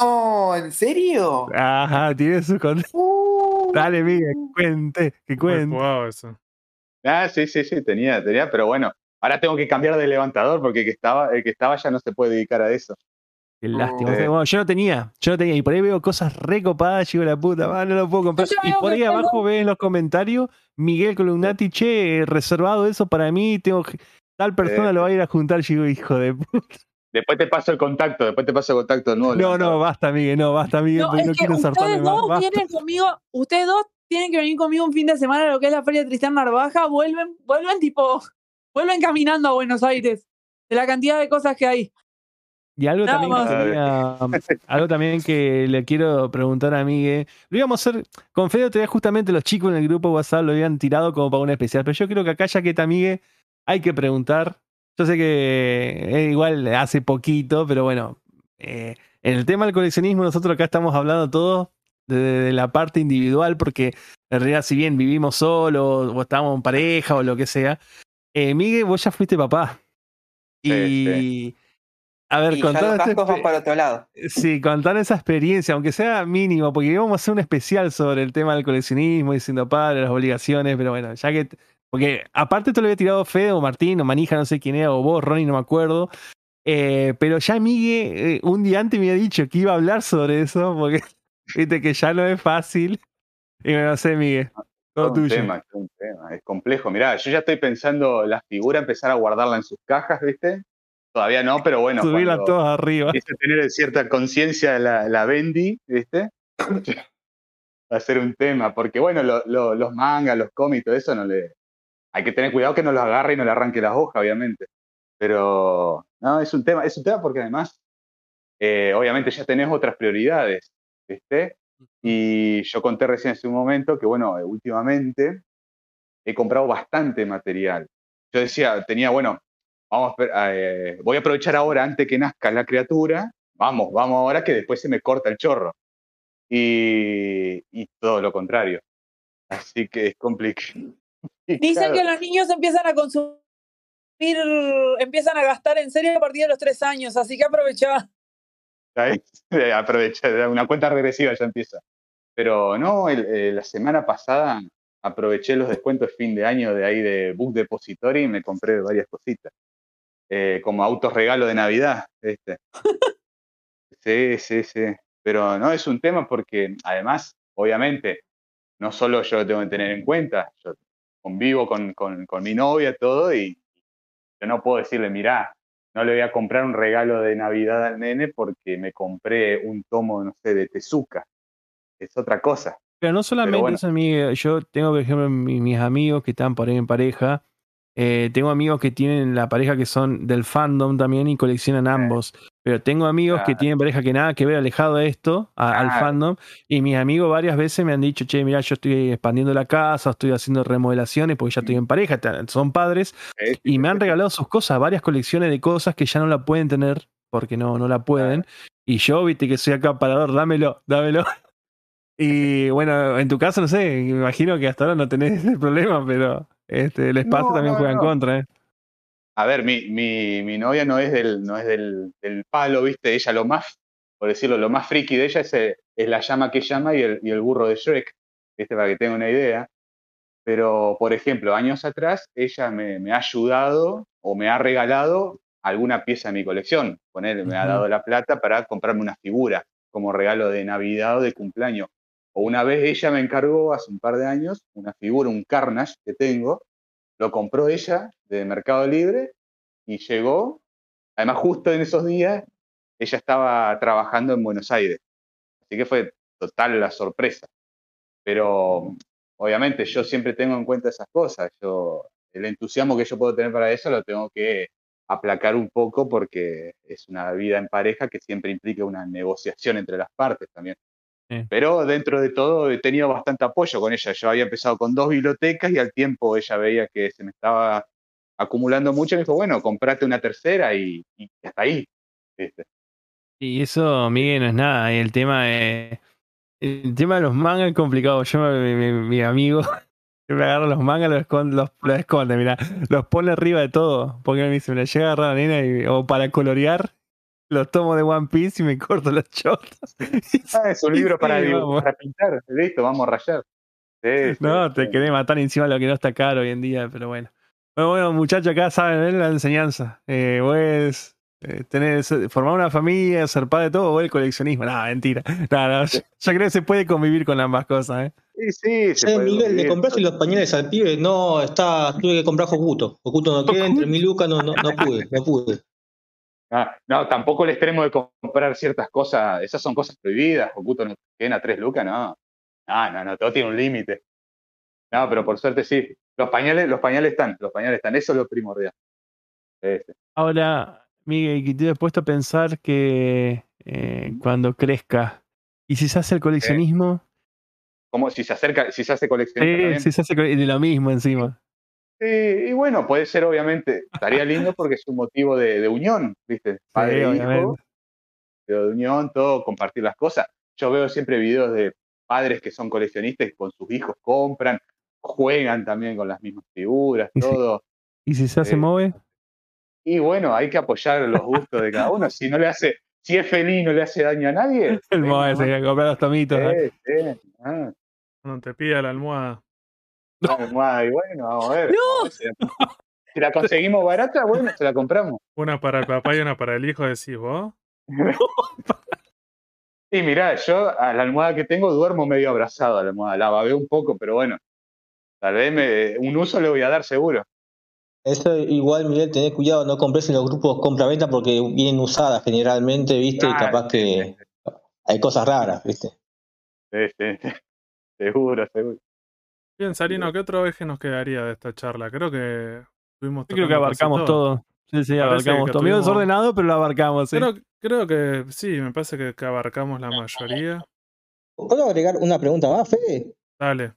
[0.00, 1.48] No, ¿en serio?
[1.54, 5.76] Ajá, tiene su uh, Dale, Miguel, que cuente, que cuente.
[5.76, 6.38] Wow, eso.
[7.04, 8.90] Ah, sí, sí, sí, tenía, tenía, pero bueno,
[9.20, 11.98] ahora tengo que cambiar de levantador porque el que estaba, el que estaba ya no
[12.00, 12.94] se puede dedicar a eso.
[13.64, 14.10] Qué lástima.
[14.10, 15.54] Bueno, yo no tenía, yo no tenía.
[15.54, 18.46] Y por ahí veo cosas recopadas, chico la puta, no lo puedo comprar.
[18.62, 23.58] Y por ahí abajo ves en los comentarios, Miguel Columnati, che, reservado eso para mí,
[23.58, 23.82] tengo
[24.36, 26.76] tal persona lo va a ir a juntar, chico, hijo de puta.
[27.10, 29.34] Después te paso el contacto, después te paso el contacto nuevo.
[29.34, 33.66] No, no, basta, Miguel, no, basta, Miguel, no, no quiero ustedes dos vienen conmigo, ustedes
[33.66, 36.02] dos tienen que venir conmigo un fin de semana a lo que es la Feria
[36.02, 38.20] de Tristán Narvaja, vuelven, vuelven tipo,
[38.74, 40.26] vuelven caminando a Buenos Aires,
[40.68, 41.92] de la cantidad de cosas que hay.
[42.76, 47.28] Y algo, también que algo también que le quiero preguntar a Miguel.
[47.48, 50.52] Lo íbamos a hacer con Fede, todavía justamente los chicos en el grupo WhatsApp lo
[50.52, 51.84] habían tirado como para un especial.
[51.84, 53.20] Pero yo creo que acá, ya que está Miguel,
[53.64, 54.58] hay que preguntar.
[54.98, 58.18] Yo sé que igual hace poquito, pero bueno,
[58.58, 61.68] eh, en el tema del coleccionismo, nosotros acá estamos hablando todos
[62.08, 63.94] de, la parte individual, porque
[64.30, 67.78] en realidad, si bien vivimos solos, o estamos en pareja, o lo que sea,
[68.34, 69.78] eh, Miguel, vos ya fuiste papá.
[70.62, 71.54] Y.
[72.34, 74.08] A ver, contar para otro lado.
[74.28, 78.32] Sí, contar esa experiencia, aunque sea mínimo, porque íbamos a hacer un especial sobre el
[78.32, 81.48] tema del coleccionismo, diciendo padre, las obligaciones, pero bueno, ya que.
[81.90, 84.90] Porque aparte te lo había tirado Fede o Martín o Manija, no sé quién era,
[84.90, 86.10] o vos, Ronnie, no me acuerdo.
[86.64, 90.02] Eh, pero ya Miguel, eh, un día antes me había dicho que iba a hablar
[90.02, 91.02] sobre eso, porque
[91.56, 93.00] viste que ya no es fácil.
[93.62, 94.50] Y me no sé, Miguel.
[94.92, 96.90] Todo un Tema, es un tema, es complejo.
[96.90, 100.64] Mirá, yo ya estoy pensando la figura, empezar a guardarla en sus cajas, ¿viste?
[101.14, 102.02] Todavía no, pero bueno.
[102.02, 103.12] Subirla todas arriba.
[103.38, 106.30] Tener cierta conciencia la, la Bendy, ¿viste?
[107.92, 111.52] Va a ser un tema, porque bueno, los mangas, los cómics, todo eso no le.
[112.12, 114.66] Hay que tener cuidado que no los agarre y no le arranque las hojas, obviamente.
[115.16, 117.80] Pero no, es un tema, es un tema porque además,
[118.58, 120.72] eh, obviamente ya tenés otras prioridades,
[121.08, 121.58] ¿viste?
[122.02, 125.42] Y yo conté recién hace un momento que, bueno, últimamente
[126.24, 127.86] he comprado bastante material.
[128.32, 129.38] Yo decía, tenía, bueno,
[129.94, 134.54] vamos eh, voy a aprovechar ahora antes que nazca la criatura, vamos, vamos ahora que
[134.54, 135.74] después se me corta el chorro.
[136.50, 137.62] Y,
[137.98, 138.80] todo lo contrario.
[139.48, 140.94] Así que es complicado.
[141.46, 143.38] Dicen que los niños empiezan a consumir,
[144.98, 148.08] empiezan a gastar en serio a partir de los tres años, así que aprovecha.
[149.74, 151.80] Aprovecha, una cuenta regresiva ya empieza.
[152.34, 154.60] Pero no, eh, la semana pasada
[155.02, 158.80] aproveché los descuentos de fin de año de ahí de Book Depository y me compré
[158.80, 159.52] varias cositas.
[160.36, 162.06] Eh, como autos regalo de Navidad.
[162.20, 162.58] Este.
[164.00, 164.84] Sí, sí, sí.
[165.22, 168.24] Pero no es un tema porque además, obviamente,
[168.80, 170.74] no solo yo lo tengo que tener en cuenta, yo
[171.22, 173.56] convivo con, con, con mi novia, todo, y
[174.40, 175.54] yo no puedo decirle, mirá,
[175.94, 179.84] no le voy a comprar un regalo de Navidad al nene porque me compré un
[179.84, 181.24] tomo, no sé, de Tezuka.
[181.98, 182.76] Es otra cosa.
[182.98, 184.32] Pero no solamente eso, amigo.
[184.32, 187.44] Yo tengo, por ejemplo, mis amigos que están por ahí en pareja
[187.96, 192.34] eh, tengo amigos que tienen la pareja que son del fandom también y coleccionan ambos.
[192.62, 196.36] Pero tengo amigos que tienen pareja que nada que ver alejado de esto, al fandom.
[196.66, 200.10] Y mis amigos varias veces me han dicho, che, mira, yo estoy expandiendo la casa,
[200.10, 202.18] estoy haciendo remodelaciones porque ya estoy en pareja,
[202.48, 203.14] son padres.
[203.62, 206.68] Y me han regalado sus cosas, varias colecciones de cosas que ya no la pueden
[206.68, 208.46] tener porque no, no la pueden.
[208.86, 211.24] Y yo, viste que soy acá parador, dámelo, dámelo.
[212.16, 215.58] Y bueno, en tu caso, no sé, me imagino que hasta ahora no tenés ese
[215.58, 218.44] problema, pero este, el espacio también juega en contra, ¿eh?
[219.36, 223.14] A ver, mi, mi, mi, novia no es del, no es del, del, palo, ¿viste?
[223.14, 223.78] Ella lo más
[224.24, 227.20] por decirlo, lo más friki de ella es, es la llama que llama y el,
[227.22, 228.10] y el burro de Shrek,
[228.56, 228.74] ¿viste?
[228.74, 229.68] para que tenga una idea.
[230.44, 236.06] Pero, por ejemplo, años atrás, ella me, me, ha ayudado o me ha regalado alguna
[236.06, 236.98] pieza de mi colección.
[237.12, 241.20] Poner, me ha dado la plata para comprarme una figura como regalo de Navidad o
[241.20, 241.88] de cumpleaños.
[242.34, 245.94] O una vez ella me encargó, hace un par de años, una figura, un Carnage
[246.04, 246.62] que tengo,
[247.18, 249.32] lo compró ella de Mercado Libre
[249.86, 250.60] y llegó,
[251.16, 252.44] además justo en esos días,
[252.98, 254.98] ella estaba trabajando en Buenos Aires.
[255.62, 257.46] Así que fue total la sorpresa.
[258.24, 258.96] Pero
[259.36, 261.50] obviamente yo siempre tengo en cuenta esas cosas.
[261.60, 264.68] Yo, el entusiasmo que yo puedo tener para eso lo tengo que
[265.08, 269.98] aplacar un poco porque es una vida en pareja que siempre implica una negociación entre
[269.98, 270.76] las partes también.
[271.48, 274.12] Pero dentro de todo he tenido bastante apoyo con ella.
[274.12, 277.86] Yo había empezado con dos bibliotecas y al tiempo ella veía que se me estaba
[278.38, 281.04] acumulando mucho y me dijo, bueno, comprate una tercera y,
[281.42, 281.86] hasta ahí.
[283.40, 284.92] Y eso, Miguel, no es nada.
[284.92, 285.98] El tema es,
[286.60, 288.22] el tema de los mangas es complicado.
[288.22, 289.60] Yo, mi, mi, amigo,
[290.28, 292.56] me agarra los mangas, los esconde, los, los esconde, mira,
[292.88, 294.20] los pone arriba de todo.
[294.24, 296.94] Porque me dice, me la llega a agarrar la nena y, o para colorear
[297.48, 299.96] los tomo de One Piece y me corto los chotos.
[300.54, 301.40] Ah, es un libro para,
[301.80, 302.42] para, pintar.
[302.48, 303.44] Listo, vamos a rayar.
[304.40, 307.08] no, te querés matar encima de lo que no está caro hoy en día, pero
[307.08, 307.30] bueno.
[307.76, 310.00] Bueno, bueno muchachos, acá saben la enseñanza.
[310.06, 314.64] Eh, pues, eh, tener, formar una familia, ser padre de todo, o el coleccionismo.
[314.64, 315.22] No, mentira.
[315.50, 318.06] No, no, yo, creo que se puede convivir con ambas cosas.
[318.06, 318.12] ¿eh?
[318.34, 318.94] Sí, sí.
[318.94, 320.96] Se Miguel, ¿le compraste los pañales al pibe?
[320.96, 322.98] No, está, tuve que comprar Jokuto.
[323.02, 325.60] Jokuto no queda, entre mi lucas no, no, no pude, no pude.
[326.56, 330.94] Ah, no, tampoco el extremo de comprar ciertas cosas, esas son cosas prohibidas, Oculto no
[331.18, 332.16] queden a tres lucas, no.
[332.68, 334.04] No, no, no, todo tiene un límite.
[334.92, 335.92] No, pero por suerte sí.
[336.16, 338.72] Los pañales, los pañales están, los pañales están, eso es lo primordial.
[340.14, 345.24] Ahora, Miguel, te he puesto a pensar que eh, cuando crezca,
[345.66, 347.02] ¿y si se hace el coleccionismo?
[347.90, 348.10] ¿Cómo?
[348.10, 349.74] Si se acerca, si se hace coleccionismo.
[349.74, 351.42] Sí, si se hace de lo mismo encima.
[352.00, 356.58] Y bueno, puede ser obviamente, estaría lindo porque es un motivo de, unión, ¿viste?
[356.72, 357.56] Padre e hijo,
[358.46, 360.26] de unión, todo, compartir las cosas.
[360.56, 361.72] Yo veo siempre videos de
[362.06, 364.58] padres que son coleccionistas y con sus hijos compran,
[365.00, 367.62] juegan también con las mismas figuras, todo.
[368.04, 368.92] ¿Y si se hace eh,
[369.84, 372.10] Y bueno, hay que apoyar los gustos de cada uno.
[372.10, 374.78] Si no le hace, si es feliz no le hace daño a nadie.
[374.90, 376.40] El Moe se comprar los tomitos.
[377.40, 377.72] Ah.
[378.24, 379.42] No te pida la almohada.
[380.28, 381.70] La almohada, y bueno, vamos a ver.
[381.70, 382.10] ¡No!
[383.14, 385.20] Si la conseguimos barata, bueno, se la compramos.
[385.36, 387.52] Una para el papá y una para el hijo, decís vos.
[389.94, 393.16] Y mirá, yo a la almohada que tengo duermo medio abrazado a la almohada.
[393.16, 394.36] La babeo un poco, pero bueno,
[395.20, 397.22] tal vez me, un uso le voy a dar seguro.
[398.02, 402.98] Eso igual, Miguel, tenés cuidado, no compres en los grupos compra-venta porque vienen usadas generalmente,
[402.98, 403.28] ¿viste?
[403.28, 404.16] y capaz que
[404.84, 405.90] hay cosas raras, ¿viste?
[406.72, 407.30] Sí, sí,
[407.96, 408.78] seguro, seguro.
[409.56, 411.90] Bien, Sarino, ¿qué otro eje nos quedaría de esta charla?
[411.90, 412.62] Creo que
[413.00, 414.44] tuvimos creo que abarcamos todo.
[414.66, 415.62] Sí, sí, abarcamos todo.
[415.62, 417.08] Medio desordenado, pero lo abarcamos.
[417.08, 417.16] ¿sí?
[417.16, 420.64] Creo, creo, que sí, me parece que, abarcamos la mayoría.
[421.36, 423.14] ¿Puedo agregar una pregunta más, Fede?
[423.38, 423.74] Dale.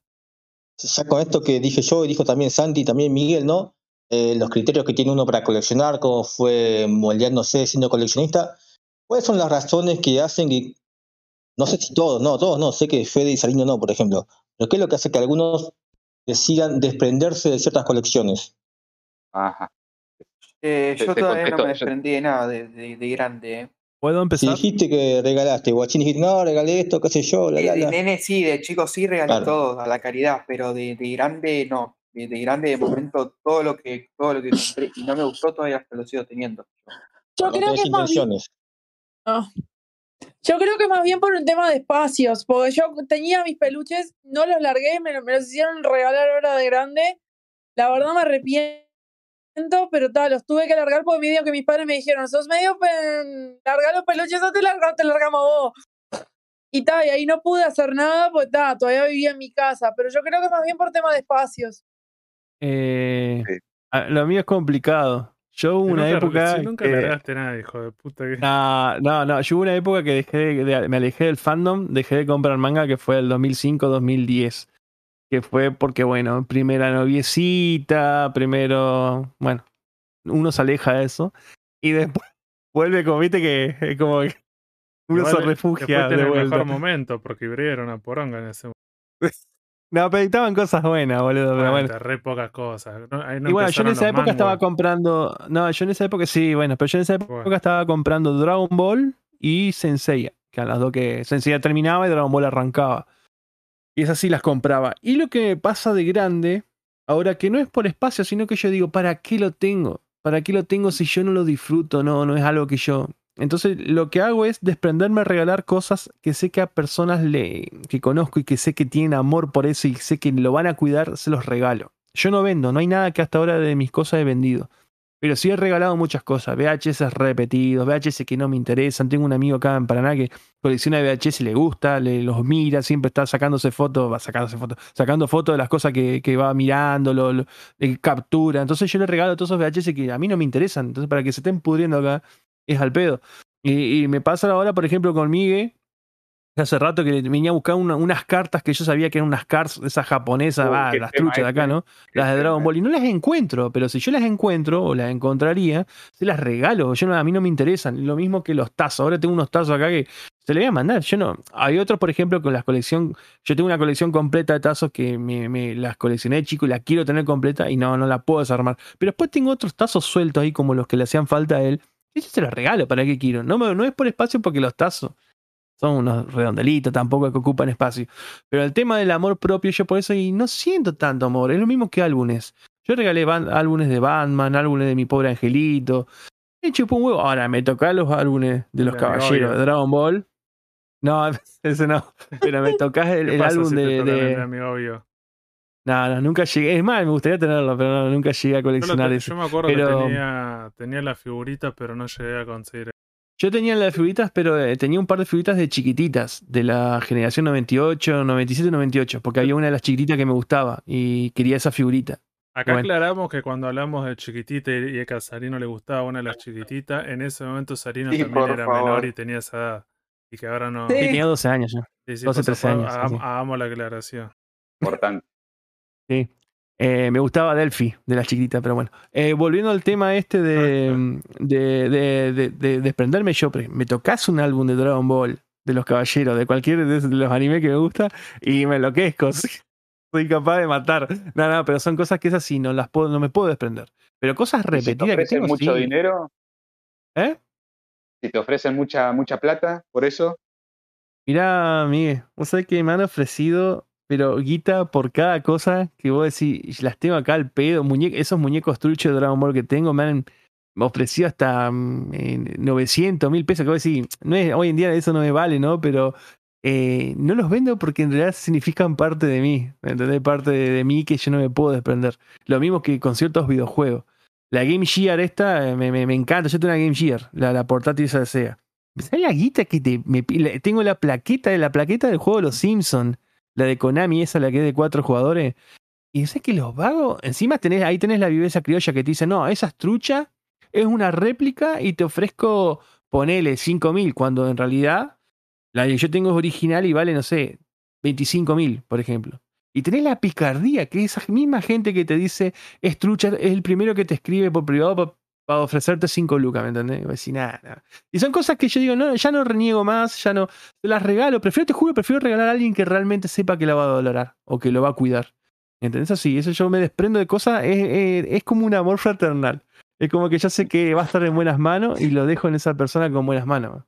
[0.80, 3.76] Ya con esto que dije yo y dijo también Santi y también Miguel, ¿no?
[4.10, 8.56] Eh, los criterios que tiene uno para coleccionar, cómo fue moldeándose siendo coleccionista.
[9.08, 10.74] ¿Cuáles son las razones que hacen que,
[11.58, 14.28] no sé si todos, no, todos no, sé que Fede y Sarino no, por ejemplo,
[14.58, 15.74] pero qué es lo que hace que algunos
[16.26, 18.56] decidan desprenderse de ciertas colecciones?
[19.32, 19.72] Ajá.
[20.62, 23.62] Eh, yo todavía no me desprendí de nada de, de, grande.
[23.62, 23.70] ¿eh?
[24.00, 24.50] ¿Puedo empezar?
[24.50, 27.52] Si dijiste que regalaste, guachín, dijiste, no, regalé esto, qué sé yo.
[27.52, 31.12] La, de, nene sí, de chico sí regalé todo, a la caridad, pero de, de
[31.12, 31.96] grande no.
[32.14, 35.54] De, grande de momento todo lo que todo lo que compré y no me gustó
[35.54, 36.66] todavía lo sigo teniendo.
[37.40, 38.30] Yo creo que más bien...
[40.48, 44.16] Yo creo que más bien por un tema de espacios, porque yo tenía mis peluches,
[44.24, 47.20] no los largué, me, me los hicieron regalar ahora de grande.
[47.76, 48.88] La verdad me arrepiento
[49.92, 52.78] pero tal, los tuve que largar porque me que mis padres me dijeron, sos medio,
[53.66, 55.74] larga los peluches, o te, larga, te largamos vos.
[56.72, 59.94] Y tal, y ahí no pude hacer nada, pues tal, todavía vivía en mi casa,
[59.96, 61.84] pero yo creo que más bien por tema de espacios.
[62.62, 63.44] Eh,
[64.10, 65.37] Lo mío es complicado.
[65.58, 66.60] Yo hubo una época.
[66.60, 66.92] nunca que...
[66.92, 68.24] largaste nada, hijo de puta.
[68.26, 68.38] Que...
[68.38, 69.42] No, no, no.
[69.42, 72.88] Yo hubo una época que dejé de, me alejé del fandom, dejé de comprar manga,
[72.88, 74.68] que fue el 2005-2010
[75.30, 79.66] que fue porque, bueno, primera noviecita, primero, bueno,
[80.26, 81.34] uno se aleja de eso
[81.84, 82.28] y después
[82.74, 84.36] vuelve como, viste, que es como que
[85.10, 89.38] uno se refugia de el mejor momento porque abrieron a poronga en ese momento.
[89.90, 91.56] No, pero estaban cosas buenas, boludo.
[91.56, 92.00] pero bueno.
[92.00, 93.02] Re pocas cosas.
[93.10, 95.36] y bueno, yo en esa época estaba comprando.
[95.50, 98.68] No, yo en esa época sí, bueno, pero yo en esa época estaba comprando Dragon
[98.72, 103.08] Ball y Sensei, que a las dos que Sensei terminaba y Dragon Ball arrancaba.
[103.96, 104.94] Y esas sí las compraba.
[105.02, 106.64] Y lo que me pasa de grande,
[107.08, 110.02] ahora que no es por espacio, sino que yo digo, ¿para qué lo tengo?
[110.22, 112.04] ¿Para qué lo tengo si yo no lo disfruto?
[112.04, 113.08] No, no es algo que yo...
[113.38, 117.70] Entonces lo que hago es desprenderme a regalar cosas que sé que a personas le,
[117.88, 120.68] que conozco y que sé que tienen amor por eso y sé que lo van
[120.68, 121.92] a cuidar, se los regalo.
[122.14, 124.70] Yo no vendo, no hay nada que hasta ahora de mis cosas he vendido.
[125.20, 129.10] Pero sí he regalado muchas cosas, VHS repetidos, VHS que no me interesan.
[129.10, 130.30] Tengo un amigo acá en Paraná que
[130.62, 135.28] colecciona VHS le gusta, le los mira, siempre está sacándose fotos, va sacándose fotos, sacando
[135.28, 137.46] fotos de las cosas que, va mirando, lo,
[138.00, 138.62] captura.
[138.62, 140.88] Entonces yo le regalo todos esos VHS que a mí no me interesan.
[140.88, 142.22] Entonces para que se estén pudriendo acá
[142.68, 143.22] es al pedo.
[143.64, 145.78] Y, y me pasa ahora, por ejemplo, con Migue,
[146.62, 149.80] hace rato que venía a buscar unas cartas que yo sabía que eran unas cartas,
[149.84, 150.70] esas japonesas,
[151.00, 151.86] las truchas de acá, ¿no?
[152.14, 152.78] Las de Dragon Ball.
[152.78, 156.94] Y no las encuentro, pero si yo las encuentro o las encontraría, se las regalo.
[156.94, 158.06] Yo a mí no me interesan.
[158.06, 159.02] Lo mismo que los tazos.
[159.02, 160.08] Ahora tengo unos tazos acá que
[160.46, 161.02] se le voy a mandar.
[161.02, 161.38] Yo no.
[161.54, 163.16] Hay otros, por ejemplo, con las colección.
[163.44, 166.80] Yo tengo una colección completa de tazos que me, las coleccioné de chico y la
[166.80, 168.78] quiero tener completa y no, no la puedo desarmar.
[168.98, 171.82] Pero después tengo otros tazos sueltos ahí como los que le hacían falta a él.
[172.16, 173.44] Yo se los regalo, ¿para qué quiero?
[173.44, 175.12] No, no es por espacio porque los tazos
[175.80, 178.08] son unos redondelitos, tampoco que ocupan espacio.
[178.50, 181.52] Pero el tema del amor propio, yo por eso y no siento tanto amor.
[181.52, 182.56] Es lo mismo que álbumes.
[182.84, 186.08] Yo regalé álbumes de Batman, álbumes de mi pobre angelito.
[186.64, 187.22] Me chupó un huevo.
[187.22, 190.28] Ahora me toca los álbumes de los caballeros de Dragon Ball.
[191.02, 191.30] No,
[191.64, 192.14] ese no.
[192.42, 194.04] Pero me tocas el, álbum de.
[194.04, 195.04] de...
[195.88, 196.78] No, no, nunca llegué.
[196.78, 199.32] Es más, me gustaría tenerlo, pero nunca llegué a coleccionar eso.
[199.32, 202.92] Yo me acuerdo que tenía, tenía las figuritas, pero no llegué a conseguir
[203.40, 207.00] yo tenía las figuritas, pero eh, tenía un par de figuritas de chiquititas, de la
[207.02, 211.58] generación 98, 97, 98, porque había una de las chiquititas que me gustaba y quería
[211.58, 212.20] esa figurita.
[212.56, 216.24] Acá aclaramos que cuando hablamos de chiquitita y que a Sarino le gustaba una de
[216.24, 219.86] las chiquititas, en ese momento Sarino también era menor y tenía esa edad.
[220.32, 220.88] Y que ahora no.
[220.88, 221.88] Tenía 12 años ya.
[222.08, 222.92] 12, 13 años.
[222.92, 224.32] Hagamos, la aclaración.
[224.82, 225.26] Importante.
[226.10, 226.30] Sí.
[226.80, 228.92] Eh, me gustaba Delphi, de la chiquita, pero bueno.
[229.12, 234.68] Eh, volviendo al tema este de, de, de, de, desprenderme, yo me tocas un álbum
[234.68, 238.10] de Dragon Ball, de los caballeros, de cualquier de los animes que me gusta,
[238.42, 239.32] y me enloquezco.
[240.14, 241.08] Soy capaz de matar.
[241.36, 243.90] No, no, pero son cosas que esas sí no las puedo, no me puedo desprender.
[244.20, 246.32] Pero cosas repetidas si te que mucho dinero?
[247.16, 247.38] ¿Eh?
[248.24, 250.38] Si te ofrecen mucha, mucha plata por eso.
[251.28, 256.34] Mirá, Miguel, vos sabés que me han ofrecido pero guita por cada cosa que vos
[256.34, 260.04] decís, las tengo acá al pedo, esos muñecos truchos de Dragon Ball que tengo me
[260.04, 260.26] han
[260.78, 265.14] ofrecido hasta 900 mm, mil pesos, que vos decís, no es, hoy en día eso
[265.14, 265.82] no me vale, ¿no?
[265.82, 266.14] Pero
[266.64, 270.22] eh, no los vendo porque en realidad significan parte de mí, ¿entendés?
[270.22, 272.18] Parte de, mí que yo no me puedo desprender.
[272.46, 274.06] Lo mismo que con ciertos videojuegos.
[274.50, 277.68] La Game Gear esta eh, me, me, encanta, yo tengo una Game Gear, la, la
[277.68, 278.58] portátil esa sea.
[278.98, 280.02] ¿Sabes la guita que te,
[280.62, 283.18] tengo la plaqueta, la plaqueta del juego de los Simpsons?
[283.58, 285.56] La de Konami, esa la que es de cuatro jugadores.
[286.14, 289.28] Y sé que los vagos, encima tenés, ahí tenés la viveza criolla que te dice,
[289.28, 290.32] no, esa es trucha,
[290.72, 292.80] es una réplica y te ofrezco,
[293.10, 295.18] ponele 5 mil, cuando en realidad
[295.74, 297.58] la que yo tengo es original y vale, no sé,
[298.04, 299.42] 25 mil, por ejemplo.
[299.74, 303.64] Y tenés la picardía, que esa misma gente que te dice es trucha, es el
[303.64, 305.18] primero que te escribe por privado
[305.48, 307.28] para ofrecerte cinco lucas, ¿me entendés?
[308.12, 310.48] Y, son cosas que yo digo, no, ya no reniego más, ya no,
[310.82, 313.74] te las regalo, prefiero, te juro, prefiero regalar a alguien que realmente sepa que la
[313.74, 315.34] va a valorar o que lo va a cuidar.
[315.80, 316.12] ¿Entendés?
[316.12, 319.64] Así, eso yo me desprendo de cosas, es, es, como un amor fraternal.
[320.00, 322.50] Es como que ya sé que va a estar en buenas manos y lo dejo
[322.50, 323.84] en esa persona con buenas manos.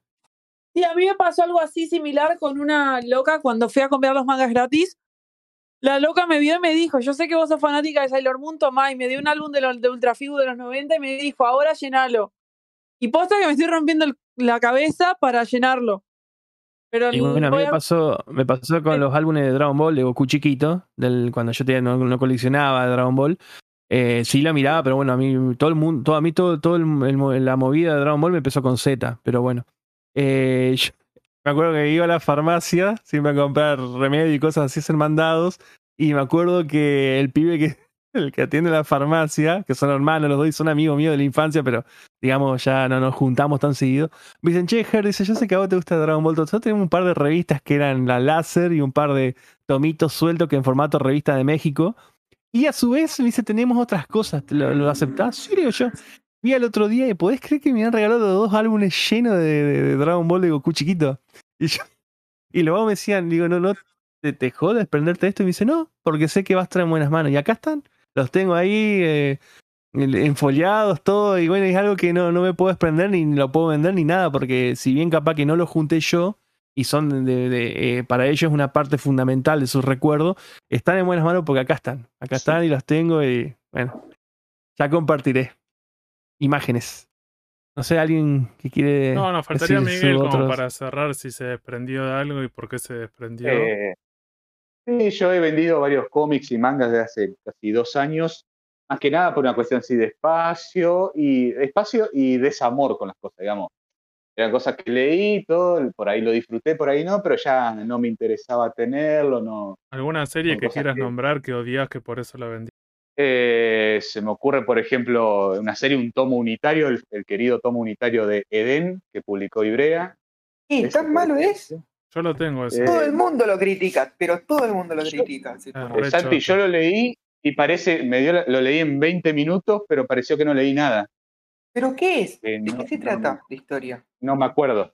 [0.74, 4.14] Y a mí me pasó algo así similar con una loca cuando fui a comprar
[4.14, 4.98] los mangas gratis.
[5.82, 8.38] La loca me vio y me dijo, yo sé que vos sos fanática de Sailor
[8.40, 11.18] Moon, tomá, y me dio un álbum de, de Ultrafigu de los 90 y me
[11.18, 12.34] dijo, ahora llenalo.
[13.00, 16.04] Y posta que me estoy rompiendo la cabeza para llenarlo.
[16.92, 19.96] Pero y bueno, a mí me pasó, me pasó con los álbumes de Dragon Ball
[19.96, 23.38] de Goku chiquito, del, cuando yo no, no, coleccionaba Dragon Ball.
[23.92, 26.60] Eh, sí la miraba, pero bueno, a mí todo el mundo, todo, a mí todo,
[26.60, 29.66] todo la movida de Dragon Ball me empezó con Z, pero bueno.
[30.16, 30.76] Eh,
[31.46, 34.98] me acuerdo que iba a la farmacia siempre a comprar remedio y cosas así, ser
[34.98, 35.60] mandados.
[35.98, 37.78] Y me acuerdo que el pibe que,
[38.14, 41.18] el que atiende la farmacia, que son hermanos los dos y son amigos míos de
[41.18, 41.86] la infancia, pero
[42.22, 44.10] digamos ya no nos juntamos tan seguido.
[44.42, 46.36] Me dicen, che, Ger, dice, yo sé que a vos te gusta Dragon Ball.
[46.36, 49.36] Nosotros tenemos un par de revistas que eran la láser y un par de
[49.66, 51.96] tomitos sueltos que en formato revista de México.
[52.52, 55.36] Y a su vez me dice, tenemos otras cosas, ¿lo, lo aceptás?
[55.36, 55.88] Sí, digo yo.
[56.42, 59.96] Vi al otro día y podés creer que me han regalado dos álbumes llenos de,
[59.98, 61.20] Dragon Ball de Goku chiquito.
[61.60, 61.84] Y yo,
[62.52, 63.74] y luego me decían, digo, no, no,
[64.22, 65.44] te, te jodes prenderte esto.
[65.44, 67.32] Y me dice, no, porque sé que va a estar en buenas manos.
[67.32, 67.84] Y acá están,
[68.16, 69.00] los tengo ahí.
[69.02, 69.40] Eh,
[69.94, 73.68] enfoliados, todo, y bueno, es algo que no, no me puedo desprender ni lo puedo
[73.68, 76.38] vender ni nada, porque si bien capaz que no lo junté yo,
[76.76, 80.38] y son de, eh, para ellos una parte fundamental de sus recuerdos,
[80.70, 84.06] están en buenas manos porque acá están, acá están y los tengo y bueno,
[84.78, 85.59] ya compartiré
[86.40, 87.08] imágenes.
[87.76, 89.14] No sé, alguien que quiere.
[89.14, 92.80] No, nos faltaría Miguel como para cerrar si se desprendió de algo y por qué
[92.80, 93.50] se desprendió.
[93.50, 93.94] Eh,
[94.86, 98.46] sí, yo he vendido varios cómics y mangas desde hace casi dos años
[98.90, 103.18] más que nada por una cuestión así de espacio y espacio y desamor con las
[103.20, 103.70] cosas, digamos.
[104.36, 108.00] Eran cosas que leí, todo, por ahí lo disfruté, por ahí no, pero ya no
[108.00, 109.76] me interesaba tenerlo, no.
[109.92, 112.72] ¿Alguna serie que quieras nombrar que odias que por eso la vendí?
[113.22, 118.26] Eh, se me ocurre, por ejemplo, una serie, un tomo unitario, el, querido tomo unitario
[118.26, 120.16] de Eden, que publicó Ibrea.
[120.70, 121.76] ¿Y tan malo es?
[122.16, 122.66] Yo lo tengo.
[122.68, 122.86] Ese.
[122.86, 125.58] todo el mundo lo critica, pero todo el mundo lo critica.
[125.98, 127.14] Exacto, y yo lo leí
[127.44, 131.06] y parece, me dio, lo leí en 20 minutos, pero pareció que no leí nada.
[131.74, 132.40] ¿Pero qué es?
[132.40, 134.06] ¿De qué se trata la historia?
[134.22, 134.94] No me acuerdo.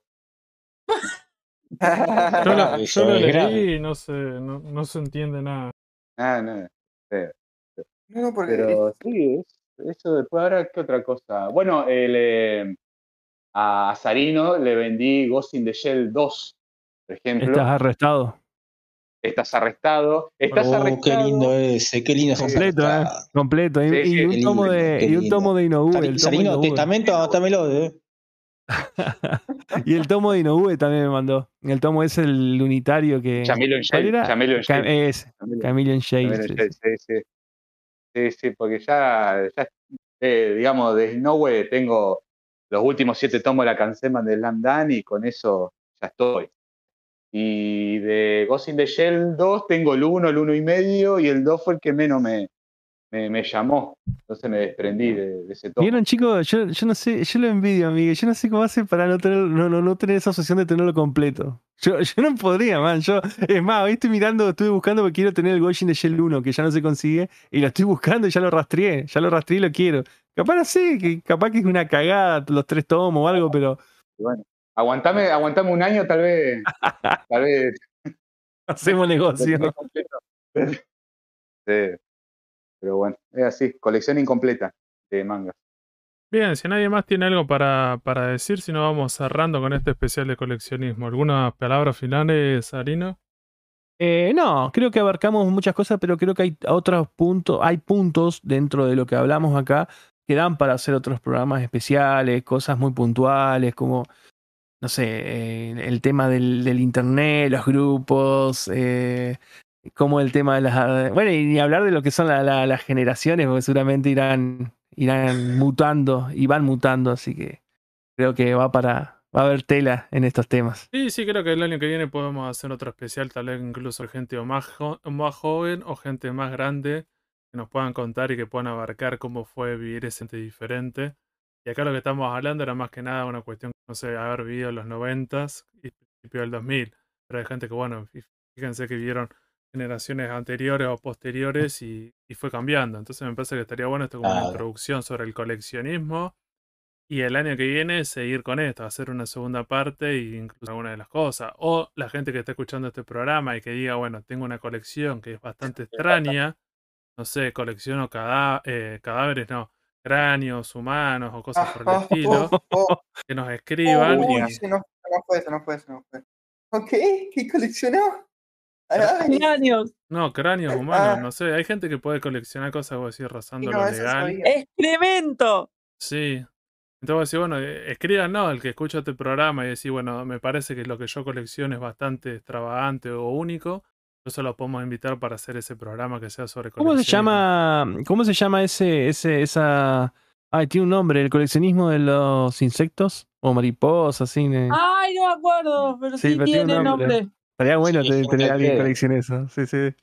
[1.68, 5.70] yo, lo, leí y no se, no, no, se entiende nada.
[6.18, 6.66] Ah, no.
[8.08, 8.56] No, porque.
[8.56, 9.42] Pero sí,
[9.78, 11.48] eso después ahora, ¿qué otra cosa?
[11.48, 12.74] Bueno, eh,
[13.54, 16.56] a Sarino le vendí Ghost in the Shell 2,
[17.06, 17.50] por ejemplo.
[17.50, 18.40] Estás arrestado
[19.28, 20.32] estás arrestado.
[20.38, 23.04] Estás oh, Qué lindo ese, qué lindo Completo, ¿eh?
[23.32, 23.84] Completo.
[23.84, 26.18] Y, un, tomo de, y un tomo de Inoue.
[26.18, 27.94] Sarino, testamento, dámelo, ¿eh?
[29.84, 31.48] y el tomo de Inoue también me mandó.
[31.62, 33.42] El tomo es el unitario que.
[33.44, 34.26] Chameleon Shade.
[34.26, 35.08] Chameleon Shade.
[35.08, 35.28] Es,
[35.62, 36.70] Chameleon Shade.
[36.70, 37.14] Sí, sí.
[38.16, 39.68] Sí, sí, porque ya, ya
[40.20, 42.22] eh, digamos, de Inoue tengo
[42.70, 46.48] los últimos siete tomos de la Canseman de Slam y con eso ya estoy.
[47.30, 51.28] Y de Ghost in the Shell 2 tengo el 1, el 1 y medio, y
[51.28, 52.48] el 2 fue el que menos me,
[53.28, 53.96] me, llamó.
[54.06, 55.84] Entonces me desprendí de, ese tomo.
[55.84, 58.14] Vieron, chicos, yo, yo, no sé, yo lo envidio, Miguel.
[58.14, 60.66] Yo no sé cómo hace para no tener, no, no, no tener esa obsesión de
[60.66, 61.60] tenerlo completo.
[61.78, 63.00] Yo, yo no podría, man.
[63.00, 65.94] Yo, es más, hoy estoy mirando, estuve buscando porque quiero tener el Ghost in the
[65.94, 69.06] Shell 1, que ya no se consigue, y lo estoy buscando y ya lo rastreé.
[69.06, 70.04] Ya lo rastreé y lo quiero.
[70.34, 73.78] Capaz no sé, que capaz que es una cagada los tres tomos o algo, pero.
[74.18, 74.42] Bueno.
[74.78, 76.62] Aguantame, aguantame un año, tal vez.
[77.28, 77.78] tal vez.
[78.66, 79.58] Hacemos negocio.
[81.68, 81.72] Sí.
[82.80, 84.72] Pero bueno, es así, colección incompleta
[85.10, 85.54] de mangas.
[86.30, 89.92] Bien, si nadie más tiene algo para, para decir, si no vamos cerrando con este
[89.92, 91.06] especial de coleccionismo.
[91.06, 93.18] ¿Algunas palabras finales, Arino?
[93.98, 98.40] Eh, no, creo que abarcamos muchas cosas, pero creo que hay otros puntos, hay puntos
[98.42, 99.88] dentro de lo que hablamos acá
[100.26, 104.04] que dan para hacer otros programas especiales, cosas muy puntuales, como
[104.82, 109.38] no sé, eh, el tema del, internet, los grupos, eh,
[109.94, 111.12] como el tema de las...
[111.12, 116.28] Bueno, y ni hablar de lo que son las generaciones, porque seguramente irán, irán mutando
[116.34, 117.62] y van mutando, así que
[118.16, 119.14] creo que va para...
[119.36, 120.88] Va a haber tela en estos temas.
[120.92, 124.08] Sí, sí, creo que el año que viene podemos hacer otro especial, tal vez incluso
[124.08, 124.72] gente más,
[125.04, 127.04] más joven o gente más grande
[127.52, 131.16] que nos puedan contar y que puedan abarcar cómo fue vivir ese diferente
[131.66, 134.44] y acá lo que estamos hablando era más que nada una cuestión, no sé, haber
[134.44, 136.94] vivido en los noventas y principio del 2000.
[137.26, 138.06] Pero hay gente que, bueno,
[138.54, 139.28] fíjense que vivieron
[139.76, 142.98] generaciones anteriores o posteriores y, fue cambiando.
[142.98, 146.34] Entonces me parece que estaría bueno esto como una introducción sobre el coleccionismo.
[147.08, 150.90] Y el año que viene seguir con esto, hacer una segunda parte e incluso alguna
[150.90, 151.52] de las cosas.
[151.58, 155.20] O la gente que está escuchando este programa y que diga, bueno, tengo una colección
[155.20, 156.56] que es bastante extraña.
[157.16, 158.10] No sé, colecciono
[158.64, 159.70] eh, cadáveres, no
[160.02, 162.50] cráneos humanos o cosas por el estilo,
[163.26, 164.18] que nos escriban.
[164.20, 164.82] Uy, se nos,
[165.26, 166.22] fue, se nos fue, se nos fue.
[166.70, 166.90] ¿Ok?
[167.32, 168.25] ¿Qué coleccionó?
[168.88, 169.92] Cráneos.
[170.08, 170.76] No, cráneos ah.
[170.76, 171.52] humanos, no sé.
[171.52, 174.40] Hay gente que puede coleccionar cosas, o decir, rozando lo legal.
[174.44, 175.70] ¡Excremento!
[175.98, 176.44] Sí.
[177.02, 180.40] Entonces, decir, bueno, eh, escriban, no, el que escucha este programa y decir, bueno, me
[180.40, 183.84] parece que lo que yo colecciono es bastante extravagante o único.
[184.24, 188.24] Eso lo podemos invitar para hacer ese programa que sea sobre ¿Cómo se llama, cómo
[188.24, 190.12] se llama ese, ese, esa...
[190.50, 194.46] Ay, tiene un nombre, el coleccionismo de los insectos o mariposas, así.
[194.46, 197.28] Ay, no me acuerdo, pero sí, tiene nombre.
[197.58, 199.94] Estaría bueno tener, alguien que coleccione eso, sí, sí.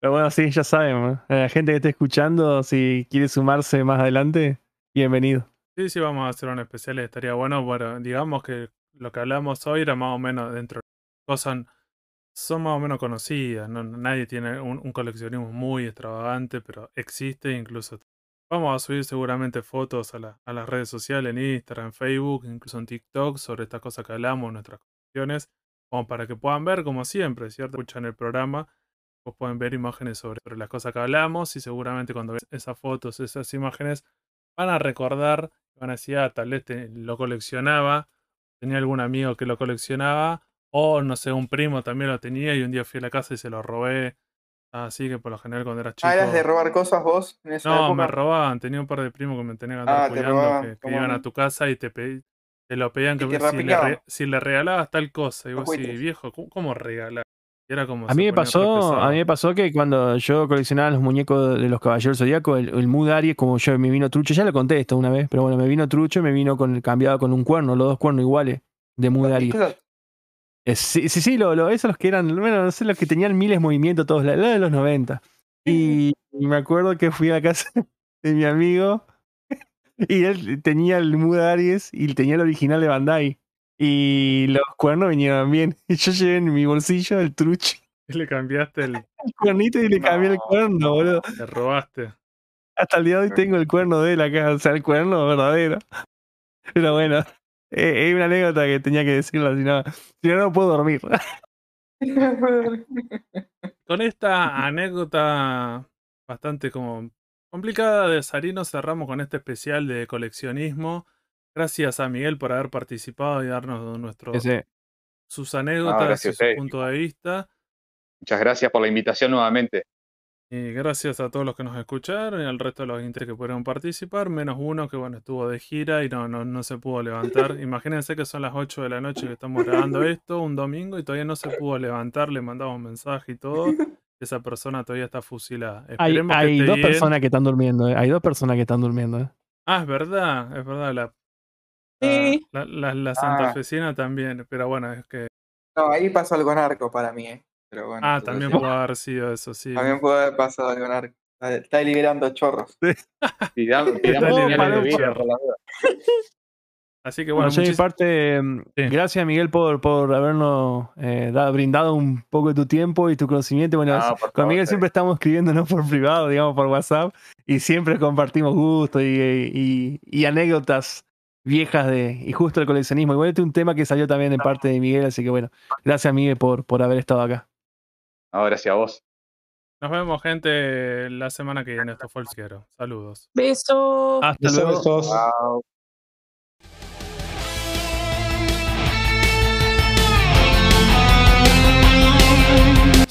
[0.00, 4.58] Pero bueno, sí, ya saben, la gente que esté escuchando, si quiere sumarse más adelante,
[4.94, 5.46] bienvenido.
[5.76, 7.62] Sí, sí, vamos a hacer un especial, estaría bueno.
[7.62, 10.82] Bueno, digamos que lo que hablamos hoy era más o menos dentro de
[11.26, 11.66] cosas
[12.34, 13.68] son más o menos conocidas.
[13.68, 13.84] ¿no?
[13.84, 18.00] Nadie tiene un, coleccionismo muy extravagante, pero existe incluso.
[18.50, 22.78] Vamos a subir seguramente fotos a, a las redes sociales, en Instagram, en Facebook, incluso
[22.78, 25.50] en TikTok, sobre estas cosas que hablamos, nuestras colecciones,
[25.92, 27.76] como para que puedan ver, como siempre, ¿cierto?
[27.76, 28.66] Escuchan el programa
[29.26, 33.20] Vos pueden ver imágenes sobre, las cosas que hablamos y seguramente cuando ves esas fotos,
[33.20, 34.04] esas imágenes,
[34.56, 36.64] van a recordar, van a decir, ah, tal vez
[36.94, 38.08] lo coleccionaba,
[38.58, 40.42] tenía algún amigo que lo coleccionaba,
[40.72, 43.34] o no sé, un primo también lo tenía y un día fui a la casa
[43.34, 44.16] y se lo robé.
[44.72, 46.08] Así que por lo general cuando eras chico.
[46.08, 48.58] Ah, eras de robar cosas vos en esa No, me robaban.
[48.58, 51.32] Tenía un par de primos que me tenían que ah, cuidando, que, iban a tu
[51.32, 51.90] casa y te,
[52.72, 55.50] te lo pedían que si le, si le, regalabas tal cosa.
[55.50, 57.22] Y vos viejo, ¿cómo, regalar?
[57.68, 61.02] Era como a mí me pasó, a mí me pasó que cuando yo coleccionaba los
[61.02, 64.42] muñecos de los caballeros zodíacos, el, el Mood Aries, como yo me vino trucho, ya
[64.44, 67.18] lo conté esto una vez, pero bueno, me vino trucho y me vino con cambiado
[67.18, 68.62] con un cuerno, los dos cuernos iguales
[68.96, 69.54] de Mood Aries.
[70.64, 73.04] Eh, sí, sí, sí lo, lo, esos los que eran, bueno, no sé, los que
[73.04, 75.20] tenían miles de movimientos todos, la, de los 90.
[75.66, 77.70] Y, me acuerdo que fui a casa
[78.22, 79.04] de mi amigo
[80.08, 83.38] y él tenía el Mood Aries y tenía el original de Bandai.
[83.78, 85.76] Y los cuernos vinieron bien.
[85.88, 87.78] Y yo llevé en mi bolsillo el truche.
[88.08, 89.04] Y le cambiaste el...
[89.38, 91.20] cuernito y le cambié el cuerno, boludo.
[91.22, 92.12] Te robaste.
[92.76, 95.26] Hasta el día de hoy tengo el cuerno de él acá, o sea, el cuerno
[95.26, 95.78] verdadero.
[96.74, 97.18] Pero bueno,
[97.70, 99.82] eh, es una anécdota que tenía que decirlo, si no,
[100.22, 101.00] si no, no puedo dormir.
[103.86, 105.86] Con esta anécdota
[106.26, 107.10] bastante como
[107.52, 111.06] complicada de Sarino cerramos con este especial de coleccionismo.
[111.54, 114.32] Gracias a Miguel por haber participado y darnos nuestro,
[115.28, 117.50] sus anécdotas y su punto de vista.
[118.20, 119.84] Muchas gracias por la invitación nuevamente.
[120.50, 123.34] Y gracias a todos los que nos escucharon y al resto de los inter que
[123.34, 127.02] pudieron participar, menos uno que bueno estuvo de gira y no, no, no se pudo
[127.02, 127.56] levantar.
[127.60, 131.02] Imagínense que son las 8 de la noche que estamos grabando esto, un domingo, y
[131.02, 133.66] todavía no se pudo levantar, le mandamos mensaje y todo.
[134.22, 135.84] Esa persona todavía está fusilada.
[135.98, 137.96] hay, hay dos personas que están durmiendo, eh.
[137.96, 139.18] hay dos personas que están durmiendo.
[139.18, 139.28] Eh.
[139.66, 140.94] Ah, es verdad, es verdad.
[142.52, 143.94] La, la, la, Santa ah.
[143.94, 145.26] también, pero bueno, es que...
[145.76, 147.44] No, ahí pasó algo narco para mí, eh
[148.02, 149.74] ah, también puede haber sido eso, sí.
[149.74, 151.14] También puede haber pasado algo narco.
[151.40, 152.78] Está liberando chorros.
[157.04, 162.22] Así que bueno, bueno mi parte, mm, gracias Miguel por, por habernos eh, brindado un
[162.30, 163.76] poco de tu tiempo y tu conocimiento.
[163.76, 164.00] Bueno,
[164.32, 167.12] con Miguel siempre estamos escribiéndonos por privado, digamos, por WhatsApp,
[167.44, 171.04] y siempre compartimos gustos y, y, anécdotas
[171.44, 173.14] viejas de, y justo el coleccionismo.
[173.14, 175.50] Igual este es un tema que salió también de parte de Miguel, así que bueno,
[175.84, 177.48] gracias Miguel por, por haber estado acá.
[178.32, 179.02] No, gracias a vos.
[179.80, 181.90] Nos vemos, gente, la semana que viene.
[181.90, 182.68] Esto fue el Quiero.
[182.78, 183.28] Saludos.
[183.34, 184.20] Besos.
[184.22, 185.62] Hasta luego.